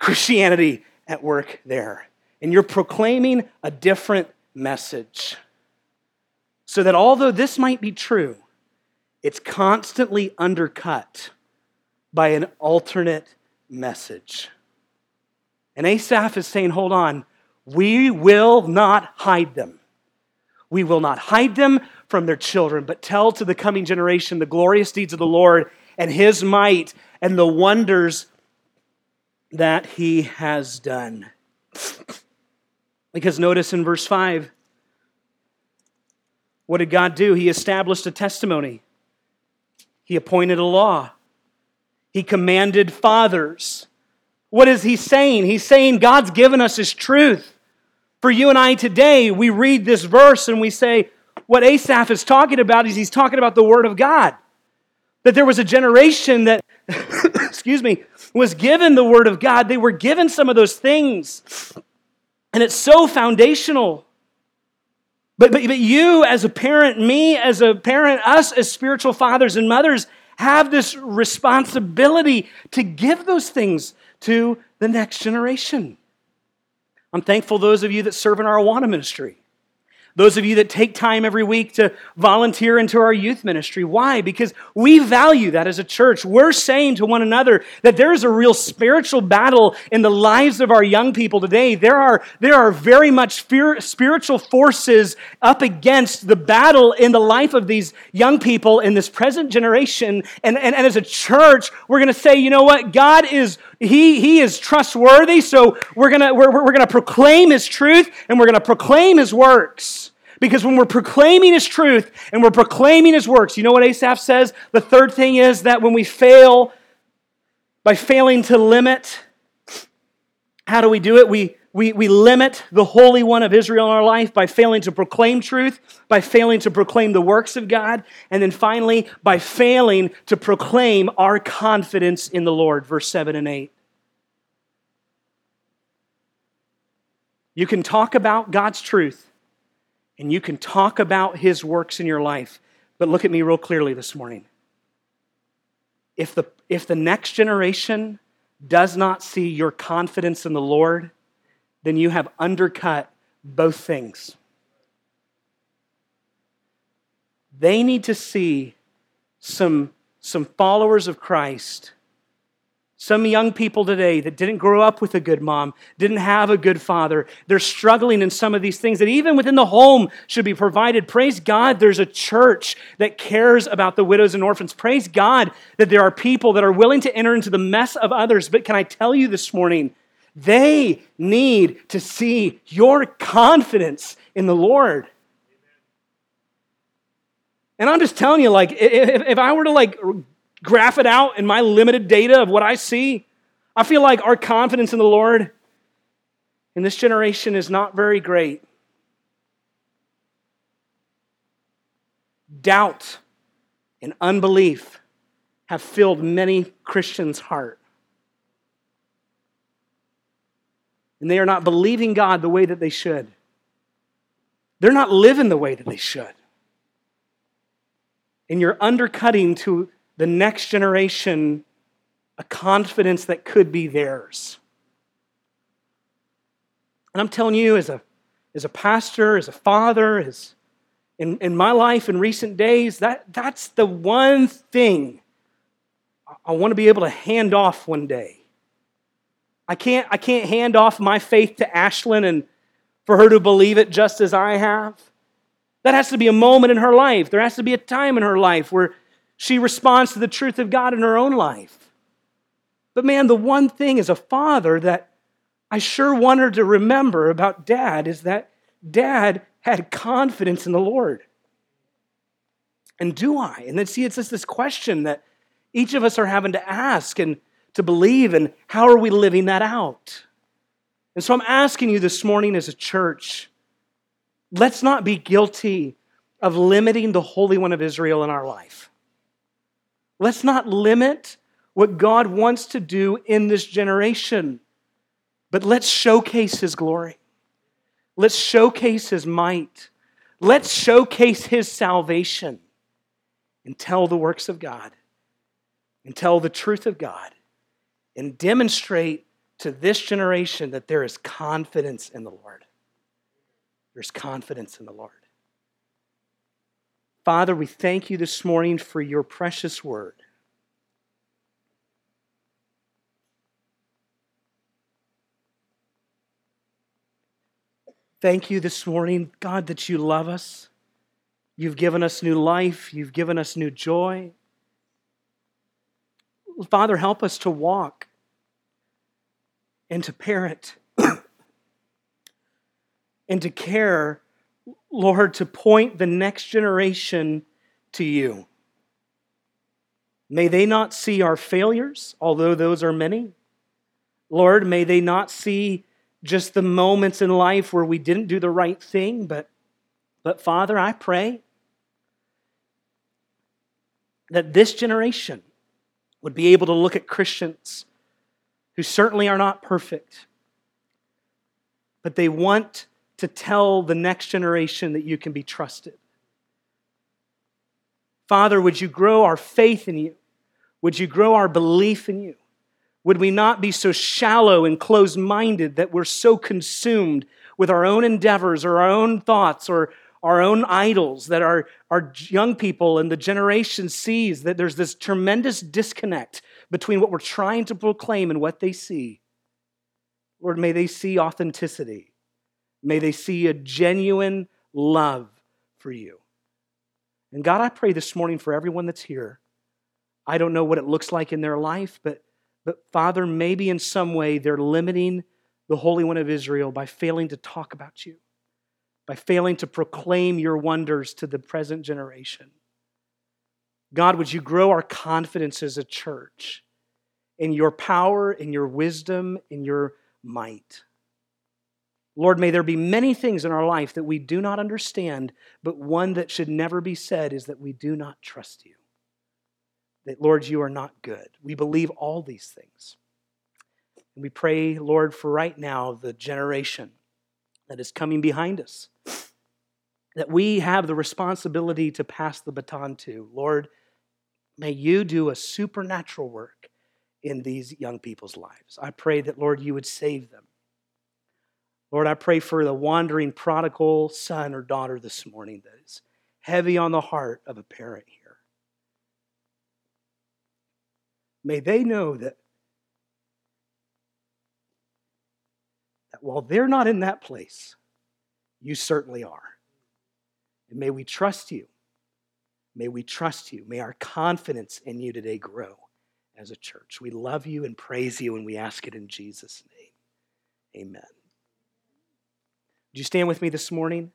Christianity 0.00 0.84
at 1.06 1.22
work 1.22 1.60
there 1.64 2.08
and 2.42 2.52
you're 2.52 2.64
proclaiming 2.64 3.48
a 3.62 3.70
different 3.70 4.28
message. 4.52 5.36
So 6.66 6.82
that 6.82 6.96
although 6.96 7.30
this 7.30 7.58
might 7.58 7.80
be 7.80 7.92
true, 7.92 8.36
it's 9.22 9.38
constantly 9.38 10.34
undercut 10.36 11.30
by 12.12 12.28
an 12.28 12.46
alternate 12.58 13.36
message. 13.70 14.50
And 15.76 15.86
Asaph 15.86 16.36
is 16.36 16.46
saying, 16.46 16.70
hold 16.70 16.92
on, 16.92 17.24
we 17.64 18.10
will 18.10 18.66
not 18.66 19.12
hide 19.16 19.54
them. 19.54 19.78
We 20.68 20.82
will 20.82 21.00
not 21.00 21.18
hide 21.18 21.54
them 21.54 21.80
from 22.08 22.26
their 22.26 22.36
children, 22.36 22.84
but 22.84 23.02
tell 23.02 23.30
to 23.32 23.44
the 23.44 23.54
coming 23.54 23.84
generation 23.84 24.38
the 24.38 24.46
glorious 24.46 24.90
deeds 24.90 25.12
of 25.12 25.18
the 25.18 25.26
Lord 25.26 25.70
and 25.96 26.10
his 26.10 26.42
might 26.42 26.92
and 27.20 27.38
the 27.38 27.46
wonders 27.46 28.26
that 29.52 29.86
he 29.86 30.22
has 30.22 30.80
done. 30.80 31.30
Because 33.12 33.38
notice 33.38 33.72
in 33.72 33.84
verse 33.84 34.06
5, 34.06 34.50
what 36.66 36.78
did 36.78 36.90
God 36.90 37.14
do? 37.14 37.34
He 37.34 37.48
established 37.48 38.06
a 38.06 38.10
testimony, 38.10 38.82
He 40.04 40.16
appointed 40.16 40.58
a 40.58 40.64
law, 40.64 41.10
He 42.12 42.22
commanded 42.22 42.92
fathers. 42.92 43.86
What 44.50 44.68
is 44.68 44.82
He 44.82 44.96
saying? 44.96 45.46
He's 45.46 45.64
saying 45.64 45.98
God's 45.98 46.30
given 46.30 46.60
us 46.60 46.76
His 46.76 46.92
truth. 46.92 47.54
For 48.20 48.30
you 48.30 48.50
and 48.50 48.58
I 48.58 48.74
today, 48.74 49.30
we 49.30 49.50
read 49.50 49.84
this 49.84 50.04
verse 50.04 50.46
and 50.48 50.60
we 50.60 50.70
say, 50.70 51.10
what 51.46 51.62
Asaph 51.62 52.10
is 52.10 52.24
talking 52.24 52.60
about 52.60 52.86
is 52.86 52.96
he's 52.96 53.10
talking 53.10 53.38
about 53.38 53.54
the 53.54 53.64
Word 53.64 53.84
of 53.86 53.96
God. 53.96 54.34
That 55.24 55.34
there 55.34 55.44
was 55.44 55.58
a 55.58 55.64
generation 55.64 56.44
that, 56.44 56.64
excuse 56.88 57.82
me, 57.82 58.04
was 58.34 58.54
given 58.54 58.94
the 58.94 59.04
Word 59.04 59.26
of 59.26 59.40
God. 59.40 59.68
They 59.68 59.76
were 59.76 59.90
given 59.90 60.28
some 60.28 60.48
of 60.48 60.56
those 60.56 60.76
things. 60.76 61.42
And 62.52 62.62
it's 62.62 62.74
so 62.74 63.06
foundational. 63.06 64.04
But, 65.38 65.52
but, 65.52 65.66
but 65.66 65.78
you, 65.78 66.24
as 66.24 66.44
a 66.44 66.48
parent, 66.48 67.00
me 67.00 67.36
as 67.36 67.60
a 67.60 67.74
parent, 67.74 68.20
us 68.26 68.52
as 68.52 68.70
spiritual 68.70 69.12
fathers 69.12 69.56
and 69.56 69.68
mothers, 69.68 70.06
have 70.36 70.70
this 70.70 70.96
responsibility 70.96 72.48
to 72.72 72.82
give 72.82 73.26
those 73.26 73.50
things 73.50 73.94
to 74.20 74.58
the 74.78 74.88
next 74.88 75.20
generation. 75.20 75.96
I'm 77.12 77.22
thankful 77.22 77.58
those 77.58 77.82
of 77.82 77.92
you 77.92 78.02
that 78.04 78.12
serve 78.12 78.40
in 78.40 78.46
our 78.46 78.56
Awana 78.56 78.88
ministry. 78.88 79.41
Those 80.14 80.36
of 80.36 80.44
you 80.44 80.56
that 80.56 80.68
take 80.68 80.94
time 80.94 81.24
every 81.24 81.42
week 81.42 81.72
to 81.74 81.92
volunteer 82.16 82.78
into 82.78 82.98
our 83.00 83.12
youth 83.12 83.44
ministry. 83.44 83.82
Why? 83.82 84.20
Because 84.20 84.52
we 84.74 84.98
value 84.98 85.52
that 85.52 85.66
as 85.66 85.78
a 85.78 85.84
church. 85.84 86.24
We're 86.24 86.52
saying 86.52 86.96
to 86.96 87.06
one 87.06 87.22
another 87.22 87.64
that 87.82 87.96
there 87.96 88.12
is 88.12 88.22
a 88.22 88.28
real 88.28 88.52
spiritual 88.52 89.22
battle 89.22 89.74
in 89.90 90.02
the 90.02 90.10
lives 90.10 90.60
of 90.60 90.70
our 90.70 90.82
young 90.82 91.14
people 91.14 91.40
today. 91.40 91.74
There 91.74 91.96
are, 91.96 92.22
there 92.40 92.54
are 92.54 92.70
very 92.70 93.10
much 93.10 93.42
fear, 93.42 93.80
spiritual 93.80 94.38
forces 94.38 95.16
up 95.40 95.62
against 95.62 96.26
the 96.26 96.36
battle 96.36 96.92
in 96.92 97.12
the 97.12 97.20
life 97.20 97.54
of 97.54 97.66
these 97.66 97.94
young 98.12 98.38
people 98.38 98.80
in 98.80 98.92
this 98.92 99.08
present 99.08 99.50
generation. 99.50 100.22
And, 100.42 100.58
and, 100.58 100.74
and 100.74 100.86
as 100.86 100.96
a 100.96 101.02
church, 101.02 101.70
we're 101.88 102.00
going 102.00 102.08
to 102.08 102.14
say, 102.14 102.36
you 102.36 102.50
know 102.50 102.64
what? 102.64 102.92
God 102.92 103.24
is 103.24 103.56
he, 103.82 104.20
he 104.20 104.40
is 104.40 104.58
trustworthy, 104.58 105.40
so 105.40 105.76
we're 105.96 106.10
gonna, 106.10 106.32
we're, 106.32 106.52
we're 106.52 106.72
gonna 106.72 106.86
proclaim 106.86 107.50
His 107.50 107.66
truth 107.66 108.10
and 108.28 108.38
we're 108.38 108.46
to 108.46 108.60
proclaim 108.60 109.18
His 109.18 109.34
works. 109.34 110.12
Because 110.40 110.64
when 110.64 110.76
we're 110.76 110.84
proclaiming 110.84 111.52
His 111.52 111.66
truth 111.66 112.10
and 112.32 112.42
we're 112.42 112.50
proclaiming 112.50 113.14
His 113.14 113.28
works, 113.28 113.56
you 113.56 113.62
know 113.62 113.72
what 113.72 113.84
Asaph 113.84 114.18
says? 114.18 114.52
The 114.70 114.80
third 114.80 115.12
thing 115.12 115.36
is 115.36 115.62
that 115.62 115.82
when 115.82 115.92
we 115.92 116.04
fail, 116.04 116.72
by 117.84 117.94
failing 117.94 118.42
to 118.44 118.58
limit, 118.58 119.20
how 120.66 120.80
do 120.80 120.88
we 120.88 121.00
do 121.00 121.18
it? 121.18 121.28
We, 121.28 121.56
we, 121.72 121.92
we 121.92 122.08
limit 122.08 122.64
the 122.70 122.84
Holy 122.84 123.22
One 123.22 123.42
of 123.42 123.54
Israel 123.54 123.86
in 123.86 123.92
our 123.92 124.04
life 124.04 124.34
by 124.34 124.46
failing 124.46 124.82
to 124.82 124.92
proclaim 124.92 125.40
truth, 125.40 125.80
by 126.06 126.20
failing 126.20 126.60
to 126.60 126.70
proclaim 126.70 127.12
the 127.12 127.20
works 127.22 127.56
of 127.56 127.66
God, 127.66 128.04
and 128.30 128.42
then 128.42 128.50
finally, 128.50 129.08
by 129.22 129.38
failing 129.38 130.10
to 130.26 130.36
proclaim 130.36 131.08
our 131.16 131.38
confidence 131.38 132.28
in 132.28 132.44
the 132.44 132.52
Lord. 132.52 132.84
Verse 132.84 133.08
7 133.08 133.34
and 133.34 133.48
8. 133.48 133.72
You 137.54 137.66
can 137.66 137.82
talk 137.82 138.14
about 138.14 138.50
God's 138.50 138.80
truth 138.80 139.30
and 140.18 140.32
you 140.32 140.40
can 140.40 140.58
talk 140.58 140.98
about 140.98 141.38
His 141.38 141.64
works 141.64 142.00
in 142.00 142.06
your 142.06 142.20
life, 142.20 142.60
but 142.98 143.08
look 143.08 143.24
at 143.24 143.30
me 143.30 143.42
real 143.42 143.58
clearly 143.58 143.94
this 143.94 144.14
morning. 144.14 144.44
If 146.16 146.34
the, 146.34 146.44
if 146.68 146.86
the 146.86 146.94
next 146.94 147.32
generation 147.32 148.18
does 148.64 148.96
not 148.96 149.22
see 149.22 149.48
your 149.48 149.70
confidence 149.70 150.46
in 150.46 150.52
the 150.52 150.60
Lord, 150.60 151.10
then 151.82 151.96
you 151.96 152.10
have 152.10 152.28
undercut 152.38 153.10
both 153.44 153.76
things. 153.76 154.36
They 157.58 157.82
need 157.82 158.04
to 158.04 158.14
see 158.14 158.74
some, 159.38 159.92
some 160.20 160.44
followers 160.44 161.08
of 161.08 161.20
Christ, 161.20 161.92
some 162.96 163.26
young 163.26 163.52
people 163.52 163.84
today 163.84 164.20
that 164.20 164.36
didn't 164.36 164.58
grow 164.58 164.80
up 164.80 165.00
with 165.00 165.14
a 165.16 165.20
good 165.20 165.42
mom, 165.42 165.74
didn't 165.98 166.18
have 166.18 166.50
a 166.50 166.56
good 166.56 166.80
father. 166.80 167.26
They're 167.48 167.58
struggling 167.58 168.22
in 168.22 168.30
some 168.30 168.54
of 168.54 168.62
these 168.62 168.78
things 168.78 169.00
that 169.00 169.08
even 169.08 169.36
within 169.36 169.56
the 169.56 169.66
home 169.66 170.08
should 170.28 170.44
be 170.44 170.54
provided. 170.54 171.08
Praise 171.08 171.40
God, 171.40 171.80
there's 171.80 171.98
a 171.98 172.06
church 172.06 172.76
that 172.98 173.18
cares 173.18 173.66
about 173.66 173.96
the 173.96 174.04
widows 174.04 174.34
and 174.34 174.44
orphans. 174.44 174.72
Praise 174.72 175.08
God 175.08 175.50
that 175.78 175.88
there 175.88 176.00
are 176.00 176.12
people 176.12 176.52
that 176.52 176.62
are 176.62 176.72
willing 176.72 177.00
to 177.00 177.14
enter 177.14 177.34
into 177.34 177.50
the 177.50 177.58
mess 177.58 177.96
of 177.96 178.12
others. 178.12 178.48
But 178.48 178.64
can 178.64 178.76
I 178.76 178.84
tell 178.84 179.14
you 179.14 179.26
this 179.26 179.52
morning, 179.52 179.94
they 180.34 181.02
need 181.18 181.88
to 181.90 182.00
see 182.00 182.60
your 182.66 183.04
confidence 183.04 184.16
in 184.34 184.46
the 184.46 184.56
Lord. 184.56 185.06
And 187.78 187.90
I'm 187.90 188.00
just 188.00 188.16
telling 188.16 188.40
you, 188.40 188.50
like, 188.50 188.72
if, 188.72 189.22
if 189.26 189.38
I 189.38 189.52
were 189.52 189.64
to 189.64 189.70
like 189.70 189.98
graph 190.62 190.98
it 190.98 191.06
out 191.06 191.38
in 191.38 191.46
my 191.46 191.60
limited 191.60 192.08
data 192.08 192.40
of 192.40 192.48
what 192.48 192.62
I 192.62 192.76
see, 192.76 193.26
I 193.74 193.82
feel 193.82 194.02
like 194.02 194.24
our 194.24 194.36
confidence 194.36 194.92
in 194.92 194.98
the 194.98 195.04
Lord 195.04 195.50
in 196.74 196.82
this 196.82 196.96
generation 196.96 197.54
is 197.54 197.68
not 197.68 197.96
very 197.96 198.20
great. 198.20 198.62
Doubt 202.60 203.18
and 204.00 204.14
unbelief 204.20 205.00
have 205.66 205.82
filled 205.82 206.22
many 206.22 206.72
Christians' 206.84 207.40
heart. 207.40 207.78
And 211.22 211.30
they 211.30 211.38
are 211.38 211.46
not 211.46 211.62
believing 211.62 212.14
God 212.14 212.42
the 212.42 212.48
way 212.48 212.66
that 212.66 212.80
they 212.80 212.88
should. 212.88 213.28
They're 214.80 214.90
not 214.90 215.12
living 215.12 215.48
the 215.48 215.56
way 215.56 215.76
that 215.76 215.86
they 215.86 215.96
should. 215.96 216.34
And 218.50 218.60
you're 218.60 218.76
undercutting 218.80 219.54
to 219.54 219.88
the 220.16 220.26
next 220.26 220.66
generation 220.66 221.64
a 222.38 222.44
confidence 222.44 223.24
that 223.26 223.44
could 223.44 223.70
be 223.70 223.86
theirs. 223.86 224.58
And 227.14 227.20
I'm 227.20 227.28
telling 227.28 227.54
you, 227.54 227.76
as 227.76 227.88
a, 227.88 228.02
as 228.52 228.64
a 228.64 228.68
pastor, 228.68 229.36
as 229.36 229.46
a 229.46 229.52
father, 229.52 230.18
as 230.18 230.56
in, 231.20 231.38
in 231.38 231.56
my 231.56 231.70
life 231.70 232.08
in 232.08 232.18
recent 232.18 232.56
days, 232.56 232.98
that, 232.98 233.32
that's 233.32 233.68
the 233.68 233.86
one 233.86 234.48
thing 234.48 235.20
I 236.44 236.50
want 236.50 236.72
to 236.72 236.76
be 236.76 236.88
able 236.88 237.02
to 237.02 237.10
hand 237.10 237.54
off 237.54 237.86
one 237.86 238.08
day 238.08 238.41
I 239.72 239.74
can't, 239.74 240.06
I 240.10 240.18
can't 240.18 240.50
hand 240.50 240.76
off 240.76 241.00
my 241.00 241.18
faith 241.18 241.56
to 241.56 241.64
Ashlyn 241.64 242.28
and 242.28 242.44
for 243.06 243.16
her 243.16 243.30
to 243.30 243.40
believe 243.40 243.78
it 243.78 243.88
just 243.88 244.20
as 244.20 244.34
I 244.34 244.58
have. 244.58 245.00
That 245.82 245.94
has 245.94 246.10
to 246.10 246.18
be 246.18 246.28
a 246.28 246.32
moment 246.32 246.72
in 246.72 246.76
her 246.76 246.92
life. 246.92 247.30
There 247.30 247.40
has 247.40 247.56
to 247.56 247.62
be 247.62 247.72
a 247.72 247.78
time 247.78 248.18
in 248.18 248.22
her 248.22 248.36
life 248.36 248.70
where 248.70 248.94
she 249.38 249.58
responds 249.58 250.12
to 250.12 250.18
the 250.18 250.28
truth 250.28 250.58
of 250.58 250.68
God 250.68 250.92
in 250.92 251.00
her 251.00 251.16
own 251.16 251.32
life. 251.32 251.90
But 252.92 253.06
man, 253.06 253.28
the 253.28 253.34
one 253.34 253.70
thing 253.70 253.98
as 253.98 254.10
a 254.10 254.14
father 254.14 254.78
that 254.80 255.08
I 255.70 255.78
sure 255.78 256.14
want 256.14 256.40
her 256.40 256.50
to 256.50 256.66
remember 256.66 257.30
about 257.30 257.64
dad 257.64 258.06
is 258.06 258.24
that 258.24 258.50
dad 258.88 259.40
had 259.60 259.90
confidence 259.90 260.66
in 260.66 260.72
the 260.72 260.80
Lord. 260.80 261.22
And 262.98 263.14
do 263.14 263.38
I? 263.38 263.64
And 263.66 263.78
then 263.78 263.86
see, 263.86 264.04
it's 264.04 264.16
just 264.16 264.30
this 264.30 264.44
question 264.44 265.04
that 265.04 265.24
each 265.72 265.94
of 265.94 266.04
us 266.04 266.18
are 266.18 266.26
having 266.26 266.52
to 266.52 266.70
ask. 266.70 267.18
And 267.18 267.38
to 267.74 267.82
believe, 267.82 268.34
and 268.34 268.52
how 268.66 268.88
are 268.88 268.98
we 268.98 269.10
living 269.10 269.46
that 269.46 269.62
out? 269.62 270.24
And 271.14 271.22
so 271.22 271.34
I'm 271.34 271.42
asking 271.42 271.90
you 271.90 271.98
this 271.98 272.24
morning 272.24 272.56
as 272.56 272.68
a 272.68 272.72
church 272.72 273.48
let's 274.50 274.82
not 274.82 275.02
be 275.02 275.16
guilty 275.16 275.96
of 276.40 276.56
limiting 276.56 277.12
the 277.12 277.22
Holy 277.22 277.56
One 277.56 277.72
of 277.72 277.80
Israel 277.80 278.22
in 278.22 278.30
our 278.30 278.46
life. 278.46 278.90
Let's 280.18 280.44
not 280.44 280.68
limit 280.68 281.36
what 281.74 281.96
God 281.96 282.26
wants 282.26 282.66
to 282.66 282.80
do 282.80 283.18
in 283.24 283.48
this 283.48 283.66
generation, 283.66 284.60
but 285.50 285.64
let's 285.64 285.88
showcase 285.88 286.60
His 286.60 286.74
glory. 286.74 287.18
Let's 288.16 288.34
showcase 288.34 289.08
His 289.08 289.26
might. 289.26 289.88
Let's 290.38 290.72
showcase 290.72 291.46
His 291.46 291.70
salvation 291.70 292.60
and 293.64 293.78
tell 293.78 294.06
the 294.06 294.16
works 294.16 294.48
of 294.48 294.58
God 294.58 294.92
and 296.04 296.14
tell 296.14 296.40
the 296.40 296.50
truth 296.50 296.86
of 296.86 296.98
God 296.98 297.32
and 298.16 298.36
demonstrate 298.36 299.26
to 299.58 299.70
this 299.70 300.00
generation 300.00 300.70
that 300.72 300.88
there 300.88 301.02
is 301.02 301.16
confidence 301.18 302.08
in 302.08 302.24
the 302.24 302.30
Lord. 302.30 302.64
There's 303.94 304.10
confidence 304.10 304.78
in 304.78 304.86
the 304.86 304.92
Lord. 304.92 305.10
Father, 307.24 307.54
we 307.54 307.66
thank 307.66 308.10
you 308.10 308.16
this 308.16 308.44
morning 308.44 308.78
for 308.78 309.00
your 309.00 309.22
precious 309.22 309.84
word. 309.84 310.14
Thank 318.20 318.50
you 318.50 318.60
this 318.60 318.86
morning, 318.86 319.32
God, 319.40 319.66
that 319.66 319.88
you 319.88 319.98
love 319.98 320.28
us. 320.28 320.68
You've 321.56 321.76
given 321.76 322.02
us 322.02 322.22
new 322.22 322.40
life. 322.40 322.94
You've 322.94 323.12
given 323.12 323.36
us 323.36 323.56
new 323.56 323.70
joy. 323.70 324.32
Father, 326.70 326.96
help 326.96 327.22
us 327.22 327.38
to 327.38 327.50
walk 327.50 328.08
and 329.90 330.02
to 330.04 330.12
parent 330.12 330.76
and 333.28 333.42
to 333.42 333.50
care, 333.50 334.20
Lord, 334.90 335.34
to 335.34 335.46
point 335.46 335.98
the 335.98 336.06
next 336.06 336.46
generation 336.46 337.42
to 337.92 338.04
you. 338.04 338.46
May 340.28 340.48
they 340.48 340.64
not 340.64 340.94
see 340.94 341.20
our 341.20 341.36
failures, 341.36 342.16
although 342.20 342.54
those 342.54 342.82
are 342.82 342.92
many. 342.92 343.32
Lord, 344.30 344.66
may 344.66 344.84
they 344.84 345.00
not 345.00 345.30
see 345.30 345.84
just 346.24 346.54
the 346.54 346.62
moments 346.62 347.20
in 347.20 347.30
life 347.30 347.72
where 347.72 347.84
we 347.84 347.98
didn't 347.98 348.28
do 348.28 348.40
the 348.40 348.48
right 348.48 348.82
thing, 348.82 349.26
but, 349.26 349.50
but 350.22 350.40
Father, 350.40 350.78
I 350.78 350.92
pray 350.92 351.42
that 354.30 354.54
this 354.54 354.72
generation 354.72 355.42
would 356.22 356.34
be 356.34 356.52
able 356.52 356.66
to 356.66 356.72
look 356.72 356.96
at 356.96 357.06
Christians 357.06 357.84
who 358.76 358.82
certainly 358.82 359.28
are 359.28 359.38
not 359.38 359.62
perfect, 359.62 360.26
but 362.02 362.16
they 362.16 362.28
want 362.28 362.86
to 363.18 363.28
tell 363.28 363.82
the 363.82 363.94
next 363.94 364.28
generation 364.28 364.92
that 364.94 365.04
you 365.04 365.18
can 365.18 365.32
be 365.32 365.42
trusted. 365.42 365.94
Father, 368.28 368.60
would 368.60 368.80
you 368.80 368.88
grow 368.88 369.24
our 369.24 369.36
faith 369.36 369.88
in 369.88 369.98
you? 369.98 370.14
Would 370.80 370.98
you 370.98 371.06
grow 371.06 371.34
our 371.34 371.48
belief 371.48 372.08
in 372.08 372.20
you? 372.20 372.34
Would 373.04 373.18
we 373.18 373.30
not 373.30 373.60
be 373.60 373.72
so 373.72 373.92
shallow 373.92 374.64
and 374.64 374.78
closed 374.78 375.18
minded 375.18 375.76
that 375.76 375.92
we're 375.92 376.04
so 376.04 376.36
consumed 376.36 377.26
with 377.58 377.68
our 377.68 377.84
own 377.84 378.04
endeavors 378.04 378.64
or 378.64 378.80
our 378.80 378.90
own 378.90 379.20
thoughts 379.20 379.68
or 379.68 379.92
our 380.22 380.40
own 380.40 380.64
idols 380.64 381.26
that 381.26 381.42
our, 381.42 381.66
our 381.90 382.12
young 382.16 382.54
people 382.54 382.98
and 382.98 383.10
the 383.10 383.16
generation 383.16 383.88
sees 383.88 384.44
that 384.44 384.56
there's 384.56 384.76
this 384.76 384.94
tremendous 384.94 385.60
disconnect 385.60 386.42
between 386.70 387.00
what 387.00 387.10
we're 387.10 387.18
trying 387.18 387.64
to 387.64 387.74
proclaim 387.74 388.30
and 388.30 388.40
what 388.40 388.60
they 388.60 388.72
see. 388.72 389.20
Lord, 390.40 390.58
may 390.58 390.72
they 390.72 390.86
see 390.86 391.18
authenticity. 391.18 392.12
May 392.82 392.98
they 392.98 393.12
see 393.12 393.48
a 393.48 393.54
genuine 393.54 394.48
love 394.72 395.28
for 395.78 395.90
you. 395.90 396.18
And 397.32 397.42
God, 397.42 397.60
I 397.60 397.68
pray 397.68 397.92
this 397.92 398.14
morning 398.14 398.38
for 398.38 398.52
everyone 398.52 398.86
that's 398.86 399.02
here. 399.02 399.40
I 400.26 400.38
don't 400.38 400.52
know 400.52 400.64
what 400.64 400.78
it 400.78 400.86
looks 400.86 401.10
like 401.10 401.32
in 401.32 401.40
their 401.40 401.58
life, 401.58 401.98
but, 402.04 402.22
but 402.64 402.76
Father, 402.92 403.26
maybe 403.26 403.70
in 403.70 403.78
some 403.78 404.14
way 404.14 404.38
they're 404.38 404.58
limiting 404.58 405.24
the 405.68 405.76
Holy 405.76 406.04
One 406.04 406.16
of 406.16 406.30
Israel 406.30 406.70
by 406.70 406.86
failing 406.86 407.28
to 407.28 407.36
talk 407.36 407.72
about 407.72 408.06
you 408.06 408.16
by 409.06 409.14
failing 409.14 409.56
to 409.56 409.66
proclaim 409.66 410.38
your 410.38 410.56
wonders 410.56 411.14
to 411.14 411.26
the 411.26 411.38
present 411.38 411.82
generation. 411.82 412.50
God, 413.94 414.16
would 414.16 414.32
you 414.32 414.40
grow 414.40 414.70
our 414.70 414.82
confidence 414.82 415.62
as 415.62 415.76
a 415.76 415.84
church 415.84 416.64
in 417.38 417.52
your 417.52 417.70
power, 417.70 418.32
in 418.32 418.52
your 418.52 418.66
wisdom, 418.66 419.38
in 419.50 419.64
your 419.64 419.94
might? 420.22 420.82
Lord, 422.14 422.38
may 422.38 422.50
there 422.50 422.62
be 422.62 422.76
many 422.76 423.14
things 423.14 423.44
in 423.44 423.52
our 423.52 423.66
life 423.66 423.94
that 423.94 424.04
we 424.04 424.18
do 424.18 424.40
not 424.40 424.58
understand, 424.58 425.32
but 425.62 425.78
one 425.78 426.12
that 426.14 426.30
should 426.30 426.48
never 426.48 426.80
be 426.80 426.94
said 426.94 427.32
is 427.32 427.46
that 427.46 427.60
we 427.60 427.72
do 427.72 427.96
not 427.96 428.20
trust 428.20 428.64
you. 428.64 428.74
That, 430.04 430.20
Lord, 430.20 430.46
you 430.46 430.60
are 430.60 430.68
not 430.68 430.92
good. 431.02 431.28
We 431.42 431.54
believe 431.54 431.90
all 431.90 432.22
these 432.22 432.52
things. 432.54 432.96
And 434.14 434.22
we 434.22 434.28
pray, 434.28 434.78
Lord, 434.78 435.14
for 435.14 435.30
right 435.30 435.56
now, 435.56 435.92
the 435.92 436.12
generation 436.12 436.90
that 437.72 437.80
is 437.80 437.90
coming 437.90 438.20
behind 438.20 438.60
us, 438.60 438.90
that 440.14 440.28
we 440.28 440.58
have 440.58 440.86
the 440.86 440.94
responsibility 440.94 441.90
to 441.90 442.04
pass 442.04 442.38
the 442.38 442.52
baton 442.52 442.96
to. 442.96 443.30
Lord, 443.32 443.68
may 444.58 444.72
you 444.72 445.04
do 445.04 445.30
a 445.30 445.34
supernatural 445.34 446.28
work 446.28 446.68
in 447.22 447.40
these 447.40 447.80
young 447.80 447.98
people's 447.98 448.36
lives. 448.36 448.78
I 448.78 448.90
pray 448.90 449.22
that, 449.22 449.38
Lord, 449.38 449.58
you 449.58 449.72
would 449.72 449.86
save 449.86 450.30
them. 450.30 450.48
Lord, 451.90 452.06
I 452.06 452.12
pray 452.12 452.40
for 452.40 452.62
the 452.62 452.74
wandering 452.74 453.32
prodigal 453.32 454.10
son 454.10 454.52
or 454.52 454.60
daughter 454.60 455.00
this 455.00 455.24
morning 455.24 455.62
that 455.64 455.82
is 455.82 456.02
heavy 456.42 456.76
on 456.76 456.92
the 456.92 457.00
heart 457.00 457.40
of 457.46 457.56
a 457.56 457.62
parent 457.62 458.04
here. 458.06 458.36
May 461.42 461.60
they 461.60 461.84
know 461.84 462.18
that 462.18 462.36
while 466.22 466.40
they're 466.40 466.68
not 466.68 466.86
in 466.86 467.00
that 467.00 467.20
place, 467.20 467.74
you 468.60 468.76
certainly 468.76 469.24
are. 469.24 469.42
And 470.70 470.78
may 470.78 470.90
we 470.90 471.02
trust 471.02 471.50
you. 471.50 471.66
May 472.76 472.88
we 472.88 473.02
trust 473.02 473.52
you. 473.52 473.64
May 473.66 473.80
our 473.80 473.96
confidence 473.98 474.80
in 474.86 475.00
you 475.00 475.12
today 475.12 475.36
grow 475.36 475.76
as 476.36 476.50
a 476.52 476.56
church. 476.56 477.00
We 477.00 477.10
love 477.10 477.44
you 477.44 477.64
and 477.64 477.76
praise 477.76 478.20
you, 478.20 478.36
and 478.36 478.46
we 478.46 478.56
ask 478.56 478.86
it 478.86 478.94
in 478.94 479.08
Jesus' 479.08 479.64
name. 479.76 480.86
Amen. 480.86 481.02
Would 482.92 482.98
you 482.98 483.04
stand 483.04 483.26
with 483.26 483.42
me 483.42 483.48
this 483.48 483.72
morning? 483.72 484.12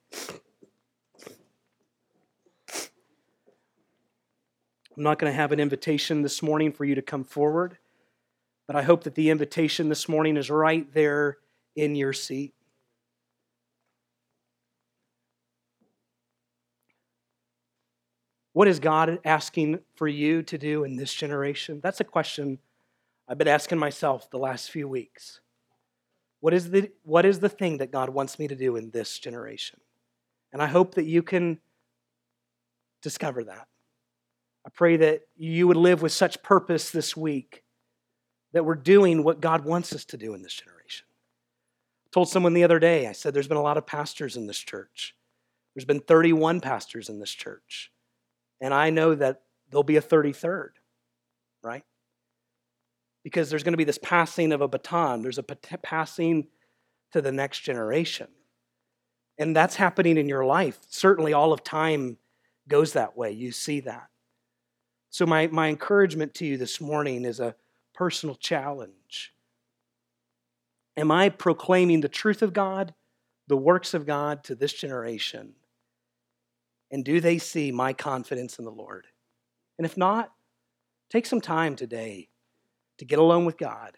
I'm 4.95 5.03
not 5.03 5.19
going 5.19 5.31
to 5.31 5.37
have 5.37 5.51
an 5.51 5.59
invitation 5.59 6.21
this 6.21 6.41
morning 6.41 6.71
for 6.71 6.85
you 6.85 6.95
to 6.95 7.01
come 7.01 7.25
forward, 7.25 7.77
but 8.65 8.77
I 8.77 8.83
hope 8.83 9.03
that 9.03 9.15
the 9.15 9.29
invitation 9.29 9.89
this 9.89 10.07
morning 10.07 10.37
is 10.37 10.49
right 10.49 10.91
there 10.93 11.37
in 11.77 11.95
your 11.95 12.11
seat? 12.11 12.53
What 18.51 18.67
is 18.67 18.79
God 18.79 19.19
asking 19.23 19.79
for 19.95 20.07
you 20.07 20.41
to 20.41 20.57
do 20.57 20.83
in 20.83 20.95
this 20.95 21.13
generation? 21.13 21.79
That's 21.81 22.01
a 22.01 22.03
question 22.03 22.57
I've 23.29 23.37
been 23.37 23.47
asking 23.47 23.77
myself 23.77 24.29
the 24.31 24.39
last 24.39 24.71
few 24.71 24.87
weeks. 24.87 25.41
What 26.39 26.53
is 26.53 26.71
the, 26.71 26.91
what 27.03 27.25
is 27.25 27.39
the 27.39 27.49
thing 27.49 27.77
that 27.77 27.91
God 27.91 28.09
wants 28.09 28.39
me 28.39 28.47
to 28.47 28.55
do 28.55 28.75
in 28.75 28.89
this 28.89 29.19
generation? 29.19 29.79
And 30.51 30.61
I 30.61 30.67
hope 30.67 30.95
that 30.95 31.05
you 31.05 31.21
can 31.21 31.59
discover 33.03 33.43
that. 33.43 33.67
I 34.65 34.69
pray 34.73 34.97
that 34.97 35.21
you 35.37 35.67
would 35.67 35.77
live 35.77 36.01
with 36.01 36.11
such 36.11 36.41
purpose 36.41 36.89
this 36.89 37.15
week 37.15 37.63
that 38.53 38.65
we're 38.65 38.75
doing 38.75 39.23
what 39.23 39.39
God 39.39 39.65
wants 39.65 39.93
us 39.93 40.03
to 40.05 40.17
do 40.17 40.33
in 40.33 40.41
this 40.41 40.53
generation 40.53 41.06
told 42.11 42.29
someone 42.29 42.53
the 42.53 42.63
other 42.63 42.79
day, 42.79 43.07
I 43.07 43.11
said, 43.11 43.33
there's 43.33 43.47
been 43.47 43.57
a 43.57 43.61
lot 43.61 43.77
of 43.77 43.85
pastors 43.85 44.37
in 44.37 44.47
this 44.47 44.57
church. 44.57 45.15
There's 45.75 45.85
been 45.85 45.99
31 45.99 46.61
pastors 46.61 47.09
in 47.09 47.19
this 47.19 47.31
church. 47.31 47.91
And 48.59 48.73
I 48.73 48.89
know 48.89 49.13
that 49.15 49.43
there'll 49.69 49.83
be 49.83 49.97
a 49.97 50.01
33rd, 50.01 50.69
right? 51.61 51.83
Because 53.23 53.49
there's 53.49 53.63
going 53.63 53.73
to 53.73 53.77
be 53.77 53.83
this 53.83 53.99
passing 54.01 54.51
of 54.51 54.61
a 54.61 54.67
baton, 54.67 55.21
there's 55.21 55.37
a 55.37 55.43
passing 55.43 56.47
to 57.11 57.21
the 57.21 57.31
next 57.31 57.59
generation. 57.59 58.27
And 59.37 59.55
that's 59.55 59.75
happening 59.75 60.17
in 60.17 60.27
your 60.27 60.45
life. 60.45 60.79
Certainly, 60.89 61.33
all 61.33 61.53
of 61.53 61.63
time 61.63 62.17
goes 62.67 62.93
that 62.93 63.15
way. 63.15 63.31
You 63.31 63.51
see 63.51 63.81
that. 63.81 64.07
So, 65.11 65.25
my, 65.25 65.47
my 65.47 65.69
encouragement 65.69 66.33
to 66.35 66.45
you 66.45 66.57
this 66.57 66.81
morning 66.81 67.23
is 67.23 67.39
a 67.39 67.55
personal 67.93 68.35
challenge 68.35 69.33
Am 70.97 71.11
I 71.11 71.29
proclaiming 71.29 72.01
the 72.01 72.09
truth 72.09 72.41
of 72.41 72.53
God, 72.53 72.95
the 73.47 73.55
works 73.55 73.93
of 73.93 74.07
God 74.07 74.43
to 74.45 74.55
this 74.55 74.73
generation? 74.73 75.53
And 76.89 77.05
do 77.05 77.21
they 77.21 77.37
see 77.37 77.71
my 77.71 77.93
confidence 77.93 78.57
in 78.57 78.65
the 78.65 78.71
Lord? 78.71 79.05
And 79.77 79.85
if 79.85 79.95
not, 79.95 80.31
take 81.11 81.27
some 81.27 81.41
time 81.41 81.75
today 81.75 82.29
to 82.97 83.05
get 83.05 83.19
alone 83.19 83.45
with 83.45 83.57
God, 83.57 83.95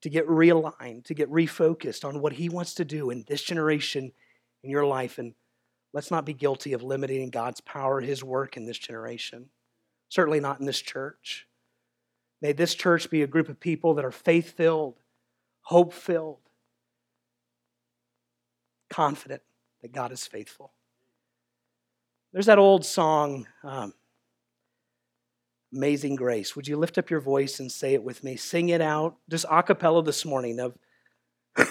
to 0.00 0.08
get 0.08 0.26
realigned, 0.26 1.04
to 1.04 1.14
get 1.14 1.30
refocused 1.30 2.04
on 2.04 2.20
what 2.20 2.32
He 2.32 2.48
wants 2.48 2.74
to 2.74 2.84
do 2.84 3.10
in 3.10 3.24
this 3.28 3.42
generation 3.42 4.12
in 4.62 4.70
your 4.70 4.86
life. 4.86 5.18
And 5.18 5.34
let's 5.92 6.10
not 6.10 6.24
be 6.24 6.32
guilty 6.32 6.72
of 6.72 6.82
limiting 6.82 7.28
God's 7.28 7.60
power, 7.60 8.00
His 8.00 8.24
work 8.24 8.56
in 8.56 8.64
this 8.64 8.78
generation. 8.78 9.50
Certainly 10.08 10.40
not 10.40 10.60
in 10.60 10.66
this 10.66 10.80
church. 10.80 11.46
May 12.40 12.52
this 12.52 12.74
church 12.74 13.10
be 13.10 13.22
a 13.22 13.26
group 13.26 13.48
of 13.48 13.60
people 13.60 13.94
that 13.94 14.04
are 14.04 14.10
faith 14.10 14.56
filled, 14.56 15.01
hope 15.62 15.92
filled, 15.92 16.40
confident 18.90 19.42
that 19.80 19.92
God 19.92 20.12
is 20.12 20.26
faithful. 20.26 20.72
There's 22.32 22.46
that 22.46 22.58
old 22.58 22.84
song, 22.84 23.46
um, 23.62 23.92
Amazing 25.74 26.16
Grace. 26.16 26.54
Would 26.54 26.68
you 26.68 26.76
lift 26.76 26.98
up 26.98 27.10
your 27.10 27.20
voice 27.20 27.60
and 27.60 27.70
say 27.70 27.94
it 27.94 28.02
with 28.02 28.22
me? 28.24 28.36
Sing 28.36 28.68
it 28.68 28.80
out, 28.80 29.16
just 29.28 29.46
a 29.50 29.62
cappella 29.62 30.02
this 30.02 30.24
morning 30.24 30.60
of, 30.60 30.76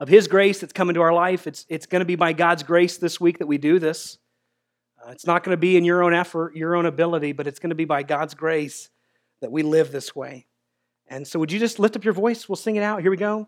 of 0.00 0.08
His 0.08 0.28
grace 0.28 0.60
that's 0.60 0.72
come 0.72 0.88
into 0.90 1.00
our 1.00 1.12
life. 1.12 1.46
It's, 1.46 1.64
it's 1.68 1.86
going 1.86 2.00
to 2.00 2.06
be 2.06 2.16
by 2.16 2.32
God's 2.32 2.62
grace 2.62 2.98
this 2.98 3.20
week 3.20 3.38
that 3.38 3.46
we 3.46 3.58
do 3.58 3.78
this. 3.78 4.18
Uh, 5.04 5.10
it's 5.10 5.26
not 5.26 5.42
going 5.42 5.54
to 5.54 5.60
be 5.60 5.76
in 5.76 5.84
your 5.84 6.02
own 6.02 6.14
effort, 6.14 6.54
your 6.54 6.76
own 6.76 6.86
ability, 6.86 7.32
but 7.32 7.46
it's 7.46 7.58
going 7.58 7.70
to 7.70 7.76
be 7.76 7.84
by 7.84 8.02
God's 8.02 8.34
grace 8.34 8.90
that 9.40 9.50
we 9.50 9.62
live 9.62 9.90
this 9.90 10.14
way. 10.14 10.46
And 11.12 11.28
so, 11.28 11.38
would 11.38 11.52
you 11.52 11.58
just 11.58 11.78
lift 11.78 11.94
up 11.94 12.04
your 12.04 12.14
voice? 12.14 12.48
We'll 12.48 12.56
sing 12.56 12.76
it 12.76 12.82
out. 12.82 13.02
Here 13.02 13.10
we 13.10 13.18
go. 13.18 13.46